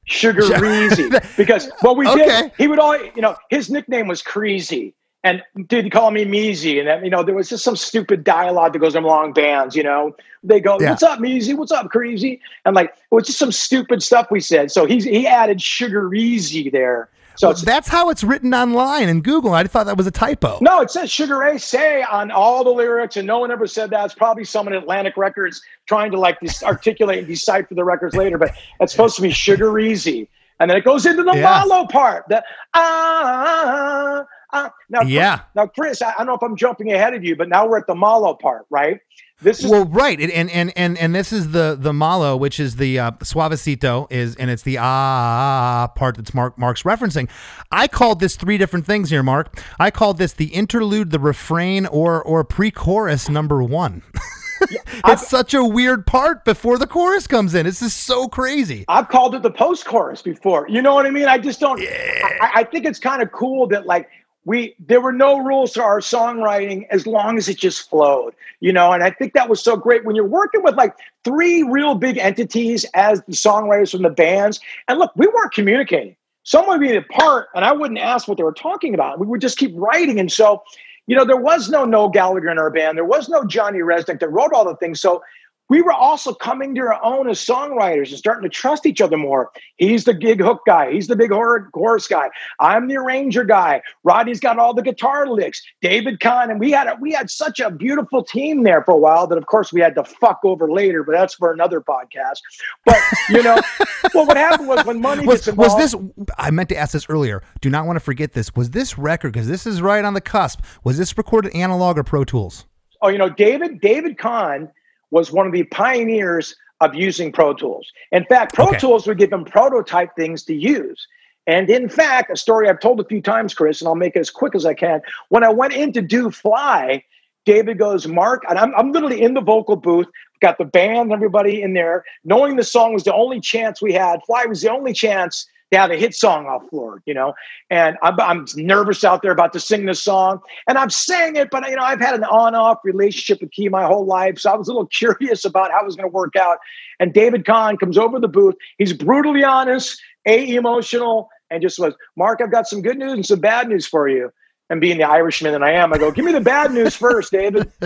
Sugar 0.07 0.65
Easy. 0.65 1.11
Because 1.37 1.71
what 1.81 1.97
we 1.97 2.07
Okay. 2.07 2.43
did, 2.43 2.53
he 2.59 2.69
would 2.69 2.79
always, 2.79 3.11
you 3.17 3.23
know, 3.23 3.37
his 3.51 3.71
nickname 3.71 4.07
was 4.07 4.23
Creasy. 4.23 4.95
And 5.25 5.43
dude, 5.69 5.85
he 5.85 5.91
called 5.91 6.13
me 6.13 6.25
Measy. 6.27 6.79
And, 6.87 7.05
you 7.05 7.11
know, 7.11 7.23
there 7.23 7.35
was 7.35 7.49
just 7.49 7.65
some 7.65 7.77
stupid 7.77 8.23
dialogue 8.25 8.75
that 8.75 8.79
goes 8.79 8.95
along 8.95 9.33
bands, 9.33 9.75
you 9.75 9.83
know. 9.83 10.15
They 10.43 10.61
go, 10.61 10.79
Yeah. 10.79 10.91
What's 10.91 11.03
up, 11.03 11.19
Measy? 11.19 11.57
What's 11.57 11.73
up, 11.73 11.89
Creasy? 11.91 12.41
And 12.67 12.77
like, 12.77 12.91
it 12.91 13.15
was 13.15 13.27
just 13.27 13.39
some 13.39 13.51
stupid 13.51 14.03
stuff 14.03 14.31
we 14.31 14.41
said. 14.41 14.71
So 14.71 14.85
he's, 14.85 15.05
he 15.05 15.27
added 15.27 15.63
Sugar 15.63 16.13
Easy 16.15 16.69
there. 16.69 17.09
So 17.37 17.51
it's, 17.51 17.63
That's 17.63 17.89
how 17.89 18.11
it's 18.11 18.23
written 18.23 18.55
online 18.55 19.09
in 19.09 19.21
Google. 19.21 19.55
I 19.55 19.65
thought 19.65 19.87
that 19.87 19.97
was 19.97 20.07
a 20.07 20.11
typo. 20.11 20.59
No, 20.61 20.81
it 20.81 20.91
says 20.91 21.11
Sugar 21.11 21.39
Ray 21.39 21.59
Say 21.59 22.03
on 22.03 22.31
all 22.31 22.63
the 22.63 22.71
lyrics, 22.71 23.17
and 23.17 23.27
no 23.27 23.41
one 23.41 23.51
ever 23.51 23.67
said 23.67 23.91
that. 23.91 24.05
It's 24.05 24.15
probably 24.15 24.45
someone 24.45 24.75
at 24.75 24.83
Atlantic 24.83 25.17
Records 25.17 25.61
trying 25.87 26.11
to 26.13 26.19
like 26.19 26.39
dis- 26.41 26.63
articulate 26.63 27.19
and 27.19 27.27
decipher 27.27 27.75
the 27.75 27.85
records 27.85 28.15
later, 28.15 28.39
but 28.39 28.53
it's 28.81 28.93
supposed 28.93 29.17
to 29.17 29.23
be 29.23 29.31
Sugar 29.31 29.79
Easy. 29.79 30.29
And 30.61 30.71
then 30.71 30.77
it 30.77 30.85
goes 30.85 31.05
into 31.05 31.25
the 31.25 31.33
Yeah. 31.35 31.65
Malo 31.65 31.87
part. 31.87 32.25
The 32.29 32.43
ah, 32.75 34.25
ah. 34.53 34.73
Now, 34.89 35.03
Yeah. 35.03 35.41
Now, 35.57 35.67
Chris, 35.67 36.01
I, 36.03 36.11
I 36.11 36.15
don't 36.19 36.27
know 36.29 36.35
if 36.35 36.43
I'm 36.43 36.57
jumping 36.57 36.93
ahead 36.93 37.15
of 37.15 37.25
you, 37.25 37.35
but 37.35 37.49
now 37.49 37.67
we're 37.67 37.79
at 37.79 37.87
the 37.89 37.95
Malo 37.95 38.35
part, 38.35 38.67
right? 38.71 39.01
This 39.45 39.63
is 39.63 39.71
Well, 39.71 39.85
right, 39.85 40.19
It- 40.19 40.31
and 40.33 40.51
and 40.51 40.73
and 40.77 40.99
and 40.99 41.15
this 41.15 41.33
is 41.33 41.53
the 41.53 41.77
the 41.79 41.93
malo, 41.93 42.37
which 42.37 42.59
is 42.59 42.77
the 42.77 42.99
uh, 42.99 43.11
suavecito, 43.23 44.11
is 44.11 44.35
and 44.37 44.51
it's 44.51 44.63
the 44.63 44.79
ah 44.81 45.93
part 45.95 46.17
that's 46.17 46.35
Mark 46.35 46.59
Mark's 46.59 46.83
referencing. 46.83 47.29
I 47.71 47.87
called 47.87 48.21
this 48.21 48.37
three 48.37 48.59
different 48.59 48.87
things 48.87 49.11
here, 49.11 49.23
Mark. 49.23 49.61
I 49.79 49.91
called 49.91 50.19
this 50.19 50.33
the 50.33 50.47
interlude, 50.47 51.11
the 51.11 51.19
refrain, 51.21 51.87
or 51.87 52.23
or 52.23 52.43
pre-chorus 52.45 53.29
number 53.29 53.63
one. 53.63 54.03
it's 55.07 55.29
such 55.29 55.53
a 55.53 55.63
weird 55.65 56.07
part 56.07 56.45
before 56.45 56.79
the 56.79 56.87
chorus 56.87 57.27
comes 57.27 57.55
in. 57.55 57.67
This 57.67 57.83
is 57.83 57.93
so 57.93 58.29
crazy. 58.29 58.85
I've 58.89 59.09
called 59.09 59.35
it 59.35 59.43
the 59.43 59.51
post 59.51 59.85
chorus 59.85 60.23
before. 60.23 60.67
You 60.69 60.81
know 60.81 60.95
what 60.95 61.05
I 61.07 61.11
mean? 61.11 61.27
I 61.27 61.39
just 61.39 61.61
don't. 61.61 61.81
I, 61.81 62.51
I 62.57 62.65
think 62.65 62.87
it's 62.87 62.99
kind 62.99 63.21
of 63.23 63.31
cool 63.33 63.67
that 63.69 63.85
like 63.87 64.09
we 64.45 64.75
there 64.79 65.01
were 65.01 65.13
no 65.13 65.39
rules 65.39 65.73
to 65.73 65.83
our 65.83 66.01
songwriting 66.01 66.87
as 66.91 67.07
long 67.07 67.39
as 67.39 67.49
it 67.49 67.59
just 67.59 67.89
flowed. 67.89 68.35
You 68.61 68.73
know, 68.73 68.93
and 68.93 69.03
I 69.03 69.11
think 69.11 69.33
that 69.35 69.49
was 69.49 69.63
so 69.63 69.77
great 69.77 70.05
when 70.05 70.17
you're 70.17 70.27
working 70.27 70.63
with 70.63 70.75
like 70.75 70.95
three 71.25 71.63
real 71.63 71.95
big 71.95 72.19
entities 72.19 72.85
as 72.95 73.23
the 73.23 73.33
songwriters 73.33 73.93
from 73.93 74.03
the 74.03 74.11
bands. 74.11 74.61
And 74.89 74.99
look, 74.99 75.13
we 75.17 75.27
weren't 75.27 75.53
communicating. 75.53 76.17
Someone 76.43 76.79
would 76.79 76.87
be 76.87 76.97
apart, 76.97 77.49
and 77.55 77.65
I 77.65 77.73
wouldn't 77.73 78.01
ask 78.01 78.29
what 78.29 78.37
they 78.37 78.45
were 78.45 78.53
talking 78.53 78.93
about. 78.93 79.19
We 79.19 79.27
would 79.27 79.41
just 79.41 79.59
keep 79.59 79.73
writing, 79.75 80.19
and 80.21 80.31
so. 80.31 80.63
You 81.07 81.15
know, 81.15 81.27
there 81.27 81.37
was 81.37 81.69
no 81.69 81.85
Noel 81.85 82.09
Gallagher 82.09 82.49
in 82.49 82.59
our 82.59 82.71
band. 82.71 82.97
There 82.97 83.05
was 83.05 83.29
no 83.29 83.45
Johnny 83.45 83.81
Rzeznik 83.81 84.21
that 84.21 84.29
wrote 84.31 84.55
all 84.55 84.65
the 84.65 84.75
things. 84.77 85.03
So 85.03 85.23
we 85.69 85.83
were 85.83 85.93
also 85.93 86.35
coming 86.35 86.75
to 86.75 86.81
our 86.83 87.03
own 87.03 87.29
as 87.29 87.45
songwriters 87.45 88.11
and 88.11 88.19
starting 88.19 88.43
to 88.43 88.55
trust 88.55 88.87
each 88.87 89.01
other 89.01 89.17
more. 89.17 89.51
He's 89.77 90.05
the 90.05 90.15
gig 90.15 90.41
hook 90.41 90.61
guy. 90.67 90.93
He's 90.93 91.07
the 91.07 91.17
big 91.17 91.33
hor- 91.33 91.71
chorus 91.71 92.07
guy. 92.07 92.31
I'm 92.61 92.89
the 92.89 92.97
arranger 92.97 93.45
guy. 93.45 93.83
Rodney's 94.05 94.41
got 94.41 94.59
all 94.59 94.75
the 94.75 94.83
guitar 94.83 95.27
licks. 95.27 95.63
David 95.81 96.21
Kahne, 96.21 96.51
and 96.51 96.61
we 96.61 96.71
had 96.71 96.87
a, 96.87 96.97
we 97.01 97.13
had 97.13 97.31
such 97.31 97.61
a 97.61 97.71
beautiful 97.71 98.23
team 98.23 98.63
there 98.63 98.83
for 98.85 98.93
a 98.93 98.99
while 98.99 99.27
that 99.27 99.39
of 99.39 99.47
course 99.47 99.73
we 99.73 99.81
had 99.81 99.95
to 99.95 100.05
fuck 100.05 100.41
over 100.45 100.71
later, 100.71 101.03
but 101.03 101.13
that's 101.13 101.35
for 101.35 101.53
another 101.53 101.81
podcast. 101.81 102.41
But 102.85 102.99
you 103.31 103.43
know, 103.43 103.61
well, 104.15 104.27
what 104.27 104.37
happened 104.37 104.69
was 104.69 104.85
when 104.85 105.01
money 105.01 105.27
Was, 105.27 105.47
gets 105.47 105.57
was 105.57 105.77
this? 105.77 105.95
I 106.39 106.51
meant 106.51 106.69
to 106.71 106.77
ask 106.77 106.93
this 106.93 107.07
earlier. 107.09 107.43
Do 107.61 107.71
not 107.71 107.87
want 107.87 107.97
to 107.97 108.01
forget 108.01 108.33
this. 108.33 108.55
Was 108.55 108.71
this 108.71 108.99
record 108.99 109.33
because 109.33 109.49
this 109.49 109.67
is 109.67 109.81
right 109.81 110.05
on 110.05 110.15
the 110.15 110.21
cusp? 110.21 110.61
Was 110.85 110.99
this 110.99 111.17
recorded 111.17 111.55
analog 111.55 111.99
or 111.99 112.05
Pro 112.05 112.25
Tools? 112.25 112.67
oh, 113.05 113.09
you 113.09 113.19
know, 113.19 113.29
David 113.29 113.81
David 113.81 114.17
Kahne 114.17 114.71
was 115.15 115.31
one 115.31 115.47
of 115.47 115.53
the 115.53 115.63
pioneers 115.63 116.57
of 116.81 116.97
using 116.97 117.31
Pro 117.31 117.55
Tools. 117.55 117.91
In 118.11 118.25
fact, 118.25 118.53
Pro 118.53 118.71
Okay. 118.71 118.79
Tools 118.79 119.07
would 119.07 119.17
give 119.17 119.31
prototype 119.47 120.11
things 120.17 120.43
to 120.45 120.55
use. 120.55 121.07
And 121.47 121.71
in 121.71 121.89
fact, 121.89 122.33
a 122.33 122.37
story 122.37 122.69
I've 122.69 122.81
told 122.81 122.99
a 122.99 123.05
few 123.05 123.23
times, 123.23 123.55
Chris, 123.55 123.81
and 123.81 123.87
I'll 123.87 123.95
make 123.95 124.17
it 124.17 124.19
as 124.19 124.31
quick 124.31 124.57
as 124.57 124.67
I 124.67 124.75
can. 124.75 125.03
When 125.29 125.45
I 125.45 125.51
went 125.51 125.73
in 125.75 125.93
to 125.93 126.03
do 126.03 126.33
Fly, 126.33 127.05
David 127.45 127.79
goes, 127.79 128.09
Mark, 128.09 128.43
and 128.49 128.59
I'm, 128.59 128.75
I'm 128.75 128.91
literally 128.91 129.23
in 129.23 129.35
the 129.35 129.41
vocal 129.41 129.77
booth, 129.77 130.09
got 130.41 130.59
the 130.59 130.65
band, 130.65 131.13
everybody 131.13 131.63
in 131.63 131.75
there, 131.75 132.05
knowing 132.25 132.57
the 132.57 132.65
song 132.65 132.93
was 132.93 133.05
the 133.05 133.15
only 133.15 133.41
chance 133.41 133.81
we 133.81 133.93
had. 133.93 134.21
Fly 134.27 134.47
was 134.47 134.63
the 134.63 134.71
only 134.73 134.93
chance 134.93 135.47
to 135.73 135.79
have 135.79 135.91
a 135.91 135.97
hit 135.97 136.15
song 136.15 136.47
off 136.47 136.63
Floored, 136.71 137.03
you 137.07 137.15
know. 137.15 137.35
And 137.71 137.97
I'm, 138.03 138.19
I'm 138.21 138.47
nervous 138.57 139.05
out 139.05 139.23
there 139.23 139.33
about 139.33 139.53
to 139.55 139.61
sing 139.61 139.87
this 139.87 140.03
song, 140.03 140.41
and 140.69 140.79
I'm 140.79 140.91
saying 140.91 141.37
it, 141.37 141.49
but 141.51 141.69
you 141.69 141.77
know, 141.77 141.83
I've 141.83 142.01
had 142.01 142.15
an 142.15 142.25
on-off 142.25 142.79
relationship 142.85 143.41
with 143.41 143.51
Key 143.51 143.69
my 143.69 143.85
whole 143.85 144.07
life, 144.07 144.39
so 144.39 144.51
I 144.51 144.57
was 144.57 144.69
a 144.69 144.73
little 144.73 144.87
curious 144.93 145.45
about 145.45 145.71
how 145.71 145.81
it 145.81 145.87
was 145.87 145.97
going 145.97 146.09
to 146.09 146.15
work 146.15 146.37
out. 146.37 146.59
And 147.01 147.13
David 147.13 147.45
Kahne 147.45 147.79
comes 147.79 147.99
over 147.99 148.21
the 148.21 148.29
booth. 148.29 148.55
He's 148.79 148.93
brutally 148.93 149.45
honest, 149.45 150.01
a 150.27 150.55
emotional, 150.55 151.29
and 151.51 151.63
just 151.63 151.79
was, 151.79 151.95
Mark, 152.17 152.41
I've 152.41 152.53
got 152.53 152.67
some 152.67 152.83
good 152.83 152.99
news 152.99 153.13
and 153.13 153.27
some 153.27 153.41
bad 153.41 153.69
news 153.69 153.87
for 153.87 154.09
you. 154.09 154.31
And 154.71 154.81
being 154.81 154.97
the 154.97 155.05
Irishman 155.05 155.53
that 155.53 155.63
I 155.63 155.73
am, 155.73 155.93
I 155.93 155.99
go, 155.99 156.11
give 156.11 156.25
me 156.25 156.33
the 156.33 156.41
bad 156.41 156.73
news 156.73 156.97
first, 156.97 157.33
David. 157.33 157.71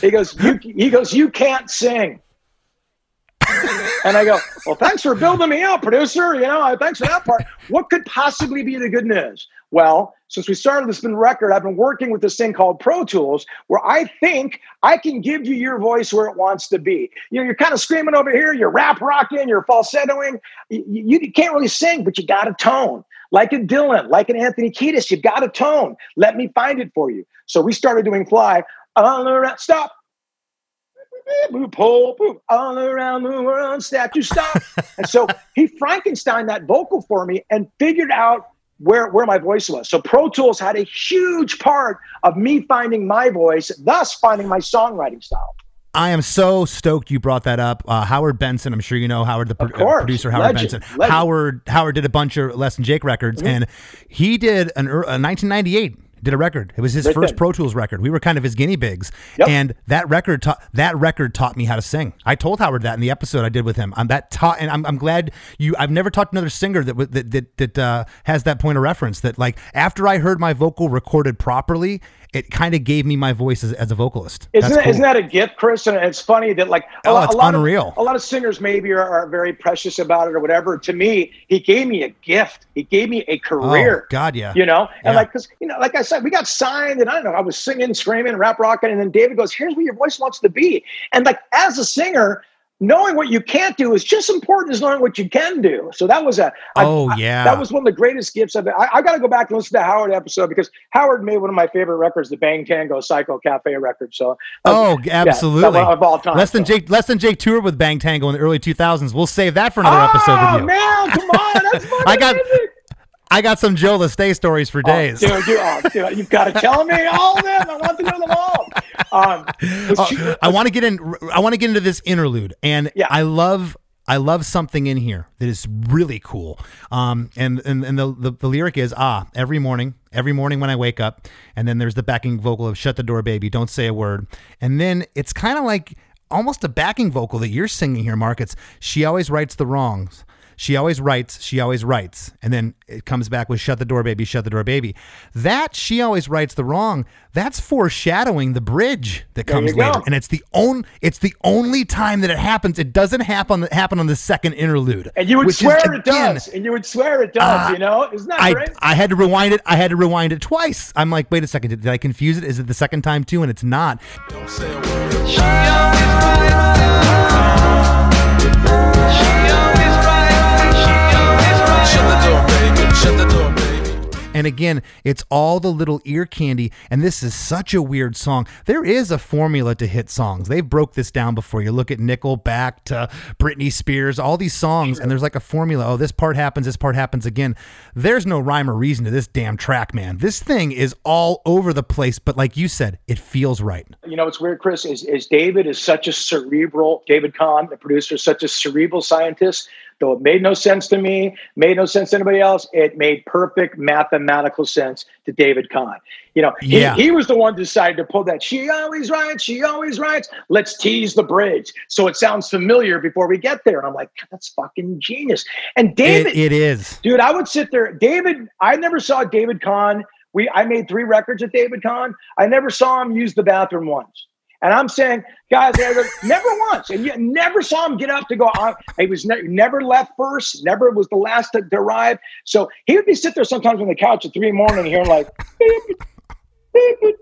He 0.00 0.10
goes, 0.10 0.34
you, 0.42 0.58
he 0.62 0.90
goes, 0.90 1.12
you 1.12 1.30
can't 1.30 1.70
sing. 1.70 2.20
And 4.04 4.16
I 4.16 4.24
go, 4.24 4.36
well, 4.66 4.74
thanks 4.74 5.02
for 5.02 5.14
building 5.14 5.48
me 5.48 5.62
up, 5.62 5.82
producer. 5.82 6.34
You 6.34 6.40
know, 6.40 6.76
thanks 6.76 6.98
for 6.98 7.06
that 7.06 7.24
part. 7.24 7.44
What 7.68 7.88
could 7.88 8.04
possibly 8.04 8.64
be 8.64 8.76
the 8.76 8.88
good 8.88 9.06
news? 9.06 9.46
Well, 9.70 10.14
since 10.26 10.48
we 10.48 10.54
started 10.54 10.88
this 10.88 11.00
been 11.00 11.16
record, 11.16 11.52
I've 11.52 11.62
been 11.62 11.76
working 11.76 12.10
with 12.10 12.20
this 12.20 12.36
thing 12.36 12.52
called 12.52 12.80
Pro 12.80 13.04
Tools, 13.04 13.46
where 13.68 13.84
I 13.86 14.04
think 14.20 14.60
I 14.82 14.98
can 14.98 15.20
give 15.20 15.46
you 15.46 15.54
your 15.54 15.78
voice 15.78 16.12
where 16.12 16.26
it 16.26 16.36
wants 16.36 16.68
to 16.68 16.78
be. 16.78 17.10
You 17.30 17.40
know, 17.40 17.44
you're 17.44 17.54
kind 17.54 17.72
of 17.72 17.80
screaming 17.80 18.14
over 18.14 18.30
here, 18.30 18.52
you're 18.52 18.70
rap 18.70 19.00
rocking, 19.00 19.48
you're 19.48 19.64
falsettoing. 19.64 20.40
You, 20.68 20.84
you, 21.20 21.32
can't 21.32 21.54
really 21.54 21.68
sing, 21.68 22.02
but 22.02 22.18
you 22.18 22.26
got 22.26 22.48
a 22.48 22.54
tone. 22.54 23.04
Like 23.30 23.52
a 23.52 23.58
Dylan, 23.58 24.10
like 24.10 24.28
an 24.28 24.36
Anthony 24.36 24.70
Kiedis, 24.70 25.10
you 25.10 25.16
got 25.16 25.42
a 25.42 25.48
tone. 25.48 25.96
Let 26.16 26.36
me 26.36 26.50
find 26.54 26.80
it 26.80 26.92
for 26.94 27.10
you. 27.10 27.24
So 27.46 27.60
we 27.62 27.72
started 27.72 28.04
doing 28.04 28.26
Fly. 28.26 28.62
All 28.96 29.26
around, 29.26 29.58
stop. 29.58 29.92
Boop, 31.50 31.72
pull, 31.72 32.16
boop, 32.16 32.40
all 32.48 32.78
around 32.78 33.22
the 33.24 33.42
world, 33.42 33.82
statue 33.82 34.22
stop. 34.22 34.62
and 34.96 35.08
so 35.08 35.26
he 35.54 35.66
Frankenstein 35.66 36.46
that 36.46 36.64
vocal 36.64 37.02
for 37.02 37.26
me 37.26 37.44
and 37.50 37.68
figured 37.78 38.10
out 38.10 38.48
where, 38.78 39.08
where 39.10 39.26
my 39.26 39.38
voice 39.38 39.68
was. 39.68 39.88
So 39.88 40.00
Pro 40.00 40.28
Tools 40.28 40.58
had 40.58 40.76
a 40.76 40.82
huge 40.82 41.58
part 41.58 41.98
of 42.22 42.36
me 42.36 42.62
finding 42.62 43.06
my 43.06 43.28
voice, 43.30 43.70
thus 43.78 44.14
finding 44.14 44.48
my 44.48 44.58
songwriting 44.58 45.22
style. 45.22 45.54
I 45.94 46.08
am 46.10 46.22
so 46.22 46.64
stoked 46.64 47.10
you 47.10 47.20
brought 47.20 47.44
that 47.44 47.60
up. 47.60 47.82
Uh, 47.86 48.04
Howard 48.06 48.38
Benson, 48.38 48.72
I'm 48.72 48.80
sure 48.80 48.96
you 48.96 49.08
know 49.08 49.24
Howard, 49.24 49.48
the 49.48 49.54
pro- 49.54 49.66
Of 49.66 49.74
course. 49.74 50.00
producer 50.04 50.30
Howard 50.30 50.54
Legend. 50.56 50.70
Benson. 50.80 50.98
Legend. 50.98 51.12
Howard 51.12 51.60
Howard 51.66 51.94
did 51.96 52.04
a 52.06 52.08
bunch 52.08 52.36
of 52.38 52.56
Less 52.56 52.76
Than 52.76 52.84
Jake 52.84 53.04
records, 53.04 53.42
Mm-hmm. 53.42 53.48
and 53.62 53.66
he 54.08 54.38
did 54.38 54.72
an, 54.74 54.88
a 54.88 54.94
1998 55.20 55.96
did 56.22 56.32
a 56.34 56.36
record. 56.36 56.72
It 56.76 56.80
was 56.80 56.92
his 56.92 57.08
first. 57.08 57.36
Pro 57.36 57.52
Tools 57.52 57.74
record. 57.74 58.00
We 58.00 58.10
were 58.10 58.20
kind 58.20 58.38
of 58.38 58.44
his 58.44 58.54
guinea 58.54 58.76
pigs, 58.76 59.10
Yep. 59.38 59.48
and 59.48 59.74
that 59.86 60.08
record 60.08 60.42
taught 60.42 60.62
that 60.72 60.96
record 60.96 61.34
taught 61.34 61.56
me 61.56 61.64
how 61.64 61.76
to 61.76 61.82
sing. 61.82 62.12
I 62.24 62.34
told 62.34 62.58
Howard 62.60 62.82
that 62.82 62.94
in 62.94 63.00
the 63.00 63.10
episode 63.10 63.44
I 63.44 63.48
did 63.48 63.64
with 63.64 63.76
him. 63.76 63.92
I'm 63.96 64.06
that 64.08 64.30
taught, 64.30 64.58
and 64.60 64.70
I'm, 64.70 64.86
I'm 64.86 64.98
glad 64.98 65.32
you. 65.58 65.74
I've 65.78 65.90
never 65.90 66.10
talked 66.10 66.32
to 66.32 66.36
another 66.38 66.50
singer 66.50 66.82
that 66.84 66.96
that 67.12 67.30
that, 67.30 67.56
that 67.58 67.78
uh, 67.78 68.04
has 68.24 68.44
that 68.44 68.58
point 68.60 68.78
of 68.78 68.82
reference. 68.82 69.20
That 69.20 69.38
like 69.38 69.58
after 69.74 70.06
I 70.06 70.18
heard 70.18 70.38
my 70.38 70.52
vocal 70.52 70.88
recorded 70.88 71.38
properly, 71.38 72.00
it 72.32 72.50
kind 72.50 72.74
of 72.74 72.82
gave 72.84 73.04
me 73.04 73.14
my 73.14 73.32
voice 73.32 73.62
as, 73.62 73.72
as 73.74 73.90
a 73.90 73.94
vocalist. 73.94 74.48
Isn't 74.54 74.70
that, 74.70 74.84
cool. 74.84 74.90
isn't 74.90 75.02
that 75.02 75.16
a 75.16 75.22
gift, 75.22 75.56
Chris? 75.56 75.86
And 75.86 75.96
it's 75.98 76.20
funny 76.20 76.54
that 76.54 76.68
like 76.68 76.84
a, 77.04 77.08
Oh, 77.08 77.14
lot- 77.14 77.24
it's 77.26 77.34
a 77.34 77.36
lot 77.36 77.54
unreal. 77.54 77.88
Of, 77.88 77.98
a 77.98 78.02
lot 78.02 78.16
of 78.16 78.22
singers 78.22 78.60
maybe 78.60 78.90
are, 78.92 79.06
are 79.06 79.26
very 79.26 79.52
precious 79.52 79.98
about 79.98 80.28
it 80.28 80.34
or 80.34 80.40
whatever. 80.40 80.78
To 80.78 80.92
me, 80.92 81.30
he 81.48 81.60
gave 81.60 81.86
me 81.86 82.02
a 82.04 82.08
gift. 82.08 82.66
He 82.74 82.84
gave 82.84 83.10
me 83.10 83.22
a 83.28 83.36
oh, 83.36 83.38
career. 83.38 84.02
Oh, 84.04 84.06
God, 84.10 84.34
yeah. 84.34 84.54
You 84.54 84.64
know, 84.64 84.88
and 85.04 85.12
Yeah. 85.12 85.14
like 85.14 85.28
because 85.28 85.48
you 85.60 85.66
know, 85.66 85.76
like 85.78 85.94
I 85.94 86.02
said, 86.02 86.24
we 86.24 86.30
got 86.30 86.46
signed, 86.48 87.00
and 87.00 87.10
I 87.10 87.14
don't 87.14 87.24
know, 87.24 87.32
I 87.32 87.40
was 87.40 87.56
singing, 87.56 87.92
screaming, 87.92 88.36
rap 88.36 88.58
rocking, 88.58 88.90
and 88.90 88.98
then 89.00 89.10
David 89.10 89.36
goes, 89.36 89.52
"Here's 89.52 89.74
where 89.74 89.84
your 89.84 89.94
voice 89.94 90.18
wants 90.18 90.38
to 90.40 90.48
be." 90.48 90.84
And 91.12 91.26
like 91.26 91.38
as 91.52 91.78
a 91.78 91.84
singer. 91.84 92.42
Knowing 92.82 93.14
what 93.14 93.28
you 93.28 93.40
can't 93.40 93.76
do 93.76 93.94
is 93.94 94.02
just 94.02 94.28
important 94.28 94.74
as 94.74 94.80
knowing 94.80 95.00
what 95.00 95.16
you 95.16 95.28
can 95.30 95.62
do. 95.62 95.88
So 95.94 96.08
that 96.08 96.24
was 96.24 96.40
a 96.40 96.52
Oh, 96.74 97.08
I- 97.10 97.14
yeah. 97.16 97.44
that 97.44 97.56
was 97.56 97.70
one 97.70 97.82
of 97.82 97.84
the 97.84 97.92
greatest 97.96 98.34
gifts 98.34 98.56
of 98.56 98.66
it. 98.66 98.74
I, 98.76 98.88
I 98.94 99.02
got 99.02 99.12
to 99.12 99.20
go 99.20 99.28
back 99.28 99.50
and 99.50 99.56
listen 99.56 99.68
to 99.68 99.78
the 99.78 99.84
Howard 99.84 100.12
episode 100.12 100.48
because 100.48 100.68
Howard 100.90 101.22
made 101.22 101.38
one 101.38 101.48
of 101.48 101.54
my 101.54 101.68
favorite 101.68 101.98
records, 101.98 102.28
the 102.28 102.36
Bang 102.36 102.64
Tango 102.64 103.00
Psycho 103.00 103.38
Cafe 103.38 103.72
record. 103.76 104.12
So 104.12 104.32
uh, 104.32 104.34
Oh, 104.64 104.98
yeah, 105.04 105.24
absolutely. 105.28 105.78
of 105.78 106.02
all 106.02 106.18
time. 106.18 106.36
Less 106.36 106.50
than 106.50 106.66
so. 106.66 106.74
Jake, 106.74 106.90
less 106.90 107.06
than 107.06 107.20
Jake 107.20 107.38
toured 107.38 107.62
with 107.62 107.78
Bang 107.78 108.00
Tango 108.00 108.28
in 108.28 108.34
the 108.34 108.40
early 108.40 108.58
2000s. 108.58 109.14
We'll 109.14 109.28
save 109.28 109.54
that 109.54 109.72
for 109.72 109.80
another 109.80 109.96
ah, 109.98 110.10
episode 110.10 110.38
oh, 110.40 110.52
with 110.54 110.60
you. 110.62 110.66
man, 110.66 111.10
come 111.10 111.30
on. 111.30 111.62
That's 111.72 111.86
I 112.08 112.16
got- 112.16 112.34
music. 112.34 112.70
I 113.30 113.40
got 113.40 113.58
some 113.58 113.76
Joe 113.76 113.98
Leste 113.98 114.34
stories 114.36 114.68
for 114.68 114.80
oh, 114.80 114.82
days. 114.82 115.24
Oh, 115.24 115.28
dude, 115.36 115.44
dude, 115.46 115.58
oh, 115.58 115.80
dude, 115.90 116.18
you've 116.18 116.28
got 116.28 116.52
to 116.52 116.52
tell 116.52 116.84
me 116.84 117.06
all 117.06 117.38
of 117.38 117.42
them. 117.42 117.62
I 117.70 117.76
want 117.78 117.96
to 117.96 118.02
know 118.04 118.18
them 118.18 118.30
all. 118.30 118.68
Um, 119.12 119.46
Oh, 119.98 120.36
I 120.42 120.48
want 120.48 120.66
to 120.66 120.72
get 120.72 120.84
in. 120.84 120.98
I 121.32 121.40
want 121.40 121.52
to 121.54 121.56
get 121.58 121.68
into 121.70 121.80
this 121.80 122.00
interlude, 122.04 122.54
and 122.62 122.90
Yeah. 122.94 123.06
I 123.10 123.22
love. 123.22 123.76
I 124.08 124.16
love 124.16 124.44
something 124.44 124.88
in 124.88 124.96
here 124.96 125.28
that 125.38 125.48
is 125.48 125.66
really 125.88 126.18
cool. 126.18 126.58
Um, 126.90 127.30
and 127.36 127.60
and, 127.64 127.84
and 127.84 127.96
the, 127.98 128.12
the 128.12 128.32
the 128.32 128.48
lyric 128.48 128.76
is 128.76 128.92
ah 128.96 129.26
every 129.34 129.60
morning, 129.60 129.94
every 130.12 130.32
morning 130.32 130.58
when 130.58 130.70
I 130.70 130.76
wake 130.76 130.98
up, 130.98 131.28
and 131.54 131.68
then 131.68 131.78
there's 131.78 131.94
the 131.94 132.02
backing 132.02 132.40
vocal 132.40 132.66
of 132.66 132.76
"Shut 132.76 132.96
the 132.96 133.04
door, 133.04 133.22
baby, 133.22 133.48
don't 133.48 133.70
say 133.70 133.86
a 133.86 133.94
word," 133.94 134.26
and 134.60 134.80
then 134.80 135.04
it's 135.14 135.32
kind 135.32 135.56
of 135.56 135.64
like 135.64 135.96
almost 136.32 136.64
a 136.64 136.68
backing 136.68 137.12
vocal 137.12 137.38
that 137.38 137.48
you're 137.50 137.68
singing 137.68 138.02
here, 138.02 138.16
Mark. 138.16 138.40
It's 138.40 138.56
she 138.80 139.04
always 139.04 139.30
writes 139.30 139.54
the 139.54 139.66
wrongs. 139.66 140.24
She 140.56 140.76
always 140.76 141.00
writes, 141.00 141.40
she 141.42 141.60
always 141.60 141.84
writes. 141.84 142.32
And 142.42 142.52
then 142.52 142.74
it 142.86 143.04
comes 143.04 143.28
back 143.28 143.48
with 143.48 143.60
shut 143.60 143.78
the 143.78 143.84
door, 143.84 144.02
baby, 144.02 144.24
shut 144.24 144.44
the 144.44 144.50
door, 144.50 144.64
baby. 144.64 144.94
That 145.34 145.74
she 145.74 146.00
always 146.00 146.28
writes 146.28 146.54
the 146.54 146.64
wrong, 146.64 147.06
that's 147.32 147.60
foreshadowing 147.60 148.52
the 148.52 148.60
bridge 148.60 149.24
that 149.34 149.46
comes 149.46 149.70
you 149.70 149.76
go. 149.76 149.86
later. 149.86 150.02
And 150.06 150.14
it's 150.14 150.28
the 150.28 150.44
own 150.52 150.84
it's 151.00 151.18
the 151.18 151.34
only 151.44 151.84
time 151.84 152.20
that 152.20 152.30
it 152.30 152.38
happens. 152.38 152.78
It 152.78 152.92
doesn't 152.92 153.20
happen 153.20 153.62
happen 153.72 153.98
on 153.98 154.06
the 154.06 154.16
second 154.16 154.54
interlude. 154.54 155.10
and 155.16 155.28
you 155.28 155.38
would 155.38 155.46
which 155.46 155.54
is, 155.54 155.60
swear 155.60 155.78
it 155.78 156.00
again, 156.00 156.34
does. 156.34 156.48
And 156.48 156.64
you 156.64 156.72
would 156.72 156.84
swear 156.84 157.22
it 157.22 157.32
does, 157.32 157.70
uh, 157.70 157.72
you 157.72 157.78
know? 157.78 158.10
Isn't 158.12 158.28
that 158.28 158.40
I, 158.40 158.52
great? 158.52 158.70
I 158.80 158.94
had 158.94 159.10
to 159.10 159.16
rewind 159.16 159.54
it. 159.54 159.60
I 159.66 159.76
had 159.76 159.90
to 159.90 159.96
rewind 159.96 160.32
it 160.32 160.40
twice. 160.40 160.92
I'm 160.94 161.10
like, 161.10 161.30
wait 161.30 161.44
a 161.44 161.46
second. 161.46 161.70
Did, 161.70 161.80
did 161.82 161.90
I 161.90 161.98
confuse 161.98 162.38
it? 162.38 162.44
Is 162.44 162.58
it 162.58 162.66
the 162.66 162.74
second 162.74 163.02
time 163.02 163.24
too? 163.24 163.42
And 163.42 163.50
it's 163.50 163.64
not. 163.64 164.00
And 174.42 174.46
again, 174.48 174.82
it's 175.04 175.22
all 175.30 175.60
the 175.60 175.70
little 175.70 176.00
ear 176.04 176.26
candy. 176.26 176.72
And 176.90 177.00
this 177.00 177.22
is 177.22 177.32
such 177.32 177.74
a 177.74 177.80
weird 177.80 178.16
song. 178.16 178.48
There 178.66 178.84
is 178.84 179.12
a 179.12 179.18
formula 179.18 179.76
to 179.76 179.86
hit 179.86 180.10
songs. 180.10 180.48
They've 180.48 180.68
broke 180.68 180.94
this 180.94 181.12
down 181.12 181.36
before. 181.36 181.62
You 181.62 181.70
look 181.70 181.92
at 181.92 182.00
Nickelback 182.00 182.82
to 182.86 183.08
Britney 183.38 183.72
Spears, 183.72 184.18
all 184.18 184.36
these 184.36 184.52
songs, 184.52 184.98
and 184.98 185.08
there's 185.08 185.22
like 185.22 185.36
a 185.36 185.40
formula. 185.40 185.86
Oh, 185.86 185.96
this 185.96 186.10
part 186.10 186.34
happens, 186.34 186.66
this 186.66 186.76
part 186.76 186.96
happens 186.96 187.24
again. 187.24 187.54
There's 187.94 188.26
no 188.26 188.40
rhyme 188.40 188.68
or 188.68 188.74
reason 188.74 189.04
to 189.04 189.12
this 189.12 189.28
damn 189.28 189.56
track, 189.56 189.94
man. 189.94 190.18
This 190.18 190.42
thing 190.42 190.72
is 190.72 190.96
all 191.04 191.40
over 191.46 191.72
the 191.72 191.84
place, 191.84 192.18
but 192.18 192.36
like 192.36 192.56
you 192.56 192.66
said, 192.66 192.98
it 193.06 193.20
feels 193.20 193.60
right. 193.60 193.86
you 194.04 194.16
know, 194.16 194.24
what's 194.24 194.40
weird, 194.40 194.58
Chris, 194.58 194.84
is, 194.84 195.04
is 195.04 195.28
David 195.28 195.68
is 195.68 195.80
such 195.80 196.08
a 196.08 196.12
cerebral, 196.12 197.04
David 197.06 197.34
Kahne, 197.34 197.70
the 197.70 197.76
producer, 197.76 198.16
is 198.16 198.24
such 198.24 198.42
a 198.42 198.48
cerebral 198.48 199.02
scientist. 199.02 199.68
Though 200.02 200.10
it 200.14 200.20
made 200.20 200.42
no 200.42 200.52
sense 200.52 200.88
to 200.88 200.98
me, 200.98 201.36
made 201.54 201.76
no 201.76 201.86
sense 201.86 202.10
to 202.10 202.16
anybody 202.16 202.40
else, 202.40 202.66
it 202.72 202.98
made 202.98 203.24
perfect 203.24 203.78
mathematical 203.78 204.66
sense 204.66 205.04
to 205.26 205.32
David 205.32 205.68
Kahne. 205.70 205.98
You 206.34 206.42
know, 206.42 206.52
he, 206.60 206.80
Yeah. 206.80 206.96
he 206.96 207.12
was 207.12 207.28
the 207.28 207.36
one 207.36 207.54
who 207.54 207.60
decided 207.60 207.98
to 207.98 208.04
pull 208.04 208.24
that. 208.24 208.42
She 208.42 208.68
always 208.68 209.12
writes, 209.12 209.44
she 209.44 209.62
always 209.62 210.00
writes. 210.00 210.28
Let's 210.48 210.76
tease 210.76 211.14
the 211.14 211.22
bridge. 211.22 211.72
So 211.86 212.08
it 212.08 212.16
sounds 212.16 212.48
familiar 212.48 212.98
before 212.98 213.28
we 213.28 213.38
get 213.38 213.60
there. 213.64 213.78
And 213.78 213.86
I'm 213.86 213.94
like, 213.94 214.10
that's 214.32 214.48
fucking 214.48 214.98
genius. 214.98 215.44
And 215.76 215.94
David, 215.94 216.32
It, 216.32 216.50
it 216.50 216.52
is. 216.52 216.98
Dude, 217.04 217.20
I 217.20 217.30
would 217.30 217.46
sit 217.46 217.70
there. 217.70 217.92
David, 217.92 218.48
I 218.60 218.74
never 218.74 218.98
saw 218.98 219.22
David 219.22 219.60
Kahne. 219.60 220.02
We 220.32 220.50
I 220.52 220.64
made 220.64 220.88
three 220.88 221.04
records 221.04 221.42
with 221.42 221.52
David 221.52 221.82
Kahne. 221.82 222.12
I 222.38 222.46
never 222.48 222.70
saw 222.70 223.00
him 223.02 223.12
use 223.12 223.34
the 223.34 223.44
bathroom 223.44 223.86
once. 223.86 224.26
And 224.62 224.72
I'm 224.72 224.88
saying, 224.88 225.24
guys, 225.50 225.76
never, 225.76 226.14
once. 226.70 226.88
And 226.88 227.04
you 227.04 227.16
never 227.18 227.62
saw 227.62 227.86
him 227.86 227.96
get 227.96 228.10
up 228.10 228.28
to 228.28 228.36
go 228.36 228.46
on. 228.46 228.74
He 228.96 229.06
was 229.06 229.26
ne- 229.26 229.42
never 229.42 229.82
left 229.82 230.12
first, 230.16 230.64
never 230.64 230.90
was 230.90 231.08
the 231.08 231.16
last 231.16 231.50
to, 231.50 231.62
to 231.62 231.76
arrive. 231.76 232.18
So 232.44 232.70
he 232.86 232.96
would 232.96 233.06
be 233.06 233.14
sitting 233.14 233.34
there 233.34 233.44
sometimes 233.44 233.80
on 233.80 233.88
the 233.88 233.94
couch 233.94 234.24
at 234.24 234.32
three 234.32 234.48
in 234.48 234.54
the 234.54 234.58
morning 234.58 234.86
hearing 234.86 235.08
like 235.08 235.26
beep, 235.58 235.82
beep, 236.72 236.96
beep, 237.00 237.16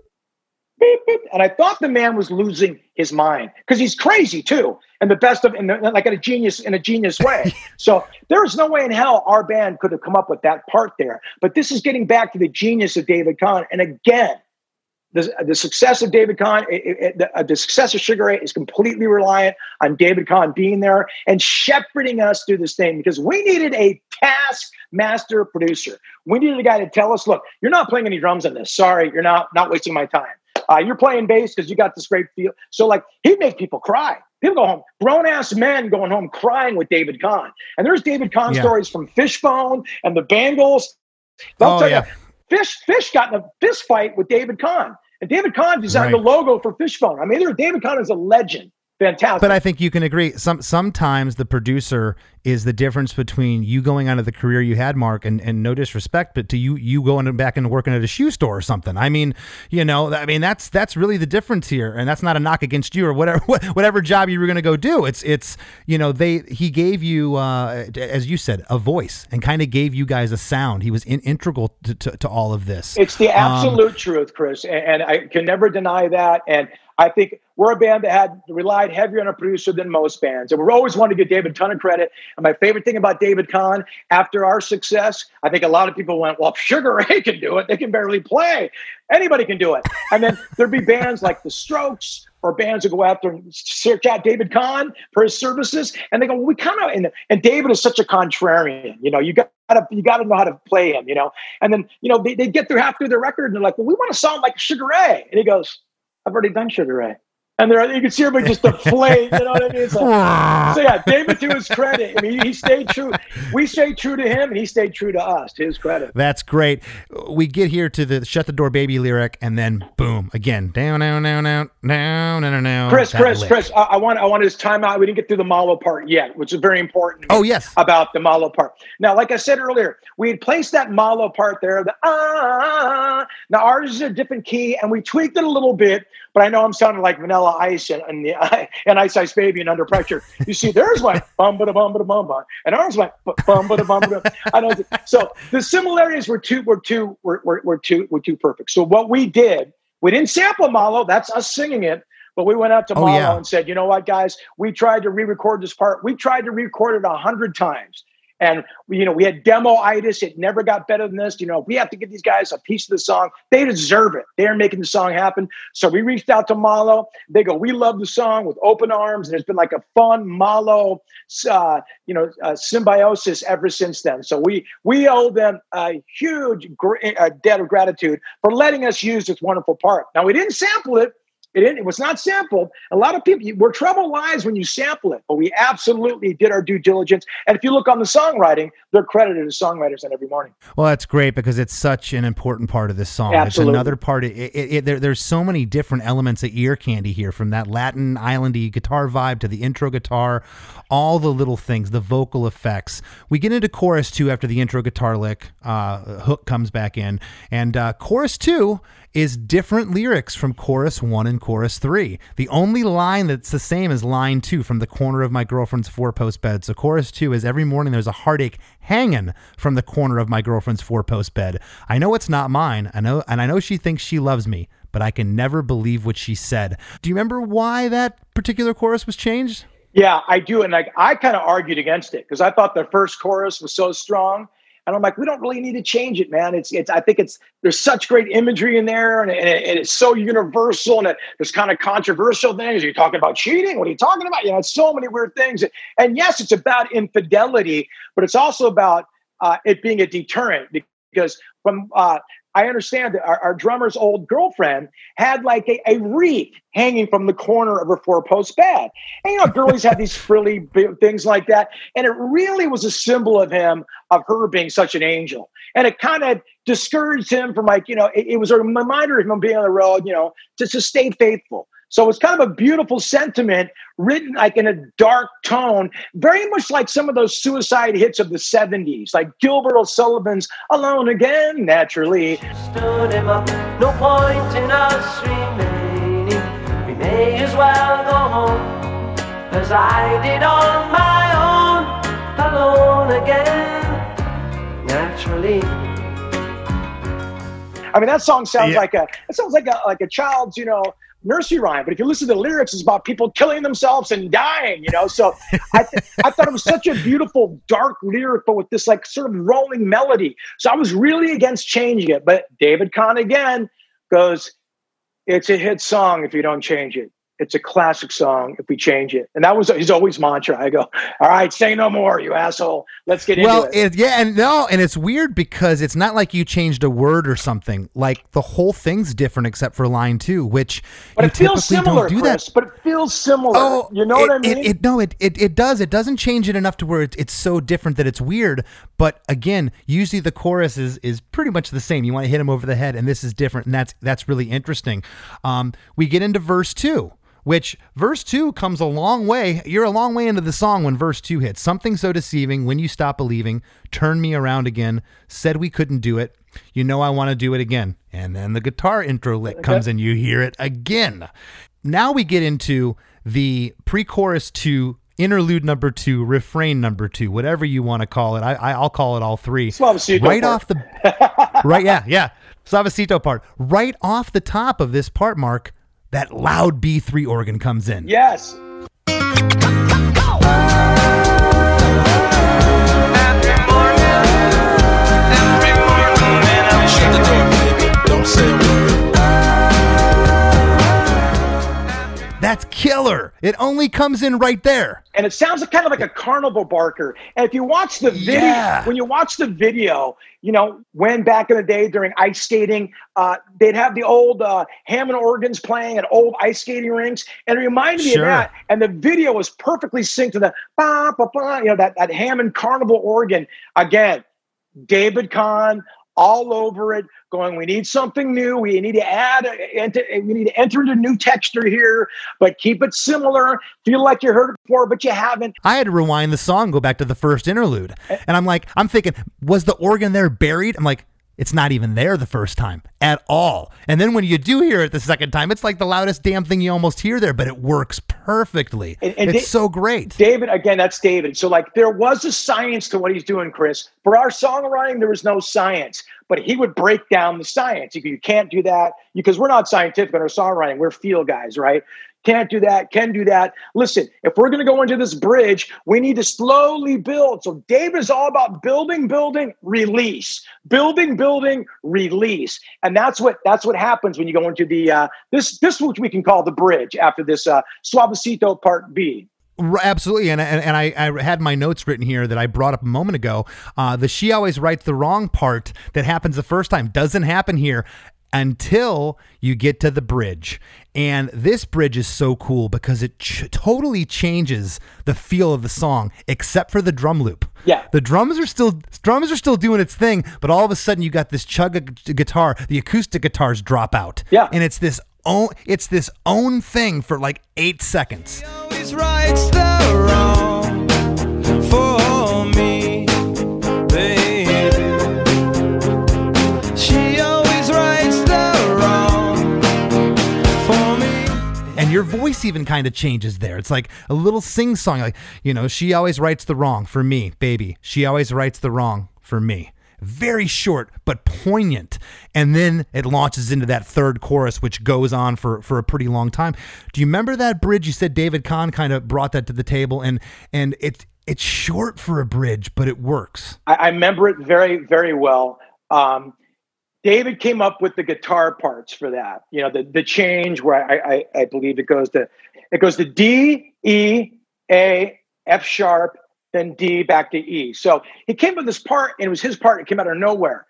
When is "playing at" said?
405.59-406.05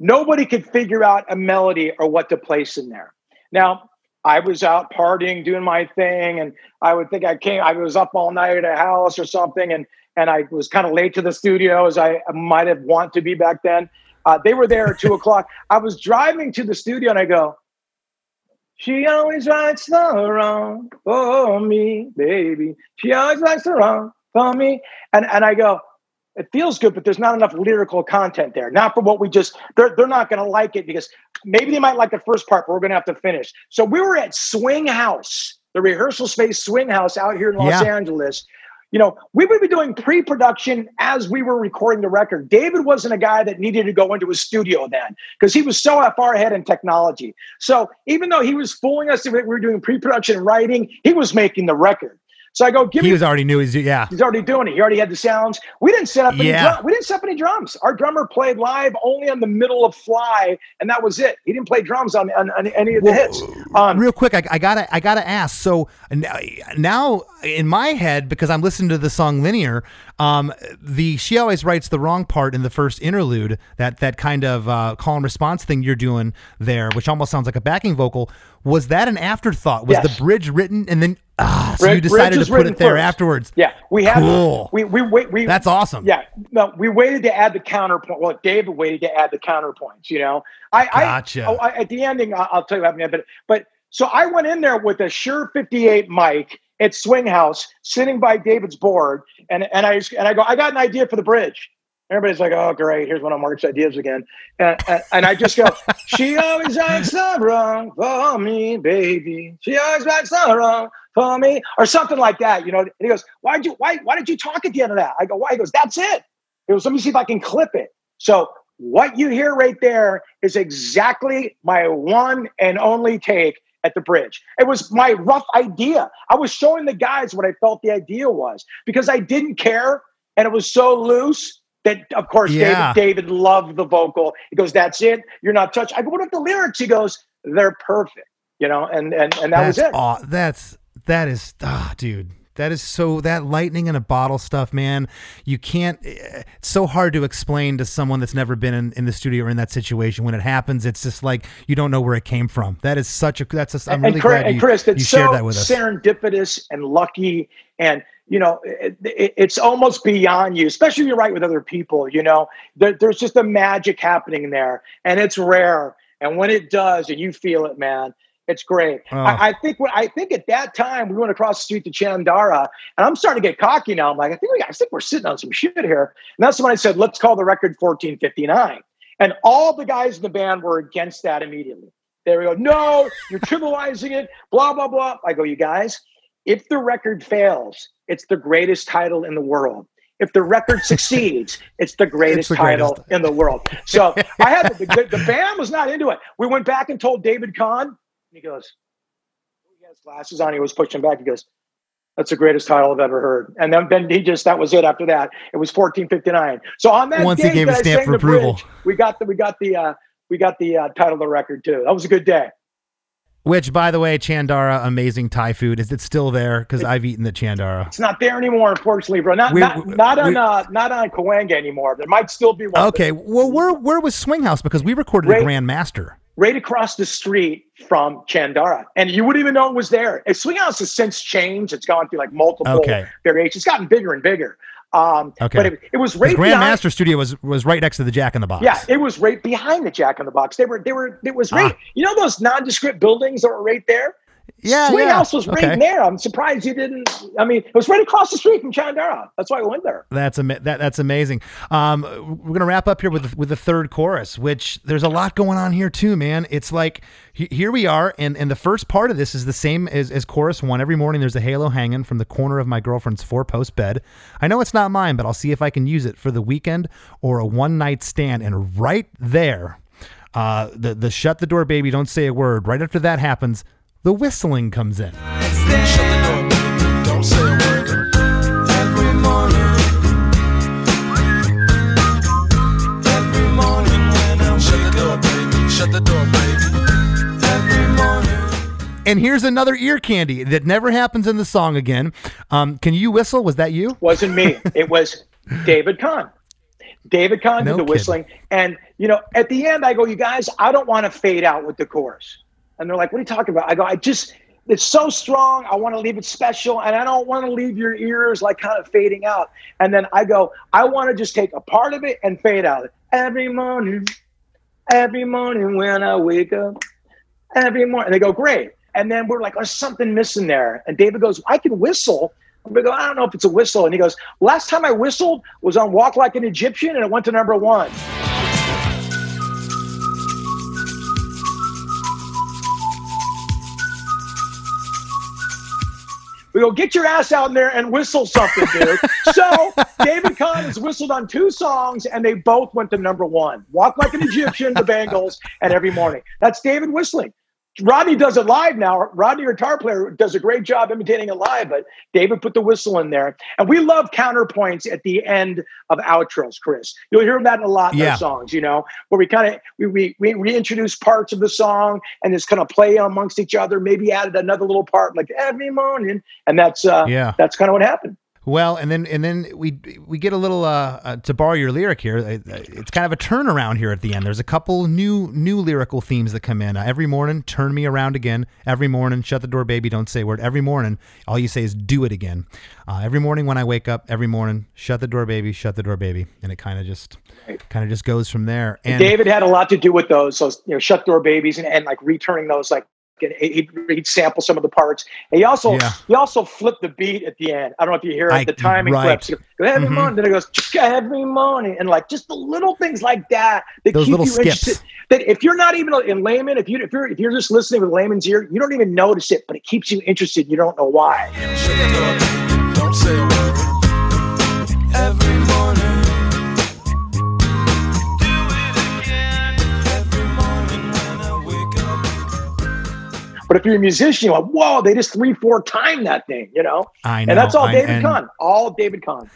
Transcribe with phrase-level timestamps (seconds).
[0.00, 3.12] Nobody could figure out a melody or what to place in there.
[3.52, 3.90] Now,
[4.24, 7.62] I was out partying, doing my thing, and I would think I came.
[7.62, 10.86] I was up all night at a house or something, and and I was kind
[10.86, 13.90] of late to the studio as I might have want to be back then.
[14.26, 15.46] Uh, they were there at two o'clock.
[15.70, 17.56] I was driving to the studio, and I go,
[18.76, 19.96] "She always writes the
[20.30, 22.74] wrong for me, baby.
[22.96, 25.80] She always writes the wrong for me," and and I go.
[26.36, 28.68] It feels good, but there's not enough lyrical content there.
[28.68, 31.08] Not for what we just, they're, they're not going to like it because
[31.44, 33.52] maybe they might like the first part, but we're going to have to finish.
[33.68, 37.80] So we were at Swing House, the rehearsal space Swing House out here in Los
[37.80, 37.94] Yeah.
[37.94, 38.44] Angeles.
[38.94, 42.48] You know, we would be doing pre-production as we were recording the record.
[42.48, 45.82] David wasn't a guy that needed to go into a studio then because he was
[45.82, 47.34] so far ahead in technology.
[47.58, 51.34] So even though he was fooling us that we were doing pre-production writing, he was
[51.34, 52.20] making the record.
[52.54, 54.06] So I go, give He me was already knew he's yeah.
[54.08, 54.74] He's already doing it.
[54.74, 55.58] He already had the sounds.
[55.80, 56.62] We didn't set up any Yeah.
[56.74, 57.76] drum- we didn't set up any drums.
[57.82, 61.36] Our drummer played live only on the middle of Fly, and that was it.
[61.44, 63.42] He didn't play drums on, on, on any of the Well, hits.
[63.74, 65.60] Um, Real quick, I, I gotta I gotta ask.
[65.60, 66.38] So now,
[66.78, 69.82] now in my head, because I'm listening to the song linear,
[70.20, 73.58] um, the she always writes the wrong part in the first interlude.
[73.78, 77.46] That that kind of uh, call and response thing you're doing there, which almost sounds
[77.46, 78.30] like a backing vocal.
[78.64, 79.86] Was that an afterthought?
[79.86, 80.16] Was Yes.
[80.16, 81.76] the bridge written and then ah?
[81.78, 83.02] So Brid- you decided to put it there first.
[83.02, 83.52] afterwards?
[83.56, 84.16] yeah, we have.
[84.22, 84.70] Cool.
[84.72, 86.06] we we wait we That's awesome.
[86.06, 88.20] Yeah, no, we waited to add the counterpoint.
[88.20, 90.08] Well, David waited to add the counterpoints.
[90.08, 90.42] You know,
[90.72, 91.42] I, Gotcha.
[91.44, 93.10] I, oh, I at the ending, I'll, I'll tell you what happened.
[93.10, 97.68] But but so I went in there with a Shure 58 mic at Swing House,
[97.82, 101.16] sitting by David's board, and and I and I go, I got an idea for
[101.16, 101.70] the bridge.
[102.14, 103.08] Everybody's like, "Oh, great!
[103.08, 104.24] Here's one of Mark's ideas again."
[104.58, 105.64] And, and, and I just go,
[106.06, 109.56] "She always writes the wrong for me, baby.
[109.60, 112.66] She always writes the wrong for me," or something like that.
[112.66, 112.80] You know.
[112.80, 114.98] And he goes, "Why did you why why did you talk at the end of
[114.98, 116.22] that?" I go, "Why?" He goes, "That's it."
[116.66, 118.48] He goes, "Let me see if I can clip it." So
[118.78, 124.42] what you hear right there is exactly my one and only take at the bridge.
[124.58, 126.10] It was my rough idea.
[126.30, 130.02] I was showing the guys what I felt the idea was because I didn't care
[130.36, 132.92] and it was so loose that of course Yeah.
[132.94, 134.34] David David loved the vocal.
[134.50, 135.20] He goes, "That's it.
[135.42, 138.26] You're not touched." I go, "What if the lyrics?" He goes, "They're perfect."
[138.58, 139.94] You know, and and and that that's was it.
[139.94, 142.30] aw- that's that is ah, dude.
[142.56, 145.08] That is so that lightning in a bottle stuff, man.
[145.44, 145.98] You can't.
[146.04, 149.46] eh, It's so hard to explain to someone that's never been in, in the studio
[149.46, 150.24] or in that situation.
[150.24, 152.78] When it happens, it's just like you don't know where it came from.
[152.82, 153.44] That is such a.
[153.44, 153.92] That's a.
[153.92, 155.68] I'm really and, Chris, glad and you, Chris, it's you so shared that with us.
[155.68, 157.48] serendipitous and lucky,
[157.80, 160.66] and you know, it, it- it's almost beyond you.
[160.66, 162.08] Especially if you write with other people.
[162.08, 165.96] You know, there, there's just a magic happening there, and it's rare.
[166.20, 168.14] And when it does, and you feel it, man,
[168.48, 169.00] it's great.
[169.12, 169.18] Oh.
[169.18, 171.90] I, I think when I think at that time we went across the street to
[171.90, 174.10] Chandara, and I'm starting to get cocky now.
[174.10, 176.14] I'm like, I think we, I think we're sitting on some shit here.
[176.38, 178.80] And that's when I said, let's call the record 1459.
[179.20, 181.88] And all the guys in the band were against that immediately.
[182.26, 185.18] They go, no, you're trivializing it, blah, blah, blah.
[185.26, 186.00] I go, you guys,
[186.46, 189.86] if the record fails, it's the greatest title in the world.
[190.20, 193.12] If the record succeeds, it's the greatest the title greatest.
[193.12, 193.68] in the world.
[193.86, 196.18] So I had the, the, the band was not into it.
[196.38, 197.96] We went back and told David Kahne, and
[198.32, 198.72] he goes,
[199.80, 200.52] he has glasses on.
[200.52, 201.18] He was pushing back.
[201.18, 201.44] He goes,
[202.16, 203.54] that's the greatest title I've ever heard.
[203.58, 205.30] And then, then he just, that was it after that.
[205.52, 206.60] It was 1459.
[206.78, 208.52] So on that Once he day gave that a stamp for approval.
[208.52, 209.94] bridge, we got the, we got the, uh,
[210.30, 211.82] we got the uh, title of the record too.
[211.84, 212.50] That was a good day.
[213.44, 215.78] Which, by the way, Chandara, amazing Thai food.
[215.78, 216.60] Is it still there?
[216.60, 217.86] Because I've eaten the Chandara.
[217.86, 219.34] It's not there anymore, unfortunately, bro.
[219.34, 221.94] Not We- not, we- not on we- uh, not on Cahuenga anymore.
[221.98, 222.86] There might still be one.
[222.86, 224.62] Okay, well, where where was Swing House?
[224.62, 225.40] Because we recorded Right.
[225.42, 226.16] a Grand Master.
[226.36, 230.20] right across the street from Chandara, and you wouldn't even know it was there.
[230.26, 231.72] And Swing House has since changed.
[231.72, 233.06] It's gone through like multiple Okay.
[233.22, 233.56] variations.
[233.56, 234.56] It's gotten bigger and bigger.
[234.94, 235.58] Um, Okay.
[235.58, 238.10] but it, it was right Grand behind, Master Studio was was right next to the
[238.12, 238.64] Jack in the Box.
[238.64, 240.56] Yeah, it was right behind the Jack in the Box.
[240.56, 241.72] They were they were it was right.
[241.74, 241.78] Ah.
[241.94, 244.14] You know those nondescript buildings that were right there.
[244.64, 245.12] Yeah, Swing yeah.
[245.14, 245.76] House was right Okay.
[245.78, 246.02] there.
[246.02, 247.08] I'm surprised you didn't.
[247.38, 249.28] I mean, it was right across the street from Chandara.
[249.36, 250.06] That's why I went there.
[250.10, 251.42] That's ama- that, that's amazing.
[251.70, 252.02] Um,
[252.42, 255.34] we're gonna wrap up here with the, with the third chorus, which there's a lot
[255.36, 256.46] going on here too, man.
[256.50, 257.02] It's like
[257.32, 260.10] he- here we are, and and the first part of this is the same as,
[260.10, 260.80] as chorus one.
[260.80, 264.00] Every morning there's a halo hanging from the corner of my girlfriend's four post bed.
[264.40, 266.42] I know it's not mine, but I'll see if I can use it for the
[266.42, 266.88] weekend
[267.20, 268.42] or a one night stand.
[268.42, 269.78] And right there,
[270.34, 272.66] uh, the the shut the door, baby, don't say a word.
[272.66, 273.64] Right after that happens,
[274.04, 275.12] the whistling comes in.
[275.12, 277.04] Shut the door, baby.
[277.04, 278.14] Don't say a word.
[278.70, 279.70] Every morning.
[283.06, 285.68] Every morning when I shut the door, baby.
[285.70, 287.46] Shut the door, baby.
[287.46, 289.02] Every morning.
[289.06, 292.12] And here's another ear candy that never happens in the song again.
[292.50, 293.42] Um, can you whistle?
[293.42, 293.96] Was that you?
[294.00, 294.58] wasn't me.
[294.74, 295.24] it was
[295.64, 296.30] David Kahne.
[297.08, 297.86] David Kahne No did the kidding.
[297.86, 298.24] whistling.
[298.50, 301.44] And, you know, at the end, I go, you guys, I don't want to fade
[301.44, 302.38] out with the chorus.
[302.78, 303.70] And they're like, what are you talking about?
[303.70, 304.34] I go, I just,
[304.66, 305.66] it's so strong.
[305.70, 306.80] I want to leave it special.
[306.80, 309.50] And I don't want to leave your ears like kind of fading out.
[309.80, 312.64] And then I go, I want to just take a part of it and fade
[312.64, 312.90] out.
[313.12, 314.06] Every morning,
[314.92, 316.82] every morning when I wake up,
[317.54, 318.06] every morning.
[318.06, 318.72] And they go, great.
[318.94, 320.82] And then we're like, there's something missing there.
[320.86, 322.32] And David goes, I can whistle.
[322.64, 323.84] We go, I don't know if it's a whistle.
[323.84, 327.10] And he goes, last time I whistled was on Walk Like an Egyptian and it
[327.10, 327.90] went to number one.
[336.54, 338.98] We go, get your ass out in there and whistle something, dude.
[339.32, 339.72] so
[340.04, 343.66] David Kahne has whistled on two songs and they both went to number one.
[343.72, 346.22] Walk Like an Egyptian, the Bangles, and Every Morning.
[346.40, 347.32] That's David whistling.
[347.82, 349.10] Rodney does it live now.
[349.14, 352.98] Rodney, guitar player, does a great job imitating it live, but David put the whistle
[353.00, 353.36] in there.
[353.58, 356.94] And we love counterpoints at the end of outros, Chris.
[357.10, 358.12] You'll hear that in a lot of Yeah.
[358.12, 361.48] our songs, you know, where we kind of we, we we reintroduce parts of the
[361.48, 365.30] song and just kind of play amongst each other, maybe added another little part like
[365.36, 366.22] every morning.
[366.46, 367.32] And that's uh Yeah.
[367.38, 368.16] that's kind of what happened.
[368.46, 371.72] Well, and then and then we we get a little uh, uh to borrow your
[371.72, 372.18] lyric here.
[372.18, 374.26] uh, It's kind of a turnaround here at the end.
[374.26, 376.76] There's a couple new new lyrical themes that come in.
[376.76, 378.46] Uh, every morning, turn me around again.
[378.66, 380.40] Every morning, shut the door, baby, don't say a word.
[380.40, 382.46] Every morning, all you say is do it again.
[382.86, 385.82] Uh, every morning when I wake up, every morning, shut the door, baby, shut the
[385.82, 387.16] door, baby, and it kind of just
[387.70, 388.78] kind of just goes from there.
[388.84, 391.56] And David had a lot to do with those, so you know, shut door babies
[391.58, 392.86] and, and like returning those like
[393.20, 395.04] he'd, he'd sample some of the parts.
[395.30, 395.92] And he also Yeah.
[396.08, 397.74] he also flipped the beat at the end.
[397.78, 399.04] I don't know if you hear it, I- the timing right.
[399.04, 399.26] clips.
[399.28, 399.92] He goes, every Mhm.
[399.92, 403.94] morning, then it goes every morning, and like just the little things like that that
[403.94, 404.46] Those keep little you skips.
[404.68, 404.86] interested.
[405.10, 407.82] That if you're not even in layman, if you if you're if you're just listening
[407.82, 410.48] with layman's ear, you don't even notice it, but it keeps you interested.
[410.50, 411.30] You don't know why.
[423.54, 426.50] But if you're a musician, you're like, whoa, they just three four time that thing,
[426.52, 426.86] you know.
[427.04, 429.30] I know, and that's all I- David and- Kahne, all David Kahne.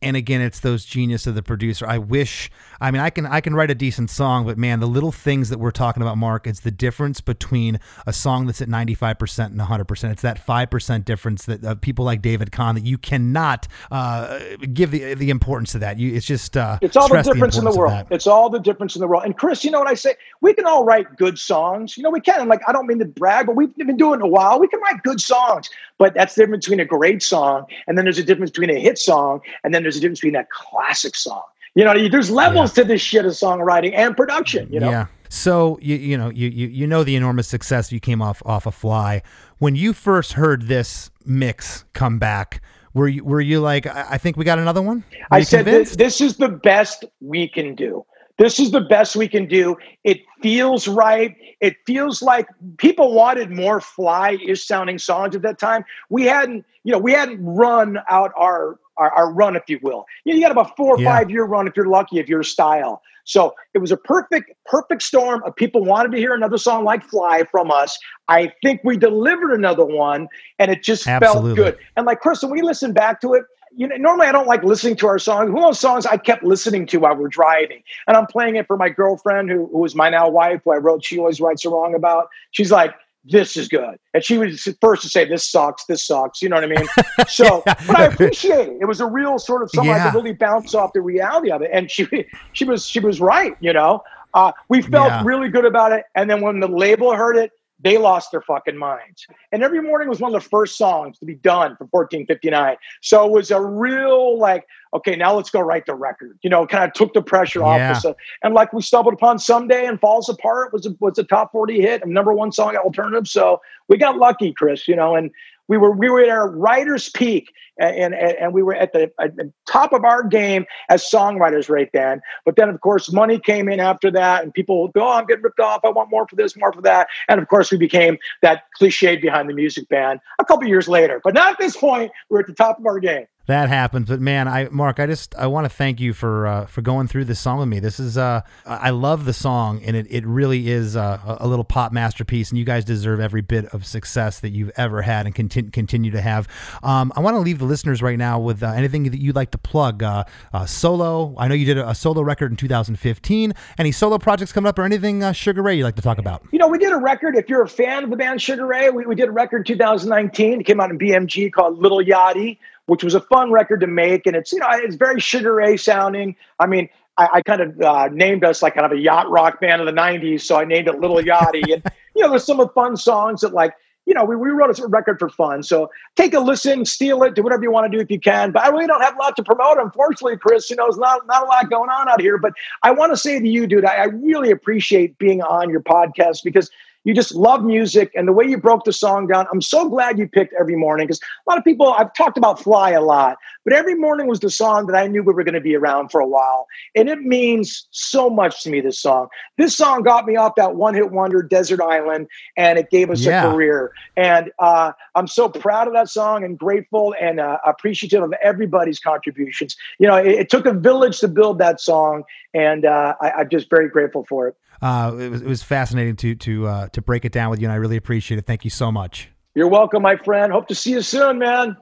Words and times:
and 0.00 0.16
again 0.16 0.40
it's 0.40 0.60
those 0.60 0.84
genius 0.84 1.26
of 1.26 1.34
the 1.34 1.42
producer 1.42 1.86
i 1.88 1.96
wish 1.98 2.50
i 2.84 2.90
mean 2.90 3.00
i 3.00 3.10
can 3.10 3.26
i 3.26 3.40
can 3.40 3.54
write 3.54 3.70
a 3.70 3.74
decent 3.74 4.10
song 4.10 4.44
but 4.44 4.56
man 4.56 4.80
the 4.80 4.86
little 4.86 5.12
things 5.12 5.48
that 5.50 5.58
we're 5.58 5.70
talking 5.70 6.02
about 6.02 6.16
mark 6.16 6.46
it's 6.46 6.60
the 6.60 6.70
difference 6.70 7.20
between 7.20 7.78
a 8.06 8.12
song 8.12 8.46
that's 8.46 8.60
at 8.60 8.68
95% 8.68 9.46
and 9.46 9.60
100% 9.60 10.10
it's 10.10 10.22
that 10.22 10.44
5% 10.44 11.04
difference 11.04 11.44
that 11.46 11.64
uh, 11.64 11.74
people 11.76 12.04
like 12.04 12.22
david 12.22 12.50
kahne 12.50 12.74
that 12.74 12.84
you 12.84 12.98
cannot 12.98 13.68
uh, 13.90 14.38
give 14.72 14.90
the 14.90 15.14
the 15.14 15.30
importance 15.30 15.72
to 15.72 15.78
that 15.78 15.98
you 15.98 16.14
it's 16.14 16.26
just 16.26 16.56
uh, 16.56 16.78
It's 16.80 16.96
all 16.96 17.08
the 17.08 17.22
difference 17.22 17.56
in 17.56 17.64
the 17.64 17.74
world. 17.74 18.06
It's 18.10 18.26
all 18.26 18.50
the 18.50 18.58
difference 18.58 18.94
in 18.96 19.00
the 19.00 19.08
world. 19.08 19.24
And 19.24 19.36
Chris, 19.36 19.64
you 19.64 19.70
know 19.70 19.78
what 19.78 19.88
I 19.88 19.94
say? 19.94 20.14
We 20.40 20.52
can 20.54 20.66
all 20.66 20.84
write 20.84 21.16
good 21.16 21.38
songs. 21.38 21.96
You 21.96 22.02
know, 22.02 22.10
we 22.10 22.20
can. 22.20 22.40
And 22.40 22.48
like, 22.48 22.60
I 22.68 22.72
don't 22.72 22.86
mean 22.86 22.98
to 22.98 23.04
brag, 23.04 23.46
but 23.46 23.56
we've 23.56 23.74
been 23.76 23.96
doing 23.96 24.20
it 24.20 24.24
a 24.24 24.28
while. 24.28 24.60
We 24.60 24.68
can 24.68 24.80
write 24.80 25.02
good 25.02 25.20
songs. 25.20 25.70
But 25.98 26.14
that's 26.14 26.34
the 26.34 26.42
difference 26.42 26.66
between 26.66 26.80
a 26.80 26.84
great 26.84 27.22
song 27.22 27.66
and 27.86 27.96
then 27.96 28.04
there's 28.04 28.18
a 28.18 28.24
difference 28.24 28.50
between 28.50 28.70
a 28.70 28.80
hit 28.80 28.98
song 28.98 29.40
and 29.62 29.72
then 29.72 29.82
there's 29.82 29.96
a 29.96 30.00
difference 30.00 30.20
between 30.20 30.36
a 30.36 30.46
classic 30.50 31.14
song. 31.14 31.42
You 31.74 31.84
know, 31.84 32.08
there's 32.08 32.30
levels 32.30 32.72
to 32.74 32.84
this 32.84 33.00
shit 33.00 33.24
of 33.24 33.32
songwriting 33.32 33.92
and 33.94 34.16
production. 34.16 34.72
You 34.72 34.80
know, 34.80 34.90
Yeah. 34.90 35.06
So 35.28 35.78
you 35.82 35.96
you 35.96 36.16
know 36.16 36.30
you, 36.30 36.48
you 36.48 36.68
you 36.68 36.86
know 36.86 37.02
the 37.02 37.16
enormous 37.16 37.48
success 37.48 37.90
you 37.90 37.98
came 37.98 38.22
off 38.22 38.40
off 38.46 38.66
a 38.66 38.70
fly. 38.70 39.22
When 39.58 39.74
you 39.74 39.92
first 39.92 40.34
heard 40.34 40.68
this 40.68 41.10
mix 41.24 41.84
come 41.92 42.20
back, 42.20 42.62
were 42.92 43.08
you 43.08 43.24
were 43.24 43.40
you 43.40 43.60
like 43.60 43.86
I, 43.86 44.06
I 44.10 44.18
think 44.18 44.36
we 44.36 44.44
got 44.44 44.60
another 44.60 44.80
one? 44.80 44.98
Were 44.98 45.38
I 45.38 45.42
said 45.42 45.64
this, 45.64 45.96
this 45.96 46.20
is 46.20 46.36
the 46.36 46.48
best 46.48 47.04
we 47.20 47.48
can 47.48 47.74
do. 47.74 48.06
This 48.36 48.60
is 48.60 48.70
the 48.70 48.80
best 48.80 49.16
we 49.16 49.28
can 49.28 49.46
do. 49.46 49.76
It 50.04 50.20
feels 50.42 50.86
right. 50.86 51.36
It 51.60 51.76
feels 51.86 52.20
like 52.22 52.46
people 52.78 53.12
wanted 53.12 53.50
more 53.50 53.80
fly-ish 53.80 54.66
sounding 54.66 54.98
songs 54.98 55.36
at 55.36 55.42
that 55.42 55.58
time. 55.58 55.84
We 56.10 56.24
hadn't, 56.24 56.64
you 56.82 56.92
know, 56.92 56.98
we 56.98 57.12
hadn't 57.12 57.44
run 57.44 57.98
out 58.08 58.32
our 58.36 58.78
our, 58.96 59.10
our 59.12 59.32
run, 59.32 59.56
if 59.56 59.64
you 59.68 59.78
will. 59.82 60.06
You, 60.24 60.32
know, 60.32 60.36
you 60.38 60.42
got 60.44 60.52
about 60.52 60.76
four 60.76 60.96
or 60.96 61.00
Yeah. 61.00 61.18
five 61.18 61.30
year 61.30 61.44
run 61.44 61.66
if 61.66 61.76
you're 61.76 61.86
lucky 61.86 62.20
of 62.20 62.28
your 62.28 62.42
style. 62.42 63.02
So 63.24 63.54
it 63.72 63.78
was 63.78 63.90
a 63.90 63.96
perfect, 63.96 64.52
perfect 64.66 65.02
storm 65.02 65.42
of 65.44 65.56
people 65.56 65.82
wanted 65.82 66.12
to 66.12 66.18
hear 66.18 66.34
another 66.34 66.58
song 66.58 66.84
like 66.84 67.02
Fly 67.02 67.44
from 67.50 67.70
us. 67.70 67.98
I 68.28 68.52
think 68.62 68.82
we 68.84 68.98
delivered 68.98 69.52
another 69.52 69.84
one 69.84 70.28
and 70.58 70.70
it 70.70 70.82
just 70.82 71.06
Absolutely. 71.06 71.54
felt 71.54 71.74
good. 71.74 71.78
And 71.96 72.06
like 72.06 72.20
Chris, 72.20 72.42
when 72.42 72.52
we 72.52 72.60
listen 72.60 72.92
back 72.92 73.20
to 73.22 73.32
it, 73.32 73.44
you 73.76 73.88
know, 73.88 73.96
normally 73.96 74.26
I 74.26 74.32
don't 74.32 74.46
like 74.46 74.62
listening 74.62 74.96
to 74.96 75.06
our 75.08 75.18
songs. 75.18 75.50
One 75.50 75.64
of 75.64 75.68
those 75.68 75.80
songs 75.80 76.06
I 76.06 76.16
kept 76.16 76.44
listening 76.44 76.86
to 76.86 76.98
while 76.98 77.16
we're 77.16 77.28
driving, 77.28 77.82
and 78.06 78.16
I'm 78.16 78.26
playing 78.26 78.54
it 78.54 78.68
for 78.68 78.76
my 78.76 78.88
girlfriend, 78.88 79.50
who, 79.50 79.68
who 79.72 79.84
is 79.84 79.96
my 79.96 80.10
now 80.10 80.28
wife, 80.28 80.60
who 80.64 80.72
I 80.72 80.76
wrote 80.76 81.04
"She 81.04 81.18
Always 81.18 81.40
Writes 81.40 81.64
a 81.64 81.70
Wrong" 81.70 81.92
about. 81.94 82.28
She's 82.52 82.70
like, 82.70 82.94
"This 83.24 83.56
is 83.56 83.68
good," 83.68 83.98
and 84.12 84.22
she 84.24 84.38
was 84.38 84.62
the 84.64 84.76
first 84.80 85.02
to 85.02 85.08
say, 85.08 85.24
"This 85.24 85.46
sucks. 85.50 85.84
This 85.86 86.04
sucks." 86.06 86.42
You 86.42 86.48
know 86.48 86.56
what 86.56 86.64
I 86.64 86.68
mean? 86.68 86.86
So, 87.28 87.62
but 87.64 87.98
I 87.98 88.04
appreciate 88.04 88.68
it. 88.68 88.78
It 88.82 88.84
was 88.86 89.00
a 89.00 89.06
real 89.06 89.38
sort 89.38 89.62
of 89.62 89.70
song 89.70 89.88
I 89.88 89.98
could 90.04 90.14
really 90.14 90.32
bounce 90.34 90.74
off 90.74 90.92
the 90.92 91.00
reality 91.00 91.50
of 91.50 91.62
it, 91.62 91.70
and 91.72 91.90
she 91.90 92.06
she 92.52 92.64
was 92.64 92.86
she 92.86 93.00
was 93.00 93.20
right. 93.20 93.56
You 93.60 93.72
know, 93.72 94.02
uh, 94.34 94.52
we 94.68 94.82
felt 94.82 95.08
Yeah. 95.08 95.22
really 95.24 95.48
good 95.48 95.64
about 95.64 95.92
it, 95.92 96.04
and 96.14 96.28
then 96.28 96.40
when 96.42 96.60
the 96.60 96.68
label 96.68 97.14
heard 97.14 97.36
it, 97.36 97.50
they 97.84 97.98
lost 97.98 98.30
their 98.32 98.40
fucking 98.40 98.76
minds. 98.78 99.26
And 99.52 99.62
every 99.62 99.82
morning 99.82 100.08
was 100.08 100.18
one 100.18 100.34
of 100.34 100.42
the 100.42 100.48
first 100.48 100.76
songs 100.78 101.18
to 101.18 101.26
be 101.26 101.34
done 101.34 101.76
for 101.76 101.84
1459. 101.90 102.76
So 103.02 103.26
it 103.26 103.30
was 103.30 103.50
a 103.50 103.60
real 103.60 104.38
like, 104.38 104.66
okay, 104.94 105.14
now 105.14 105.34
let's 105.34 105.50
go 105.50 105.60
write 105.60 105.84
the 105.86 105.94
record. 105.94 106.38
You 106.42 106.48
know, 106.50 106.66
kind 106.66 106.84
of 106.84 106.94
took 106.94 107.12
the 107.12 107.22
pressure 107.22 107.62
off 107.62 107.78
Yeah. 107.78 107.92
us. 107.92 108.04
Uh, 108.04 108.14
and 108.42 108.54
like 108.54 108.72
we 108.72 108.80
stumbled 108.80 109.14
upon 109.14 109.38
someday 109.38 109.86
and 109.86 110.00
falls 110.00 110.28
apart 110.30 110.72
was 110.72 110.86
a, 110.86 110.96
was 110.98 111.18
a 111.18 111.24
top 111.24 111.52
40 111.52 111.80
hit 111.80 112.02
and 112.02 112.12
number 112.12 112.32
one 112.32 112.52
song 112.52 112.74
at 112.74 112.80
alternative. 112.80 113.28
So 113.28 113.60
we 113.88 113.98
got 113.98 114.16
lucky, 114.16 114.52
Chris. 114.52 114.88
You 114.88 114.96
know, 114.96 115.14
and 115.14 115.30
we 115.68 115.76
were 115.76 115.92
we 115.92 116.08
were 116.08 116.22
at 116.22 116.30
our 116.30 116.48
writer's 116.50 117.10
peak. 117.10 117.52
And, 117.78 118.14
and 118.14 118.36
and 118.36 118.52
we 118.52 118.62
were 118.62 118.74
at 118.74 118.92
the, 118.92 119.10
at 119.20 119.36
the 119.36 119.52
top 119.66 119.92
of 119.92 120.04
our 120.04 120.22
game 120.22 120.64
as 120.88 121.02
songwriters 121.02 121.68
right 121.68 121.90
then. 121.92 122.20
But 122.44 122.56
then, 122.56 122.68
of 122.68 122.80
course, 122.80 123.12
money 123.12 123.38
came 123.38 123.68
in 123.68 123.80
after 123.80 124.10
that, 124.12 124.44
and 124.44 124.54
people 124.54 124.82
would 124.82 124.92
go, 124.92 125.06
oh, 125.06 125.12
"I'm 125.12 125.26
getting 125.26 125.42
ripped 125.42 125.60
off. 125.60 125.80
I 125.84 125.90
want 125.90 126.10
more 126.10 126.26
for 126.28 126.36
this, 126.36 126.56
more 126.56 126.72
for 126.72 126.82
that." 126.82 127.08
And 127.28 127.40
of 127.40 127.48
course, 127.48 127.72
we 127.72 127.78
became 127.78 128.18
that 128.42 128.64
cliche 128.76 129.16
behind 129.16 129.48
the 129.48 129.54
music 129.54 129.88
band 129.88 130.20
a 130.38 130.44
couple 130.44 130.68
years 130.68 130.88
later. 130.88 131.20
But 131.22 131.34
not 131.34 131.52
at 131.52 131.58
this 131.58 131.76
point. 131.76 132.12
We're 132.28 132.40
at 132.40 132.46
the 132.46 132.54
top 132.54 132.78
of 132.78 132.86
our 132.86 133.00
game. 133.00 133.26
That 133.46 133.68
happens, 133.68 134.08
but 134.08 134.22
man, 134.22 134.48
I 134.48 134.68
Mark, 134.70 134.98
I 134.98 135.06
just 135.06 135.34
I 135.34 135.48
want 135.48 135.66
to 135.66 135.68
thank 135.68 136.00
you 136.00 136.14
for 136.14 136.46
uh, 136.46 136.64
for 136.64 136.80
going 136.80 137.08
through 137.08 137.26
this 137.26 137.38
song 137.38 137.58
with 137.58 137.68
me. 137.68 137.78
This 137.78 138.00
is 138.00 138.16
uh 138.16 138.40
I 138.64 138.88
love 138.88 139.26
the 139.26 139.34
song, 139.34 139.82
and 139.84 139.94
it, 139.94 140.06
it 140.08 140.24
really 140.24 140.70
is 140.70 140.96
uh, 140.96 141.36
a, 141.40 141.46
little 141.46 141.64
pop 141.64 141.92
masterpiece, 141.92 142.48
and 142.48 142.58
you 142.58 142.64
guys 142.64 142.86
deserve 142.86 143.20
every 143.20 143.42
bit 143.42 143.66
of 143.66 143.84
success 143.84 144.40
that 144.40 144.50
you've 144.50 144.70
ever 144.78 145.02
had 145.02 145.26
and 145.26 145.34
continue 145.34 145.70
continue 145.70 146.10
to 146.12 146.22
have. 146.22 146.48
Um, 146.82 147.12
I 147.16 147.20
want 147.20 147.34
to 147.34 147.40
leave 147.40 147.60
the 147.64 147.70
listeners 147.70 148.02
right 148.02 148.18
now 148.18 148.38
with 148.38 148.62
uh, 148.62 148.68
anything 148.68 149.04
that 149.04 149.20
you'd 149.20 149.36
like 149.36 149.50
to 149.52 149.58
plug. 149.58 150.02
Uh, 150.02 150.24
uh, 150.52 150.66
solo, 150.66 151.34
I 151.38 151.48
know 151.48 151.54
you 151.54 151.64
did 151.64 151.78
a, 151.78 151.88
a 151.88 151.94
solo 151.94 152.22
record 152.22 152.50
in 152.50 152.56
2015. 152.56 153.52
Any 153.78 153.92
solo 153.92 154.18
projects 154.18 154.52
coming 154.52 154.68
up, 154.68 154.78
or 154.78 154.82
anything 154.82 155.22
uh, 155.22 155.32
Sugar 155.32 155.62
Ray 155.62 155.76
you'd 155.76 155.84
like 155.84 155.96
to 155.96 156.02
talk 156.02 156.18
about? 156.18 156.46
You 156.52 156.58
know, 156.58 156.68
we 156.68 156.78
did 156.78 156.92
a 156.92 156.96
record. 156.96 157.36
If 157.36 157.48
you're 157.48 157.62
a 157.62 157.68
fan 157.68 158.04
of 158.04 158.10
the 158.10 158.16
band 158.16 158.42
Sugar 158.42 158.66
Ray, 158.66 158.90
we, 158.90 159.06
we 159.06 159.14
did 159.14 159.28
a 159.28 159.32
record 159.32 159.58
in 159.58 159.64
2019. 159.64 160.60
It 160.60 160.64
came 160.64 160.80
out 160.80 160.90
in 160.90 160.98
BMG 160.98 161.52
called 161.52 161.78
Little 161.78 162.02
Yachty, 162.02 162.58
which 162.86 163.02
was 163.02 163.14
a 163.14 163.20
fun 163.20 163.50
record 163.50 163.80
to 163.80 163.86
make. 163.86 164.26
And 164.26 164.36
it's, 164.36 164.52
you 164.52 164.58
know, 164.58 164.68
it's 164.70 164.96
very 164.96 165.20
Sugar 165.20 165.54
Ray 165.54 165.76
sounding. 165.76 166.36
I 166.60 166.66
mean, 166.66 166.88
I, 167.16 167.28
I 167.34 167.42
kind 167.42 167.60
of 167.60 167.80
uh, 167.80 168.08
named 168.12 168.44
us 168.44 168.62
like 168.62 168.74
kind 168.74 168.86
of 168.86 168.92
a 168.92 169.00
yacht 169.00 169.30
rock 169.30 169.60
band 169.60 169.80
of 169.80 169.86
the 169.86 169.92
90s. 169.92 170.42
So 170.42 170.56
I 170.56 170.64
named 170.64 170.88
it 170.88 171.00
Little 171.00 171.18
Yachty. 171.18 171.72
and, 171.72 171.82
you 172.14 172.22
know, 172.22 172.30
there's 172.30 172.44
some 172.44 172.60
of 172.60 172.72
fun 172.74 172.96
songs 172.96 173.40
that 173.40 173.54
like, 173.54 173.74
you 174.06 174.14
know, 174.14 174.24
we, 174.24 174.36
we 174.36 174.50
wrote 174.50 174.78
a 174.78 174.86
record 174.86 175.18
for 175.18 175.28
fun. 175.28 175.62
So 175.62 175.90
take 176.16 176.34
a 176.34 176.40
listen, 176.40 176.84
steal 176.84 177.22
it, 177.22 177.34
do 177.34 177.42
whatever 177.42 177.62
you 177.62 177.70
want 177.70 177.90
to 177.90 177.96
do 177.96 178.02
if 178.02 178.10
you 178.10 178.20
can. 178.20 178.52
But 178.52 178.64
I 178.64 178.68
really 178.68 178.86
don't 178.86 179.00
have 179.00 179.14
a 179.14 179.18
lot 179.18 179.36
to 179.36 179.42
promote, 179.42 179.78
unfortunately, 179.78 180.36
Chris. 180.36 180.68
You 180.68 180.76
know, 180.76 180.84
there's 180.84 180.98
not, 180.98 181.26
not 181.26 181.42
a 181.42 181.46
lot 181.46 181.70
going 181.70 181.90
on 181.90 182.08
out 182.08 182.20
here. 182.20 182.38
But 182.38 182.52
I 182.82 182.90
want 182.90 183.12
to 183.12 183.16
say 183.16 183.40
to 183.40 183.48
you, 183.48 183.66
dude, 183.66 183.84
I, 183.84 183.94
I 183.94 184.04
really 184.04 184.50
appreciate 184.50 185.18
being 185.18 185.42
on 185.42 185.70
your 185.70 185.80
podcast 185.80 186.42
because 186.44 186.70
you 187.04 187.14
just 187.14 187.34
love 187.34 187.62
music 187.64 188.10
and 188.14 188.26
the 188.26 188.32
way 188.32 188.44
you 188.44 188.56
broke 188.56 188.84
the 188.84 188.92
song 188.92 189.26
down. 189.26 189.46
I'm 189.52 189.60
so 189.60 189.88
glad 189.88 190.18
you 190.18 190.26
picked 190.26 190.54
every 190.58 190.76
morning 190.76 191.06
because 191.06 191.20
a 191.20 191.50
lot 191.50 191.58
of 191.58 191.64
people, 191.64 191.92
I've 191.92 192.12
talked 192.14 192.36
about 192.38 192.60
Fly 192.60 192.90
a 192.90 193.02
lot, 193.02 193.36
but 193.64 193.72
every 193.72 193.94
morning 193.94 194.26
was 194.26 194.40
the 194.40 194.50
song 194.50 194.86
that 194.86 194.96
I 194.96 195.06
knew 195.06 195.22
we 195.22 195.32
were 195.32 195.44
going 195.44 195.54
to 195.54 195.60
be 195.60 195.76
around 195.76 196.10
for 196.10 196.20
a 196.20 196.26
while. 196.26 196.66
And 196.94 197.08
it 197.08 197.20
means 197.20 197.86
so 197.90 198.28
much 198.30 198.62
to 198.64 198.70
me, 198.70 198.80
this 198.80 198.98
song. 198.98 199.28
This 199.58 199.76
song 199.76 200.02
got 200.02 200.26
me 200.26 200.36
off 200.36 200.54
that 200.56 200.76
one 200.76 200.94
hit 200.94 201.10
wonder, 201.12 201.42
Desert 201.42 201.80
Island, 201.80 202.26
and 202.56 202.78
it 202.78 202.90
gave 202.90 203.10
us 203.10 203.20
Yeah. 203.20 203.46
a 203.46 203.50
career. 203.52 203.92
And 204.16 204.50
uh, 204.58 204.92
I'm 205.14 205.26
so 205.26 205.48
proud 205.48 205.86
of 205.86 205.94
that 205.94 206.08
song 206.08 206.42
and 206.44 206.58
grateful 206.58 207.14
and 207.20 207.38
uh, 207.38 207.58
appreciative 207.66 208.22
of 208.22 208.32
everybody's 208.42 208.98
contributions. 208.98 209.76
You 209.98 210.08
know, 210.08 210.16
it, 210.16 210.28
it 210.28 210.50
took 210.50 210.66
a 210.66 210.72
village 210.72 211.18
to 211.20 211.28
build 211.28 211.58
that 211.58 211.80
song, 211.80 212.24
and 212.54 212.84
uh, 212.84 213.14
I, 213.20 213.30
I'm 213.32 213.48
just 213.50 213.68
very 213.70 213.88
grateful 213.88 214.24
for 214.28 214.48
it. 214.48 214.56
Uh, 214.84 215.16
it 215.18 215.30
was 215.30 215.40
it 215.40 215.48
was 215.48 215.62
fascinating 215.62 216.14
to 216.14 216.34
to 216.34 216.66
uh, 216.66 216.88
to 216.88 217.00
break 217.00 217.24
it 217.24 217.32
down 217.32 217.48
with 217.48 217.58
you, 217.58 217.66
and 217.66 217.72
I 217.72 217.76
really 217.76 217.96
appreciate 217.96 218.36
it. 218.36 218.44
Thank 218.44 218.64
you 218.64 218.70
so 218.70 218.92
much. 218.92 219.30
You're 219.54 219.68
welcome, 219.68 220.02
my 220.02 220.16
friend. 220.16 220.52
Hope 220.52 220.68
to 220.68 220.74
see 220.74 220.90
you 220.90 221.00
soon, 221.00 221.38
man. 221.38 221.78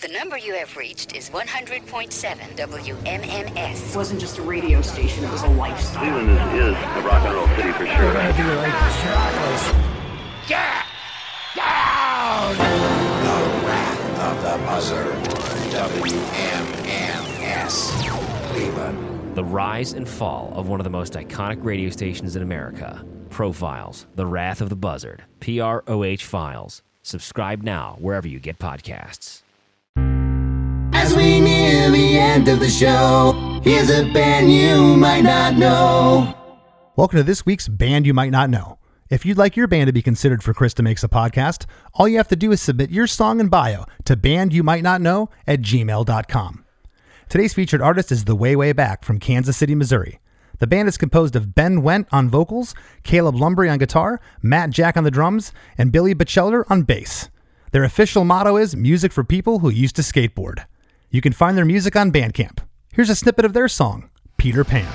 The 0.00 0.08
number 0.08 0.38
you 0.38 0.54
have 0.54 0.74
reached 0.74 1.14
is 1.14 1.28
100.7 1.28 2.10
WMMS. 2.56 3.90
It 3.90 3.96
wasn't 3.96 4.20
just 4.20 4.38
a 4.38 4.42
radio 4.42 4.80
station, 4.80 5.24
it 5.24 5.30
was 5.30 5.42
a 5.42 5.48
lifestyle. 5.48 6.00
Cleveland 6.00 6.30
is, 6.30 6.38
is 6.38 6.74
a 6.74 7.02
rock 7.02 7.22
and 7.26 7.34
roll 7.34 7.48
city 7.48 7.72
for 7.72 7.86
sure. 7.86 8.14
Man. 8.14 8.34
Yeah, 10.48 10.86
wrath 13.66 14.20
of 14.20 14.40
the 14.42 14.56
Buzzard. 14.64 15.12
WMMS. 15.74 17.12
Cleveland. 18.52 19.07
The 19.38 19.44
rise 19.44 19.92
and 19.92 20.08
fall 20.08 20.52
of 20.56 20.66
one 20.66 20.80
of 20.80 20.84
the 20.84 20.90
most 20.90 21.12
iconic 21.12 21.62
radio 21.62 21.90
stations 21.90 22.34
in 22.34 22.42
America. 22.42 23.04
Profiles, 23.30 24.08
The 24.16 24.26
Wrath 24.26 24.60
of 24.60 24.68
the 24.68 24.74
Buzzard, 24.74 25.22
PROH 25.38 26.22
Files. 26.22 26.82
Subscribe 27.04 27.62
now 27.62 27.98
wherever 28.00 28.26
you 28.26 28.40
get 28.40 28.58
podcasts. 28.58 29.42
As 30.92 31.14
we 31.14 31.38
near 31.38 31.88
the 31.88 32.18
end 32.18 32.48
of 32.48 32.58
the 32.58 32.68
show, 32.68 33.60
here's 33.62 33.90
a 33.90 34.12
band 34.12 34.52
you 34.52 34.96
might 34.96 35.20
not 35.20 35.54
know. 35.54 36.34
Welcome 36.96 37.18
to 37.18 37.22
this 37.22 37.46
week's 37.46 37.68
Band 37.68 38.06
You 38.06 38.14
Might 38.14 38.32
Not 38.32 38.50
Know. 38.50 38.80
If 39.08 39.24
you'd 39.24 39.38
like 39.38 39.56
your 39.56 39.68
band 39.68 39.86
to 39.86 39.92
be 39.92 40.02
considered 40.02 40.42
for 40.42 40.52
Chris 40.52 40.74
DeMakes 40.74 41.04
a 41.04 41.08
Podcast, 41.08 41.64
all 41.94 42.08
you 42.08 42.16
have 42.16 42.26
to 42.26 42.34
do 42.34 42.50
is 42.50 42.60
submit 42.60 42.90
your 42.90 43.06
song 43.06 43.38
and 43.38 43.48
bio 43.48 43.84
to 44.06 44.16
bandyoumightnotknow 44.16 45.28
at 45.46 45.60
gmail.com. 45.60 46.64
Today's 47.28 47.52
featured 47.52 47.82
artist 47.82 48.10
is 48.10 48.24
The 48.24 48.34
Way 48.34 48.56
Way 48.56 48.72
Back 48.72 49.04
from 49.04 49.20
Kansas 49.20 49.54
City, 49.54 49.74
Missouri. 49.74 50.18
The 50.60 50.66
band 50.66 50.88
is 50.88 50.96
composed 50.96 51.36
of 51.36 51.54
Ben 51.54 51.82
Went 51.82 52.08
on 52.10 52.30
vocals, 52.30 52.74
Caleb 53.02 53.34
Lumbry 53.34 53.70
on 53.70 53.76
guitar, 53.76 54.18
Matt 54.40 54.70
Jack 54.70 54.96
on 54.96 55.04
the 55.04 55.10
drums, 55.10 55.52
and 55.76 55.92
Billy 55.92 56.14
Batchelder 56.14 56.64
on 56.70 56.84
bass. 56.84 57.28
Their 57.70 57.84
official 57.84 58.24
motto 58.24 58.56
is 58.56 58.74
Music 58.74 59.12
for 59.12 59.24
People 59.24 59.58
Who 59.58 59.68
Used 59.68 59.96
to 59.96 60.02
Skateboard. 60.02 60.64
You 61.10 61.20
can 61.20 61.34
find 61.34 61.54
their 61.58 61.66
music 61.66 61.96
on 61.96 62.10
Bandcamp. 62.10 62.60
Here's 62.94 63.10
a 63.10 63.14
snippet 63.14 63.44
of 63.44 63.52
their 63.52 63.68
song, 63.68 64.08
Peter 64.38 64.64
Pan. 64.64 64.88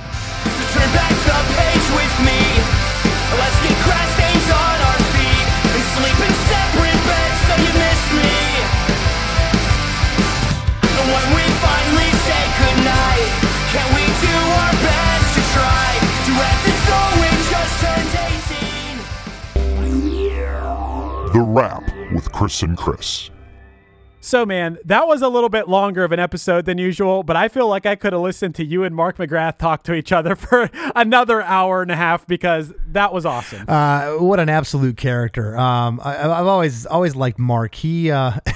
Rap 21.54 21.84
with 22.12 22.32
Chris 22.32 22.64
and 22.64 22.76
Chris. 22.76 23.30
So, 24.22 24.43
man, 24.45 24.80
that 24.86 25.06
was 25.06 25.22
a 25.22 25.28
little 25.28 25.49
bit 25.49 25.68
longer 25.68 26.04
of 26.04 26.12
an 26.12 26.20
episode 26.20 26.66
than 26.66 26.78
usual, 26.78 27.24
but 27.24 27.36
I 27.36 27.47
feel 27.47 27.68
like 27.68 27.86
I 27.86 27.95
could 27.95 28.14
have 28.14 28.22
listened 28.22 28.56
to 28.56 28.66
you 28.66 28.86
and 28.86 28.96
Mark 28.96 29.17
McGrath 29.17 29.58
talk 29.58 29.84
to 29.84 29.93
each 29.93 30.12
other 30.12 30.36
for 30.38 30.70
another 30.96 31.43
hour 31.43 31.84
and 31.84 31.92
a 31.92 31.96
half 31.96 32.25
because 32.25 32.74
that 32.88 33.13
was 33.13 33.25
awesome. 33.25 33.66
Uh, 33.67 34.13
what 34.13 34.39
an 34.39 34.50
absolute 34.50 34.97
character. 34.97 35.55
Um, 35.58 36.00
I, 36.04 36.21
I've 36.21 36.47
always 36.47 36.86
always 36.86 37.16
liked 37.16 37.38
Mark. 37.38 37.75
He. 37.75 38.09
Uh, 38.09 38.39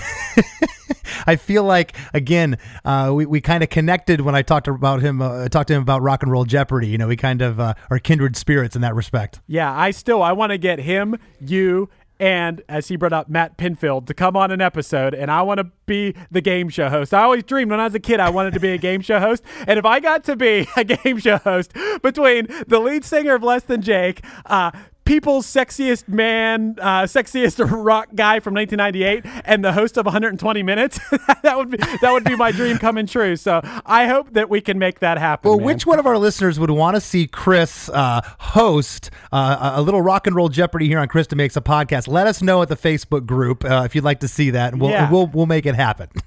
I 1.28 1.36
feel 1.36 1.64
like 1.64 1.95
again, 2.14 2.57
uh, 2.86 3.11
we, 3.14 3.26
we 3.26 3.41
kind 3.41 3.61
of 3.61 3.69
connected 3.69 4.22
when 4.22 4.34
I 4.34 4.41
talked 4.41 4.69
about 4.69 5.02
him. 5.02 5.22
Uh, 5.22 5.49
talked 5.49 5.68
to 5.68 5.74
him 5.74 5.82
about 5.82 6.02
Rock 6.02 6.24
and 6.24 6.32
Roll 6.32 6.45
Jeopardy. 6.45 6.88
You 6.88 6.98
know, 6.98 7.07
we 7.07 7.18
kind 7.18 7.41
of 7.41 7.60
uh, 7.60 7.74
are 7.90 7.99
kindred 7.99 8.38
spirits 8.38 8.76
in 8.76 8.82
that 8.82 8.95
respect. 8.95 9.41
Yeah, 9.48 9.72
I 9.72 9.91
still 9.91 10.24
I 10.24 10.32
want 10.32 10.52
to 10.52 10.57
get 10.57 10.80
him, 10.80 11.18
you, 11.41 11.90
and 12.19 12.61
as 12.68 12.88
he 12.88 12.95
brought 12.95 13.14
up 13.14 13.30
Matt 13.30 13.57
Pinfield 13.57 14.07
to 14.07 14.14
come 14.14 14.35
on 14.35 14.52
an 14.52 14.61
episode 14.61 15.14
and 15.14 15.30
I 15.30 15.41
want 15.41 15.60
to 15.60 15.65
be 15.85 16.15
the 16.31 16.41
game 16.41 16.69
show 16.69 16.89
host. 16.89 17.14
I 17.14 17.23
always 17.23 17.44
dreamed 17.44 17.72
when 17.72 17.80
I 17.80 17.85
was 17.85 17.95
a 17.95 17.99
kid 17.99 18.19
I 18.19 18.30
wanted 18.30 18.53
to 18.53 18.60
be 18.60 18.69
a 18.69 18.77
game 18.77 19.02
show 19.02 19.19
host 19.19 19.44
and 19.68 19.77
if 19.80 19.85
I 19.85 19.99
got 19.99 20.23
to 20.26 20.35
be 20.35 20.68
a 20.76 20.84
game 21.03 21.19
show 21.19 21.38
host 21.38 21.73
between 22.02 22.48
the 22.68 22.80
lead 22.80 23.03
singer 23.06 23.35
of 23.35 23.44
Less 23.44 23.64
Than 23.64 23.81
Jake, 23.81 24.23
uh, 24.45 24.72
people's 25.07 25.47
sexiest 25.47 26.07
man, 26.07 26.75
uh, 26.79 27.03
sexiest 27.03 27.59
rock 27.85 28.09
guy 28.13 28.39
from 28.39 28.53
1998, 28.53 29.41
and 29.45 29.63
the 29.63 29.73
host 29.73 29.97
of 29.97 30.05
120 30.05 30.63
Minutes. 30.63 30.99
that 31.43 31.57
would 31.57 31.69
be 31.71 31.77
that 31.77 32.11
would 32.11 32.23
be 32.23 32.35
my 32.35 32.51
dream 32.51 32.77
coming 32.77 33.07
true. 33.07 33.35
So 33.35 33.61
I 33.85 34.07
hope 34.07 34.34
that 34.34 34.49
we 34.49 34.61
can 34.61 34.77
make 34.77 34.99
that 34.99 35.17
happen. 35.17 35.49
Well, 35.49 35.57
man. 35.59 35.65
which 35.65 35.85
one 35.85 35.97
of 35.99 36.05
our 36.05 36.17
listeners 36.17 36.59
would 36.59 36.71
want 36.71 36.95
to 36.95 37.01
see 37.01 37.25
Chris 37.27 37.89
uh, 37.89 38.21
host 38.39 39.09
uh, 39.31 39.73
a 39.75 39.81
little 39.81 40.01
rock 40.01 40.27
and 40.27 40.35
roll 40.35 40.49
Jeopardy 40.49 40.88
here 40.88 40.99
on 40.99 41.07
Chris 41.07 41.27
DeMakes 41.27 41.55
a 41.57 41.61
Podcast? 41.61 42.07
Let 42.07 42.27
us 42.27 42.41
know 42.41 42.61
at 42.61 42.69
the 42.69 42.75
Facebook 42.77 43.25
group 43.25 43.63
uh, 43.63 43.84
if 43.85 43.95
you'd 43.95 44.03
like 44.03 44.19
to 44.19 44.27
see 44.27 44.49
that, 44.51 44.73
and 44.73 44.81
we'll 44.81 44.91
Yeah. 44.91 45.09
we'll, 45.11 45.27
we'll 45.27 45.45
make 45.45 45.65
it 45.65 45.75
happen. 45.75 46.09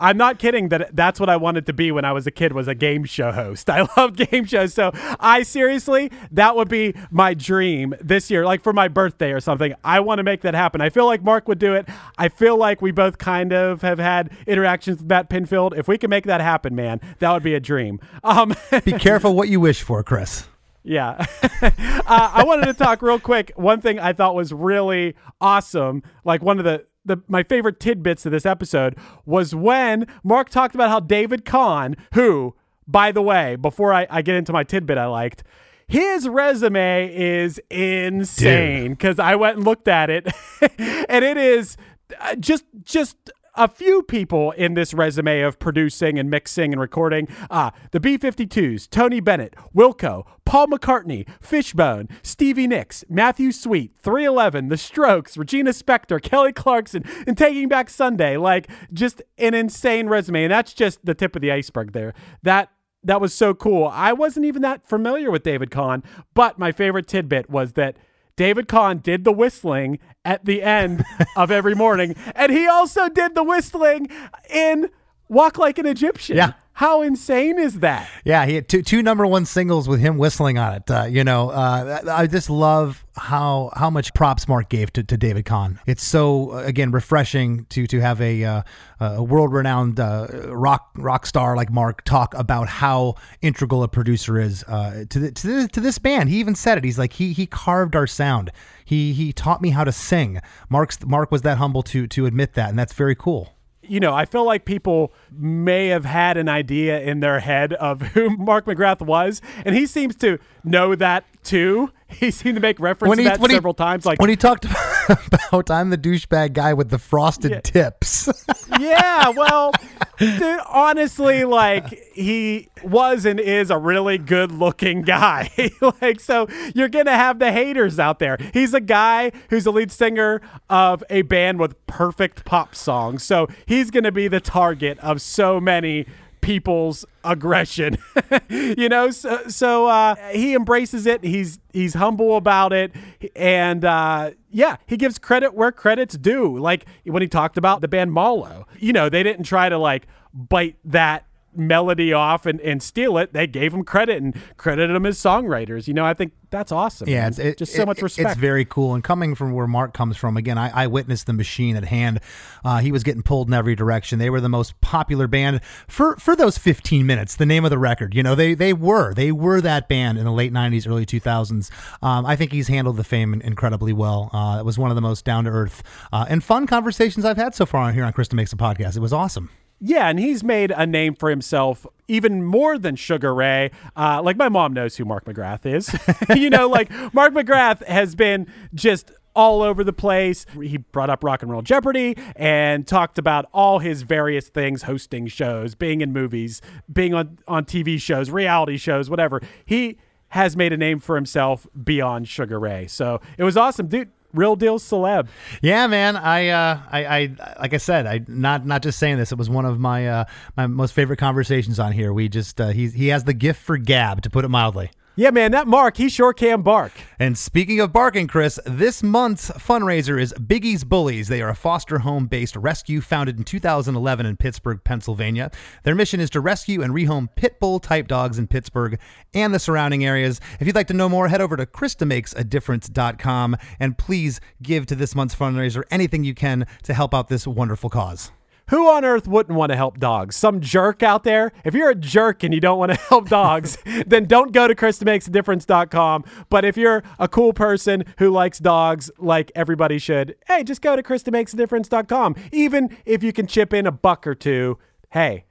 I'm 0.00 0.16
not 0.16 0.38
kidding 0.38 0.68
that 0.70 0.96
that's 0.96 1.20
what 1.20 1.28
I 1.28 1.36
wanted 1.36 1.64
to 1.66 1.72
be 1.72 1.92
when 1.92 2.04
I 2.04 2.12
was 2.12 2.26
a 2.26 2.30
kid 2.30 2.52
was 2.52 2.66
a 2.68 2.74
game 2.74 3.04
show 3.04 3.30
host. 3.30 3.70
I 3.70 3.86
love 3.96 4.16
game 4.16 4.44
shows. 4.44 4.74
So 4.74 4.90
I 5.20 5.42
seriously, 5.44 6.10
that 6.32 6.56
would 6.56 6.68
be 6.68 6.94
my 7.10 7.34
dream 7.34 7.94
this 8.00 8.30
year, 8.30 8.44
like 8.44 8.62
for 8.62 8.72
my 8.72 8.88
birthday 8.88 9.32
or 9.32 9.40
something. 9.40 9.74
I 9.84 10.00
want 10.00 10.18
to 10.18 10.24
make 10.24 10.40
that 10.42 10.54
happen. 10.54 10.80
I 10.80 10.90
feel 10.90 11.06
like 11.06 11.22
Mark 11.22 11.46
would 11.48 11.58
do 11.58 11.74
it. 11.74 11.88
I 12.18 12.28
feel 12.28 12.56
like 12.56 12.82
we 12.82 12.90
both 12.90 13.18
kind 13.18 13.52
of 13.52 13.82
have 13.82 13.98
had 13.98 14.30
interactions 14.46 14.98
with 14.98 15.06
Matt 15.06 15.30
Pinfield. 15.30 15.76
If 15.78 15.86
we 15.88 15.98
can 15.98 16.10
make 16.10 16.24
that 16.24 16.40
happen, 16.40 16.74
man, 16.74 17.00
that 17.20 17.32
would 17.32 17.42
be 17.44 17.54
a 17.54 17.60
dream. 17.60 18.00
Um, 18.24 18.54
Be 18.84 18.92
careful 18.98 19.34
what 19.34 19.48
you 19.48 19.60
wish 19.60 19.82
for, 19.82 20.02
Chris. 20.02 20.46
yeah. 20.82 21.24
uh, 21.62 21.70
I 22.06 22.42
wanted 22.44 22.66
to 22.66 22.74
talk 22.74 23.02
real 23.02 23.20
quick. 23.20 23.52
One 23.54 23.80
thing 23.80 24.00
I 24.00 24.12
thought 24.12 24.34
was 24.34 24.52
really 24.52 25.14
awesome, 25.40 26.02
like 26.24 26.42
one 26.42 26.58
of 26.58 26.64
the, 26.64 26.84
the 27.04 27.18
my 27.28 27.42
favorite 27.42 27.80
tidbits 27.80 28.26
of 28.26 28.32
this 28.32 28.46
episode 28.46 28.96
was 29.24 29.54
when 29.54 30.06
Mark 30.22 30.50
talked 30.50 30.74
about 30.74 30.88
how 30.88 31.00
David 31.00 31.44
Kahne, 31.44 31.96
who, 32.14 32.54
by 32.86 33.12
the 33.12 33.22
way, 33.22 33.56
before 33.56 33.92
I, 33.92 34.06
I 34.10 34.22
get 34.22 34.36
into 34.36 34.52
my 34.52 34.64
tidbit 34.64 34.98
I 34.98 35.06
liked, 35.06 35.42
his 35.86 36.28
resume 36.28 37.12
is 37.14 37.60
insane 37.70 38.92
because 38.92 39.18
I 39.18 39.34
went 39.36 39.56
and 39.56 39.64
looked 39.64 39.88
at 39.88 40.10
it, 40.10 40.26
and 40.78 41.24
it 41.24 41.36
is 41.36 41.76
uh, 42.20 42.34
just 42.36 42.64
just 42.82 43.16
a 43.54 43.68
few 43.68 44.02
people 44.02 44.52
in 44.52 44.74
this 44.74 44.94
resume 44.94 45.42
of 45.42 45.58
producing 45.58 46.18
and 46.18 46.30
mixing 46.30 46.72
and 46.72 46.80
recording. 46.80 47.28
Uh, 47.50 47.70
the 47.90 48.00
B 48.00 48.16
52s, 48.16 48.88
Tony 48.88 49.20
Bennett, 49.20 49.54
Wilco, 49.74 50.24
Paul 50.44 50.68
McCartney, 50.68 51.28
Fishbone, 51.40 52.08
Stevie 52.22 52.66
Nicks, 52.66 53.04
Matthew 53.08 53.52
Sweet, 53.52 53.92
311, 53.96 54.68
The 54.68 54.76
Strokes, 54.76 55.36
Regina 55.36 55.70
Spektor, 55.70 56.20
Kelly 56.20 56.52
Clarkson, 56.52 57.04
and 57.26 57.36
Taking 57.36 57.68
Back 57.68 57.90
Sunday. 57.90 58.36
Like, 58.36 58.70
just 58.92 59.22
an 59.38 59.54
insane 59.54 60.08
resume. 60.08 60.44
And 60.44 60.52
that's 60.52 60.72
just 60.72 61.04
the 61.04 61.14
tip 61.14 61.36
of 61.36 61.42
the 61.42 61.52
iceberg 61.52 61.92
there. 61.92 62.14
That 62.42 62.70
that 63.04 63.20
was 63.20 63.34
so 63.34 63.52
cool. 63.52 63.86
I 63.92 64.12
wasn't 64.12 64.46
even 64.46 64.62
that 64.62 64.88
familiar 64.88 65.30
with 65.30 65.42
David 65.42 65.70
Kahne, 65.70 66.04
but 66.34 66.58
my 66.58 66.70
favorite 66.70 67.08
tidbit 67.08 67.50
was 67.50 67.72
that 67.72 67.96
David 68.36 68.68
Kahne 68.68 69.02
did 69.02 69.24
the 69.24 69.32
whistling 69.32 69.98
at 70.24 70.44
the 70.44 70.62
end 70.62 71.04
of 71.36 71.50
every 71.50 71.74
morning, 71.74 72.14
and 72.34 72.52
he 72.52 72.66
also 72.66 73.08
did 73.08 73.34
the 73.34 73.44
whistling 73.44 74.08
in 74.50 74.90
Walk 75.28 75.58
Like 75.58 75.78
an 75.78 75.86
Egyptian. 75.86 76.36
Yeah. 76.36 76.52
How 76.74 77.02
insane 77.02 77.58
is 77.58 77.80
that? 77.80 78.08
Yeah, 78.24 78.46
he 78.46 78.54
had 78.54 78.66
two 78.66 78.82
two 78.82 79.02
number 79.02 79.26
one 79.26 79.44
singles 79.44 79.88
with 79.88 80.00
him 80.00 80.16
whistling 80.16 80.56
on 80.56 80.72
it. 80.74 80.90
Uh, 80.90 81.04
you 81.04 81.22
know, 81.22 81.50
uh, 81.50 82.00
I 82.10 82.26
just 82.26 82.48
love 82.48 83.04
how 83.14 83.70
how 83.76 83.90
much 83.90 84.14
props 84.14 84.48
Mark 84.48 84.70
gave 84.70 84.90
to, 84.94 85.04
to 85.04 85.16
David 85.18 85.44
Kahne. 85.44 85.78
It's 85.86 86.02
so 86.02 86.52
uh, 86.52 86.62
again 86.64 86.90
refreshing 86.90 87.66
to 87.66 87.86
to 87.86 88.00
have 88.00 88.22
a 88.22 88.44
uh, 88.44 88.62
a 89.00 89.22
world 89.22 89.52
renowned 89.52 90.00
uh, 90.00 90.28
rock 90.46 90.88
rock 90.96 91.26
star 91.26 91.56
like 91.56 91.70
Mark 91.70 92.04
talk 92.04 92.32
about 92.34 92.68
how 92.68 93.16
integral 93.42 93.82
a 93.82 93.88
producer 93.88 94.40
is 94.40 94.64
uh, 94.64 95.04
to 95.10 95.18
the, 95.18 95.30
to 95.30 95.46
the, 95.46 95.68
to 95.68 95.80
this 95.80 95.98
band. 95.98 96.30
He 96.30 96.40
even 96.40 96.54
said 96.54 96.78
it. 96.78 96.84
He's 96.84 96.98
like 96.98 97.12
he 97.12 97.34
he 97.34 97.44
carved 97.46 97.94
our 97.94 98.06
sound. 98.06 98.50
He 98.82 99.12
he 99.12 99.34
taught 99.34 99.60
me 99.60 99.70
how 99.70 99.84
to 99.84 99.92
sing. 99.92 100.40
Mark's 100.70 101.04
Mark 101.04 101.30
was 101.30 101.42
that 101.42 101.58
humble 101.58 101.82
to 101.84 102.06
to 102.06 102.24
admit 102.24 102.54
that, 102.54 102.70
and 102.70 102.78
that's 102.78 102.94
very 102.94 103.14
cool 103.14 103.52
you 103.82 104.00
know, 104.00 104.14
I 104.14 104.24
feel 104.24 104.44
like 104.44 104.64
people 104.64 105.12
may 105.30 105.88
have 105.88 106.04
had 106.04 106.36
an 106.36 106.48
idea 106.48 107.00
in 107.00 107.20
their 107.20 107.40
head 107.40 107.72
of 107.74 108.00
who 108.14 108.36
Mark 108.36 108.66
McGrath 108.66 109.00
was, 109.04 109.42
and 109.64 109.74
he 109.74 109.86
seems 109.86 110.16
to 110.16 110.38
know 110.64 110.94
that 110.94 111.24
too. 111.42 111.90
He 112.12 112.30
seemed 112.30 112.56
to 112.56 112.60
make 112.60 112.78
reference 112.78 113.16
to 113.16 113.24
that 113.24 113.40
several 113.50 113.72
times. 113.72 114.04
Like 114.04 114.20
when 114.20 114.28
he 114.28 114.36
talked 114.36 114.66
about, 114.66 114.76
"I'm 115.70 115.90
the 115.90 115.98
douchebag 115.98 116.52
guy 116.52 116.74
with 116.74 116.90
the 116.90 116.98
frosted 116.98 117.50
Yeah. 117.50 117.60
tips." 117.60 118.28
yeah, 118.80 119.28
well, 119.30 119.72
dude, 120.18 120.60
honestly, 120.68 121.44
like 121.44 121.86
he 122.14 122.68
was 122.82 123.24
and 123.24 123.38
is 123.40 123.70
a 123.70 123.78
really 123.78 124.18
good 124.18 124.52
looking 124.52 125.02
guy. 125.02 125.50
like, 126.00 126.20
so 126.20 126.46
you're 126.74 126.88
gonna 126.88 127.16
have 127.16 127.38
the 127.38 127.52
haters 127.52 127.98
out 127.98 128.18
there. 128.18 128.36
He's 128.52 128.74
a 128.74 128.80
guy 128.80 129.32
who's 129.50 129.64
the 129.64 129.72
lead 129.72 129.90
singer 129.92 130.40
of 130.70 131.02
a 131.10 131.22
band 131.22 131.58
with 131.58 131.86
perfect 131.86 132.44
pop 132.44 132.74
songs. 132.74 133.22
So 133.22 133.48
he's 133.66 133.90
gonna 133.90 134.12
be 134.12 134.28
the 134.28 134.40
target 134.40 134.98
of 135.00 135.20
so 135.20 135.60
many 135.60 136.06
people's 136.42 137.06
aggression. 137.24 137.96
You 138.48 138.88
know 138.88 139.10
so, 139.10 139.48
so 139.48 139.86
uh, 139.86 140.14
he 140.30 140.54
embraces 140.54 141.06
it. 141.06 141.24
He's 141.24 141.58
he's 141.72 141.94
humble 141.94 142.36
about 142.36 142.72
it. 142.72 142.92
And 143.34 143.84
uh, 143.84 144.32
yeah 144.50 144.76
he 144.86 144.96
gives 144.96 145.18
credit 145.18 145.54
where 145.54 145.72
credit's 145.72 146.16
due. 146.18 146.58
Like 146.58 146.84
when 147.04 147.22
he 147.22 147.28
talked 147.28 147.56
about 147.56 147.80
the 147.80 147.88
band 147.88 148.12
Malo 148.12 148.66
you 148.78 148.92
know 148.92 149.08
they 149.08 149.22
didn't 149.22 149.44
try 149.44 149.68
to 149.68 149.78
like 149.78 150.06
bite 150.34 150.76
that 150.84 151.26
melody 151.54 152.12
off 152.12 152.46
and, 152.46 152.60
and 152.60 152.82
steal 152.82 153.18
it 153.18 153.32
they 153.32 153.46
gave 153.46 153.72
him 153.74 153.84
credit 153.84 154.22
and 154.22 154.34
credited 154.56 154.94
him 154.96 155.04
as 155.06 155.18
songwriters 155.18 155.86
you 155.86 155.94
know 155.94 156.04
i 156.04 156.14
think 156.14 156.32
that's 156.50 156.70
awesome 156.70 157.08
Yeah, 157.08 157.28
it's 157.28 157.38
it, 157.38 157.56
just 157.56 157.72
so 157.72 157.80
it- 157.82 157.86
much 157.86 158.02
respect 158.02 158.28
It's 158.32 158.38
very 158.38 158.66
cool, 158.66 158.92
and 158.94 159.02
coming 159.02 159.34
from 159.34 159.52
where 159.52 159.66
Mark 159.66 159.94
comes 159.94 160.18
from, 160.18 160.36
again, 160.36 160.58
I, 160.58 160.82
I 160.84 160.86
witnessed 160.86 161.24
the 161.26 161.32
machine 161.32 161.76
at 161.76 161.84
hand. 161.86 162.20
Uh, 162.62 162.76
he 162.80 162.92
was 162.92 163.02
getting 163.02 163.22
pulled 163.22 163.48
in 163.48 163.54
every 163.54 163.74
direction. 163.74 164.18
They 164.18 164.28
were 164.28 164.38
the 164.42 164.50
most 164.50 164.78
popular 164.82 165.26
band 165.26 165.62
for 165.88 166.14
for 166.16 166.36
those 166.36 166.58
15 166.58 167.06
minutes. 167.06 167.36
The 167.36 167.46
name 167.46 167.64
of 167.64 167.70
the 167.70 167.78
record, 167.78 168.14
you 168.14 168.22
know, 168.22 168.34
they 168.34 168.52
they 168.52 168.74
were 168.74 169.14
they 169.14 169.32
were 169.32 169.62
that 169.62 169.88
band 169.88 170.18
in 170.18 170.24
the 170.26 170.30
late 170.30 170.52
90s, 170.52 170.86
early 170.86 171.06
2000s. 171.06 171.70
Um, 172.02 172.26
I 172.26 172.36
think 172.36 172.52
he's 172.52 172.68
handled 172.68 172.98
the 172.98 173.04
fame 173.04 173.32
incredibly 173.40 173.94
well. 173.94 174.28
Uh, 174.34 174.58
it 174.58 174.66
was 174.66 174.78
one 174.78 174.90
of 174.90 174.94
the 174.94 175.00
most 175.00 175.24
down 175.24 175.44
to 175.44 175.50
earth 175.50 175.82
uh, 176.12 176.26
and 176.28 176.44
fun 176.44 176.66
conversations 176.66 177.24
I've 177.24 177.38
had 177.38 177.54
so 177.54 177.64
far 177.64 177.80
on 177.84 177.94
here 177.94 178.04
on 178.04 178.12
Chris 178.12 178.28
DeMakes 178.28 178.52
a 178.52 178.56
Podcast. 178.56 178.94
It 178.94 179.00
was 179.00 179.14
awesome. 179.14 179.48
Yeah, 179.84 180.08
and 180.08 180.20
he's 180.20 180.44
made 180.44 180.70
a 180.70 180.86
name 180.86 181.16
for 181.16 181.28
himself 181.28 181.84
even 182.06 182.44
more 182.44 182.78
than 182.78 182.94
Sugar 182.94 183.34
Ray. 183.34 183.72
Uh, 183.96 184.22
like 184.22 184.36
my 184.36 184.48
mom 184.48 184.72
knows 184.72 184.96
who 184.96 185.04
Mark 185.04 185.24
McGrath 185.24 185.66
is. 185.66 185.92
you 186.40 186.50
know, 186.50 186.68
like 186.68 186.88
Mark 187.12 187.34
McGrath 187.34 187.84
has 187.86 188.14
been 188.14 188.46
just 188.72 189.10
all 189.34 189.60
over 189.60 189.82
the 189.82 189.92
place. 189.92 190.46
He 190.54 190.76
brought 190.76 191.10
up 191.10 191.24
Rock 191.24 191.42
and 191.42 191.50
Roll 191.50 191.62
Jeopardy 191.62 192.16
and 192.36 192.86
talked 192.86 193.18
about 193.18 193.46
all 193.52 193.80
his 193.80 194.02
various 194.02 194.48
things, 194.48 194.84
hosting 194.84 195.26
shows, 195.26 195.74
being 195.74 196.00
in 196.00 196.12
movies, 196.12 196.62
being 196.92 197.12
on 197.12 197.40
on 197.48 197.64
TV 197.64 198.00
shows, 198.00 198.30
reality 198.30 198.76
shows, 198.76 199.10
whatever. 199.10 199.40
He 199.64 199.98
has 200.28 200.56
made 200.56 200.72
a 200.72 200.76
name 200.76 201.00
for 201.00 201.16
himself 201.16 201.66
beyond 201.82 202.28
Sugar 202.28 202.60
Ray. 202.60 202.86
So 202.86 203.20
it 203.36 203.42
was 203.42 203.56
awesome, 203.56 203.88
dude. 203.88 204.10
Real 204.34 204.56
deal 204.56 204.78
celeb. 204.78 205.28
Yeah, 205.60 205.86
man. 205.86 206.16
I, 206.16 206.48
uh, 206.48 206.80
I, 206.90 207.04
I, 207.04 207.36
like 207.60 207.74
I 207.74 207.78
said, 207.78 208.06
I 208.06 208.20
not 208.26 208.64
not 208.64 208.82
just 208.82 208.98
saying 208.98 209.18
this. 209.18 209.30
It 209.30 209.38
was 209.38 209.50
one 209.50 209.64
of 209.64 209.78
my 209.78 210.08
uh, 210.08 210.24
my 210.56 210.66
most 210.66 210.92
favorite 210.92 211.18
conversations 211.18 211.78
on 211.78 211.92
here. 211.92 212.12
We 212.12 212.28
just 212.28 212.60
uh, 212.60 212.68
he 212.68 212.88
he 212.88 213.08
has 213.08 213.24
the 213.24 213.34
gift 213.34 213.60
for 213.60 213.76
gab, 213.76 214.22
to 214.22 214.30
put 214.30 214.44
it 214.44 214.48
mildly. 214.48 214.90
Yeah, 215.14 215.30
man, 215.30 215.52
that 215.52 215.66
Mark, 215.68 215.98
he 215.98 216.08
sure 216.08 216.32
can 216.32 216.62
bark. 216.62 216.90
And 217.18 217.36
speaking 217.36 217.80
of 217.80 217.92
barking, 217.92 218.28
Chris, 218.28 218.58
this 218.64 219.02
month's 219.02 219.50
fundraiser 219.50 220.18
is 220.18 220.32
Biggie's 220.34 220.84
Bullies. 220.84 221.28
They 221.28 221.42
are 221.42 221.50
a 221.50 221.54
foster 221.54 221.98
home 221.98 222.28
based 222.28 222.56
rescue 222.56 223.02
founded 223.02 223.36
in 223.36 223.44
2011 223.44 224.24
in 224.24 224.38
Pittsburgh, 224.38 224.80
Pennsylvania. 224.82 225.50
Their 225.82 225.94
mission 225.94 226.18
is 226.18 226.30
to 226.30 226.40
rescue 226.40 226.80
and 226.80 226.94
rehome 226.94 227.28
pit 227.36 227.60
bull 227.60 227.78
type 227.78 228.08
dogs 228.08 228.38
in 228.38 228.46
Pittsburgh 228.46 228.98
and 229.34 229.52
the 229.52 229.58
surrounding 229.58 230.02
areas. 230.02 230.40
If 230.60 230.66
you'd 230.66 230.76
like 230.76 230.88
to 230.88 230.94
know 230.94 231.10
more, 231.10 231.28
head 231.28 231.42
over 231.42 231.58
to 231.58 231.66
ChrisDeMakesADifference.com 231.66 233.56
and 233.78 233.98
please 233.98 234.40
give 234.62 234.86
to 234.86 234.94
this 234.94 235.14
month's 235.14 235.34
fundraiser 235.34 235.82
anything 235.90 236.24
you 236.24 236.34
can 236.34 236.66
to 236.84 236.94
help 236.94 237.12
out 237.12 237.28
this 237.28 237.46
wonderful 237.46 237.90
cause. 237.90 238.32
Who 238.72 238.88
on 238.88 239.04
earth 239.04 239.28
wouldn't 239.28 239.58
want 239.58 239.68
to 239.68 239.76
help 239.76 239.98
dogs? 239.98 240.34
Some 240.34 240.62
jerk 240.62 241.02
out 241.02 241.24
there? 241.24 241.52
If 241.62 241.74
you're 241.74 241.90
a 241.90 241.94
jerk 241.94 242.42
and 242.42 242.54
you 242.54 242.60
don't 242.60 242.78
want 242.78 242.90
to 242.90 242.98
help 243.10 243.28
dogs, 243.28 243.76
then 244.06 244.24
don't 244.24 244.50
go 244.50 244.66
to 244.66 244.74
ChrisDeMakesADifference.com. 244.74 246.24
But 246.48 246.64
if 246.64 246.78
you're 246.78 247.02
a 247.18 247.28
cool 247.28 247.52
person 247.52 248.04
who 248.16 248.30
likes 248.30 248.58
dogs 248.58 249.10
like 249.18 249.52
everybody 249.54 249.98
should, 249.98 250.36
hey, 250.46 250.64
just 250.64 250.80
go 250.80 250.96
to 250.96 251.02
ChrisDeMakesADifference.com. 251.02 252.34
Even 252.50 252.96
if 253.04 253.22
you 253.22 253.30
can 253.30 253.46
chip 253.46 253.74
in 253.74 253.86
a 253.86 253.92
buck 253.92 254.26
or 254.26 254.34
two, 254.34 254.78
hey, 255.10 255.44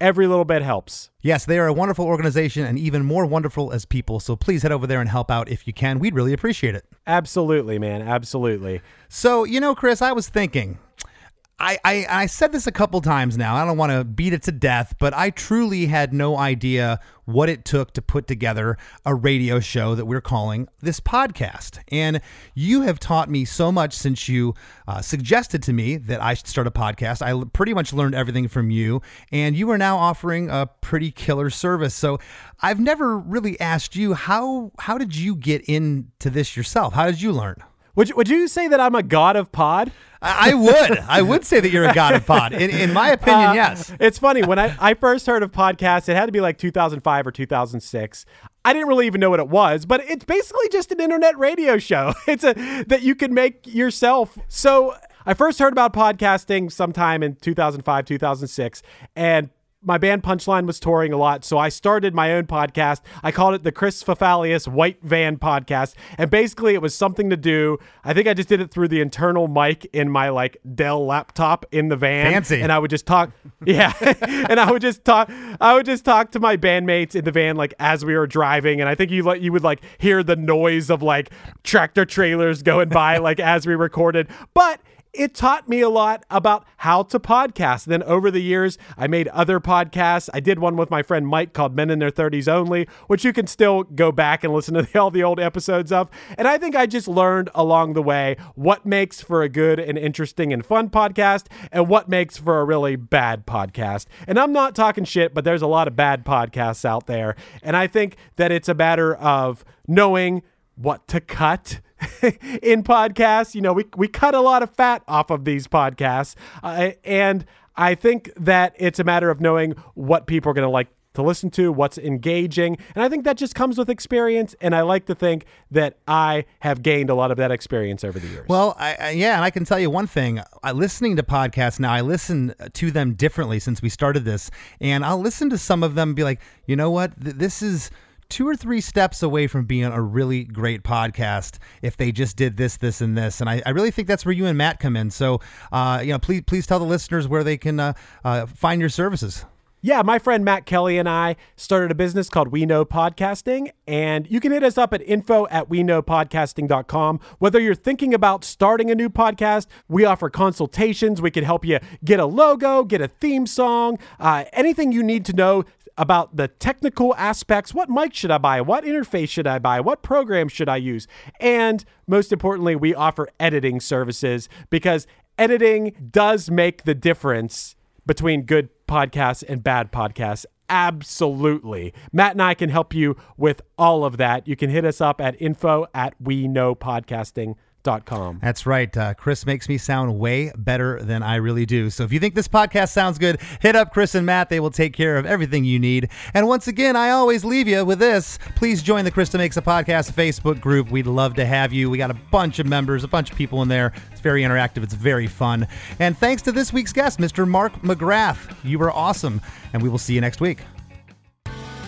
every 0.00 0.26
little 0.26 0.44
bit 0.44 0.62
helps. 0.62 1.10
Yes, 1.22 1.44
they 1.44 1.60
are 1.60 1.68
a 1.68 1.72
wonderful 1.72 2.06
organization 2.06 2.66
and 2.66 2.76
even 2.76 3.04
more 3.04 3.24
wonderful 3.24 3.70
as 3.70 3.84
people. 3.84 4.18
So 4.18 4.34
please 4.34 4.64
head 4.64 4.72
over 4.72 4.88
there 4.88 5.00
and 5.00 5.08
help 5.08 5.30
out 5.30 5.48
if 5.48 5.68
you 5.68 5.72
can. 5.72 6.00
We'd 6.00 6.16
really 6.16 6.32
appreciate 6.32 6.74
it. 6.74 6.84
Absolutely, 7.06 7.78
man. 7.78 8.02
Absolutely. 8.02 8.82
So, 9.08 9.44
you 9.44 9.60
know, 9.60 9.76
Chris, 9.76 10.02
I 10.02 10.10
was 10.10 10.28
thinking. 10.28 10.78
I, 11.58 11.78
I, 11.84 12.06
I 12.08 12.26
said 12.26 12.50
this 12.50 12.66
a 12.66 12.72
couple 12.72 13.00
times 13.00 13.38
now. 13.38 13.54
I 13.54 13.64
don't 13.64 13.76
want 13.76 13.92
to 13.92 14.02
beat 14.02 14.32
it 14.32 14.42
to 14.44 14.52
death, 14.52 14.94
but 14.98 15.14
I 15.14 15.30
truly 15.30 15.86
had 15.86 16.12
no 16.12 16.36
idea 16.36 16.98
what 17.26 17.48
it 17.48 17.64
took 17.64 17.92
to 17.92 18.02
put 18.02 18.26
together 18.26 18.76
a 19.04 19.14
radio 19.14 19.60
show 19.60 19.94
that 19.94 20.04
we're 20.04 20.20
calling 20.20 20.68
this 20.80 20.98
podcast. 20.98 21.78
And 21.88 22.20
you 22.54 22.82
have 22.82 22.98
taught 22.98 23.30
me 23.30 23.44
so 23.44 23.70
much 23.70 23.94
since 23.94 24.28
you 24.28 24.54
uh, 24.88 25.00
suggested 25.00 25.62
to 25.62 25.72
me 25.72 25.96
that 25.96 26.20
I 26.20 26.34
should 26.34 26.48
start 26.48 26.66
a 26.66 26.72
podcast. 26.72 27.22
I 27.22 27.48
pretty 27.52 27.72
much 27.72 27.92
learned 27.92 28.16
everything 28.16 28.48
from 28.48 28.70
you, 28.70 29.00
and 29.30 29.54
you 29.54 29.70
are 29.70 29.78
now 29.78 29.96
offering 29.96 30.50
a 30.50 30.68
pretty 30.80 31.12
killer 31.12 31.50
service. 31.50 31.94
So 31.94 32.18
I've 32.62 32.80
never 32.80 33.16
really 33.16 33.58
asked 33.60 33.94
you 33.94 34.14
how 34.14 34.72
how 34.80 34.98
did 34.98 35.14
you 35.14 35.36
get 35.36 35.62
into 35.62 36.30
this 36.30 36.56
yourself? 36.56 36.94
How 36.94 37.06
did 37.06 37.22
you 37.22 37.30
learn? 37.32 37.56
Would 37.96 38.08
you, 38.08 38.16
would 38.16 38.28
you 38.28 38.48
say 38.48 38.68
that 38.68 38.80
I'm 38.80 38.94
a 38.94 39.02
god 39.02 39.36
of 39.36 39.52
pod? 39.52 39.92
I 40.20 40.50
I 40.50 40.54
would. 40.54 40.98
I 41.06 41.22
would 41.22 41.44
say 41.44 41.60
that 41.60 41.70
you're 41.70 41.84
a 41.88 41.94
god 41.94 42.14
of 42.14 42.26
pod. 42.26 42.52
In, 42.54 42.70
in 42.70 42.92
my 42.92 43.10
opinion, 43.18 43.50
Uh, 43.50 43.52
yes. 43.54 43.92
It's 44.00 44.18
funny 44.18 44.42
when 44.42 44.58
I, 44.58 44.74
I 44.80 44.94
first 44.94 45.26
heard 45.26 45.42
of 45.42 45.52
podcasts, 45.52 46.08
it 46.08 46.16
had 46.16 46.26
to 46.26 46.32
be 46.32 46.40
like 46.40 46.56
2005 46.58 47.26
or 47.26 47.30
2006. 47.30 48.24
I 48.64 48.72
didn't 48.72 48.88
really 48.88 49.06
even 49.06 49.20
know 49.20 49.28
what 49.30 49.40
it 49.40 49.48
was, 49.48 49.84
but 49.84 50.02
it's 50.08 50.24
basically 50.24 50.68
just 50.70 50.90
an 50.92 51.00
internet 51.00 51.38
radio 51.38 51.78
show. 51.78 52.14
It's 52.26 52.42
a 52.44 52.54
that 52.88 53.02
you 53.02 53.14
can 53.14 53.34
make 53.34 53.66
yourself. 53.66 54.38
So 54.48 54.94
I 55.26 55.34
first 55.34 55.58
heard 55.58 55.72
about 55.72 55.92
podcasting 55.92 56.72
sometime 56.72 57.22
in 57.22 57.36
2005, 57.36 58.04
2006, 58.06 58.82
and 59.14 59.50
my 59.84 59.98
band 59.98 60.22
Punchline 60.22 60.66
was 60.66 60.80
touring 60.80 61.12
a 61.12 61.16
lot, 61.16 61.44
so 61.44 61.58
I 61.58 61.68
started 61.68 62.14
my 62.14 62.32
own 62.32 62.46
podcast. 62.46 63.00
I 63.22 63.30
called 63.32 63.54
it 63.54 63.62
the 63.62 63.72
Chris 63.72 64.02
Fafalios 64.02 64.66
White 64.66 64.98
Van 65.02 65.36
Podcast, 65.36 65.94
and 66.18 66.30
basically 66.30 66.74
it 66.74 66.82
was 66.82 66.94
something 66.94 67.30
to 67.30 67.36
do. 67.36 67.78
I 68.02 68.14
think 68.14 68.26
I 68.26 68.34
just 68.34 68.48
did 68.48 68.60
it 68.60 68.70
through 68.70 68.88
the 68.88 69.00
internal 69.00 69.48
mic 69.48 69.84
in 69.92 70.10
my 70.10 70.28
like 70.30 70.56
Dell 70.74 71.04
laptop 71.04 71.66
in 71.72 71.88
the 71.88 71.96
van, 71.96 72.32
Fancy. 72.32 72.60
and 72.60 72.72
I 72.72 72.78
would 72.78 72.90
just 72.90 73.06
talk. 73.06 73.30
Yeah, 73.64 73.92
and 74.22 74.58
I 74.58 74.70
would 74.70 74.82
just 74.82 75.04
talk. 75.04 75.30
I 75.60 75.74
would 75.74 75.86
just 75.86 76.04
talk 76.04 76.30
to 76.32 76.40
my 76.40 76.56
bandmates 76.56 77.14
in 77.14 77.24
the 77.24 77.32
van 77.32 77.56
like 77.56 77.74
as 77.78 78.04
we 78.04 78.16
were 78.16 78.26
driving, 78.26 78.80
and 78.80 78.88
I 78.88 78.94
think 78.94 79.10
you 79.10 79.22
like 79.22 79.42
you 79.42 79.52
would 79.52 79.64
like 79.64 79.80
hear 79.98 80.22
the 80.22 80.36
noise 80.36 80.90
of 80.90 81.02
like 81.02 81.30
tractor 81.62 82.04
trailers 82.04 82.62
going 82.62 82.88
by 82.88 83.18
like 83.18 83.40
as 83.40 83.66
we 83.66 83.74
recorded, 83.74 84.28
but 84.54 84.80
it 85.14 85.34
taught 85.34 85.68
me 85.68 85.80
a 85.80 85.88
lot 85.88 86.24
about 86.30 86.64
how 86.78 87.02
to 87.04 87.20
podcast. 87.20 87.84
Then 87.84 88.02
over 88.02 88.30
the 88.30 88.40
years, 88.40 88.78
I 88.96 89.06
made 89.06 89.28
other 89.28 89.60
podcasts. 89.60 90.28
I 90.34 90.40
did 90.40 90.58
one 90.58 90.76
with 90.76 90.90
my 90.90 91.02
friend 91.02 91.26
Mike 91.26 91.52
called 91.52 91.74
Men 91.74 91.90
in 91.90 91.98
Their 91.98 92.10
30s 92.10 92.48
Only, 92.48 92.88
which 93.06 93.24
you 93.24 93.32
can 93.32 93.46
still 93.46 93.84
go 93.84 94.12
back 94.12 94.44
and 94.44 94.52
listen 94.52 94.74
to 94.74 94.82
the, 94.82 94.98
all 94.98 95.10
the 95.10 95.22
old 95.22 95.40
episodes 95.40 95.92
of. 95.92 96.10
And 96.36 96.48
I 96.48 96.58
think 96.58 96.76
I 96.76 96.86
just 96.86 97.08
learned 97.08 97.50
along 97.54 97.94
the 97.94 98.02
way 98.02 98.36
what 98.54 98.84
makes 98.84 99.20
for 99.20 99.42
a 99.42 99.48
good 99.48 99.78
and 99.78 99.96
interesting 99.96 100.52
and 100.52 100.64
fun 100.64 100.90
podcast 100.90 101.46
and 101.70 101.88
what 101.88 102.08
makes 102.08 102.36
for 102.36 102.60
a 102.60 102.64
really 102.64 102.96
bad 102.96 103.46
podcast. 103.46 104.06
And 104.26 104.38
I'm 104.38 104.52
not 104.52 104.74
talking 104.74 105.04
shit, 105.04 105.34
but 105.34 105.44
there's 105.44 105.62
a 105.62 105.66
lot 105.66 105.88
of 105.88 105.96
bad 105.96 106.24
podcasts 106.24 106.84
out 106.84 107.06
there. 107.06 107.36
And 107.62 107.76
I 107.76 107.86
think 107.86 108.16
that 108.36 108.50
it's 108.50 108.68
a 108.68 108.74
matter 108.74 109.14
of 109.14 109.64
knowing 109.86 110.42
what 110.76 111.06
to 111.08 111.20
cut 111.20 111.80
in 112.62 112.82
podcasts. 112.82 113.54
You 113.54 113.60
know, 113.60 113.72
we, 113.72 113.84
we 113.96 114.08
cut 114.08 114.34
a 114.34 114.40
lot 114.40 114.62
of 114.62 114.70
fat 114.70 115.02
off 115.08 115.30
of 115.30 115.44
these 115.44 115.66
podcasts. 115.66 116.34
Uh, 116.62 116.90
and 117.04 117.44
I 117.76 117.94
think 117.94 118.30
that 118.36 118.74
it's 118.78 118.98
a 118.98 119.04
matter 119.04 119.30
of 119.30 119.40
knowing 119.40 119.72
what 119.94 120.26
people 120.26 120.50
are 120.50 120.54
going 120.54 120.66
to 120.66 120.70
like 120.70 120.88
to 121.14 121.22
listen 121.22 121.48
to, 121.48 121.72
what's 121.72 121.96
engaging. 121.96 122.76
And 122.94 123.04
I 123.04 123.08
think 123.08 123.24
that 123.24 123.36
just 123.36 123.54
comes 123.54 123.78
with 123.78 123.88
experience. 123.88 124.54
And 124.60 124.74
I 124.74 124.82
like 124.82 125.06
to 125.06 125.14
think 125.14 125.46
that 125.70 125.98
I 126.06 126.44
have 126.60 126.82
gained 126.82 127.08
a 127.08 127.14
lot 127.14 127.30
of 127.30 127.36
that 127.36 127.50
experience 127.50 128.04
over 128.04 128.18
the 128.18 128.26
years. 128.26 128.48
Well, 128.48 128.74
I, 128.78 128.96
I, 128.98 129.10
yeah, 129.10 129.36
and 129.36 129.44
I 129.44 129.50
can 129.50 129.64
tell 129.64 129.78
you 129.78 129.90
one 129.90 130.06
thing. 130.08 130.40
I 130.62 130.72
listening 130.72 131.16
to 131.16 131.22
podcasts 131.22 131.78
now. 131.78 131.92
I 131.92 132.00
listen 132.00 132.52
to 132.72 132.90
them 132.90 133.14
differently 133.14 133.60
since 133.60 133.80
we 133.80 133.88
started 133.88 134.24
this, 134.24 134.50
and 134.80 135.04
I'll 135.04 135.20
listen 135.20 135.50
to 135.50 135.58
some 135.58 135.82
of 135.82 135.94
them 135.94 136.14
be 136.14 136.24
like, 136.24 136.40
you 136.66 136.74
know 136.74 136.90
what, 136.90 137.18
Th- 137.22 137.36
this 137.36 137.62
is 137.62 137.90
two 138.28 138.48
or 138.48 138.56
three 138.56 138.80
steps 138.80 139.22
away 139.22 139.46
from 139.46 139.64
being 139.64 139.84
a 139.84 140.00
really 140.00 140.44
great 140.44 140.82
podcast 140.82 141.58
if 141.82 141.96
they 141.96 142.12
just 142.12 142.36
did 142.36 142.56
this, 142.56 142.76
this, 142.76 143.00
and 143.00 143.16
this. 143.16 143.40
And 143.40 143.48
I, 143.48 143.62
I 143.66 143.70
really 143.70 143.90
think 143.90 144.08
that's 144.08 144.24
where 144.24 144.32
you 144.32 144.46
and 144.46 144.58
Matt 144.58 144.80
come 144.80 144.96
in. 144.96 145.10
So, 145.10 145.40
uh, 145.72 146.00
you 146.02 146.12
know, 146.12 146.18
please, 146.18 146.42
please 146.46 146.66
tell 146.66 146.78
the 146.78 146.84
listeners 146.84 147.28
where 147.28 147.44
they 147.44 147.56
can 147.56 147.80
uh, 147.80 147.92
uh, 148.24 148.46
find 148.46 148.80
your 148.80 148.90
services. 148.90 149.44
Yeah, 149.86 150.00
my 150.00 150.18
friend 150.18 150.46
Matt 150.46 150.64
Kelly 150.64 150.96
and 150.96 151.06
I 151.06 151.36
started 151.56 151.90
a 151.90 151.94
business 151.94 152.30
called 152.30 152.48
We 152.48 152.64
Know 152.64 152.86
Podcasting, 152.86 153.70
and 153.86 154.26
you 154.30 154.40
can 154.40 154.50
hit 154.50 154.62
us 154.62 154.78
up 154.78 154.94
at 154.94 155.02
info 155.02 155.46
at 155.48 155.68
we 155.68 155.82
know 155.82 156.00
podcasting.com. 156.00 157.20
Whether 157.38 157.60
you're 157.60 157.74
thinking 157.74 158.14
about 158.14 158.44
starting 158.44 158.90
a 158.90 158.94
new 158.94 159.10
podcast, 159.10 159.66
we 159.86 160.06
offer 160.06 160.30
consultations. 160.30 161.20
We 161.20 161.30
can 161.30 161.44
help 161.44 161.66
you 161.66 161.80
get 162.02 162.18
a 162.18 162.24
logo, 162.24 162.84
get 162.84 163.02
a 163.02 163.08
theme 163.08 163.46
song, 163.46 163.98
uh, 164.18 164.44
anything 164.54 164.90
you 164.90 165.02
need 165.02 165.26
to 165.26 165.34
know 165.34 165.66
about 165.96 166.36
the 166.36 166.48
technical 166.48 167.14
aspects. 167.16 167.72
What 167.72 167.88
mic 167.88 168.14
should 168.14 168.30
I 168.30 168.38
buy? 168.38 168.60
What 168.60 168.84
interface 168.84 169.28
should 169.28 169.46
I 169.46 169.58
buy? 169.58 169.80
What 169.80 170.02
program 170.02 170.48
should 170.48 170.68
I 170.68 170.76
use? 170.76 171.06
And 171.40 171.84
most 172.06 172.32
importantly, 172.32 172.76
we 172.76 172.94
offer 172.94 173.28
editing 173.38 173.80
services 173.80 174.48
because 174.70 175.06
editing 175.38 176.08
does 176.10 176.50
make 176.50 176.84
the 176.84 176.94
difference 176.94 177.76
between 178.06 178.42
good 178.42 178.68
podcasts 178.86 179.44
and 179.48 179.62
bad 179.62 179.92
podcasts. 179.92 180.46
Absolutely. 180.68 181.92
Matt 182.12 182.32
and 182.32 182.42
I 182.42 182.54
can 182.54 182.70
help 182.70 182.94
you 182.94 183.16
with 183.36 183.62
all 183.78 184.04
of 184.04 184.16
that. 184.16 184.48
You 184.48 184.56
can 184.56 184.70
hit 184.70 184.84
us 184.84 185.00
up 185.00 185.20
at 185.20 185.40
info 185.40 185.86
at 185.94 186.14
we 186.20 186.48
know 186.48 186.74
That's 188.42 188.66
right. 188.66 188.94
Uh, 188.96 189.14
Chris 189.14 189.46
makes 189.46 189.68
me 189.68 189.78
sound 189.78 190.18
way 190.18 190.50
better 190.56 191.00
than 191.02 191.22
I 191.22 191.36
really 191.36 191.66
do. 191.66 191.90
So 191.90 192.02
if 192.02 192.12
you 192.12 192.18
think 192.18 192.34
this 192.34 192.48
podcast 192.48 192.90
sounds 192.90 193.18
good, 193.18 193.40
hit 193.60 193.76
up 193.76 193.92
Chris 193.92 194.14
and 194.14 194.26
Matt. 194.26 194.48
They 194.48 194.58
will 194.58 194.70
take 194.70 194.94
care 194.94 195.16
of 195.16 195.26
everything 195.26 195.64
you 195.64 195.78
need. 195.78 196.08
And 196.32 196.48
once 196.48 196.66
again, 196.66 196.96
I 196.96 197.10
always 197.10 197.44
leave 197.44 197.68
you 197.68 197.84
with 197.84 197.98
this. 197.98 198.38
Please 198.56 198.82
join 198.82 199.04
the 199.04 199.10
Chris 199.10 199.30
DeMakes 199.30 199.56
a 199.56 199.62
Podcast 199.62 200.12
Facebook 200.12 200.60
group. 200.60 200.90
We'd 200.90 201.06
love 201.06 201.34
to 201.34 201.44
have 201.44 201.72
you. 201.72 201.90
We 201.90 201.98
got 201.98 202.10
a 202.10 202.18
bunch 202.30 202.58
of 202.58 202.66
members, 202.66 203.04
a 203.04 203.08
bunch 203.08 203.30
of 203.30 203.36
people 203.36 203.62
in 203.62 203.68
there. 203.68 203.92
It's 204.10 204.20
very 204.20 204.42
interactive. 204.42 204.82
It's 204.82 204.94
very 204.94 205.26
fun. 205.26 205.68
And 206.00 206.16
thanks 206.16 206.42
to 206.42 206.52
this 206.52 206.72
week's 206.72 206.92
guest, 206.92 207.18
Mr. 207.18 207.46
Mark 207.46 207.74
McGrath. 207.82 208.56
You 208.64 208.78
were 208.78 208.90
awesome. 208.90 209.40
And 209.72 209.82
we 209.82 209.88
will 209.88 209.98
see 209.98 210.14
you 210.14 210.20
next 210.20 210.40
week. 210.40 210.60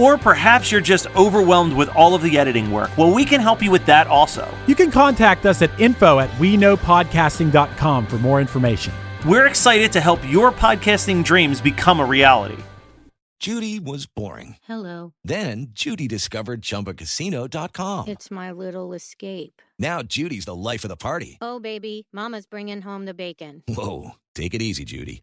Or 0.00 0.16
perhaps 0.16 0.72
you're 0.72 0.80
just 0.80 1.06
overwhelmed 1.14 1.74
with 1.74 1.90
all 1.90 2.14
of 2.14 2.22
the 2.22 2.38
editing 2.38 2.70
work. 2.70 2.96
Well, 2.96 3.14
we 3.14 3.26
can 3.26 3.40
help 3.40 3.62
you 3.62 3.70
with 3.70 3.84
that 3.84 4.06
also. 4.06 4.48
You 4.66 4.74
can 4.74 4.90
contact 4.90 5.44
us 5.44 5.60
at 5.60 5.78
info 5.78 6.18
at 6.18 6.36
we 6.38 6.56
know 6.56 6.74
podcasting.com 6.74 8.06
for 8.06 8.16
more 8.16 8.40
information. 8.40 8.94
We're 9.26 9.46
excited 9.46 9.92
to 9.92 10.00
help 10.00 10.26
your 10.26 10.52
podcasting 10.52 11.22
dreams 11.22 11.60
become 11.60 12.00
a 12.00 12.04
reality. 12.06 12.56
Judy 13.40 13.78
was 13.80 14.06
boring. 14.06 14.56
Hello. 14.64 15.12
Then 15.24 15.68
Judy 15.72 16.06
discovered 16.08 16.60
ChumbaCasino.com. 16.60 18.08
It's 18.08 18.30
my 18.30 18.52
little 18.52 18.92
escape. 18.92 19.62
Now 19.78 20.02
Judy's 20.02 20.44
the 20.46 20.54
life 20.54 20.84
of 20.84 20.88
the 20.88 20.96
party. 20.96 21.38
Oh, 21.40 21.58
baby, 21.58 22.06
Mama's 22.12 22.46
bringing 22.46 22.82
home 22.82 23.06
the 23.06 23.14
bacon. 23.14 23.62
Whoa, 23.66 24.12
take 24.34 24.52
it 24.52 24.60
easy, 24.60 24.84
Judy. 24.84 25.22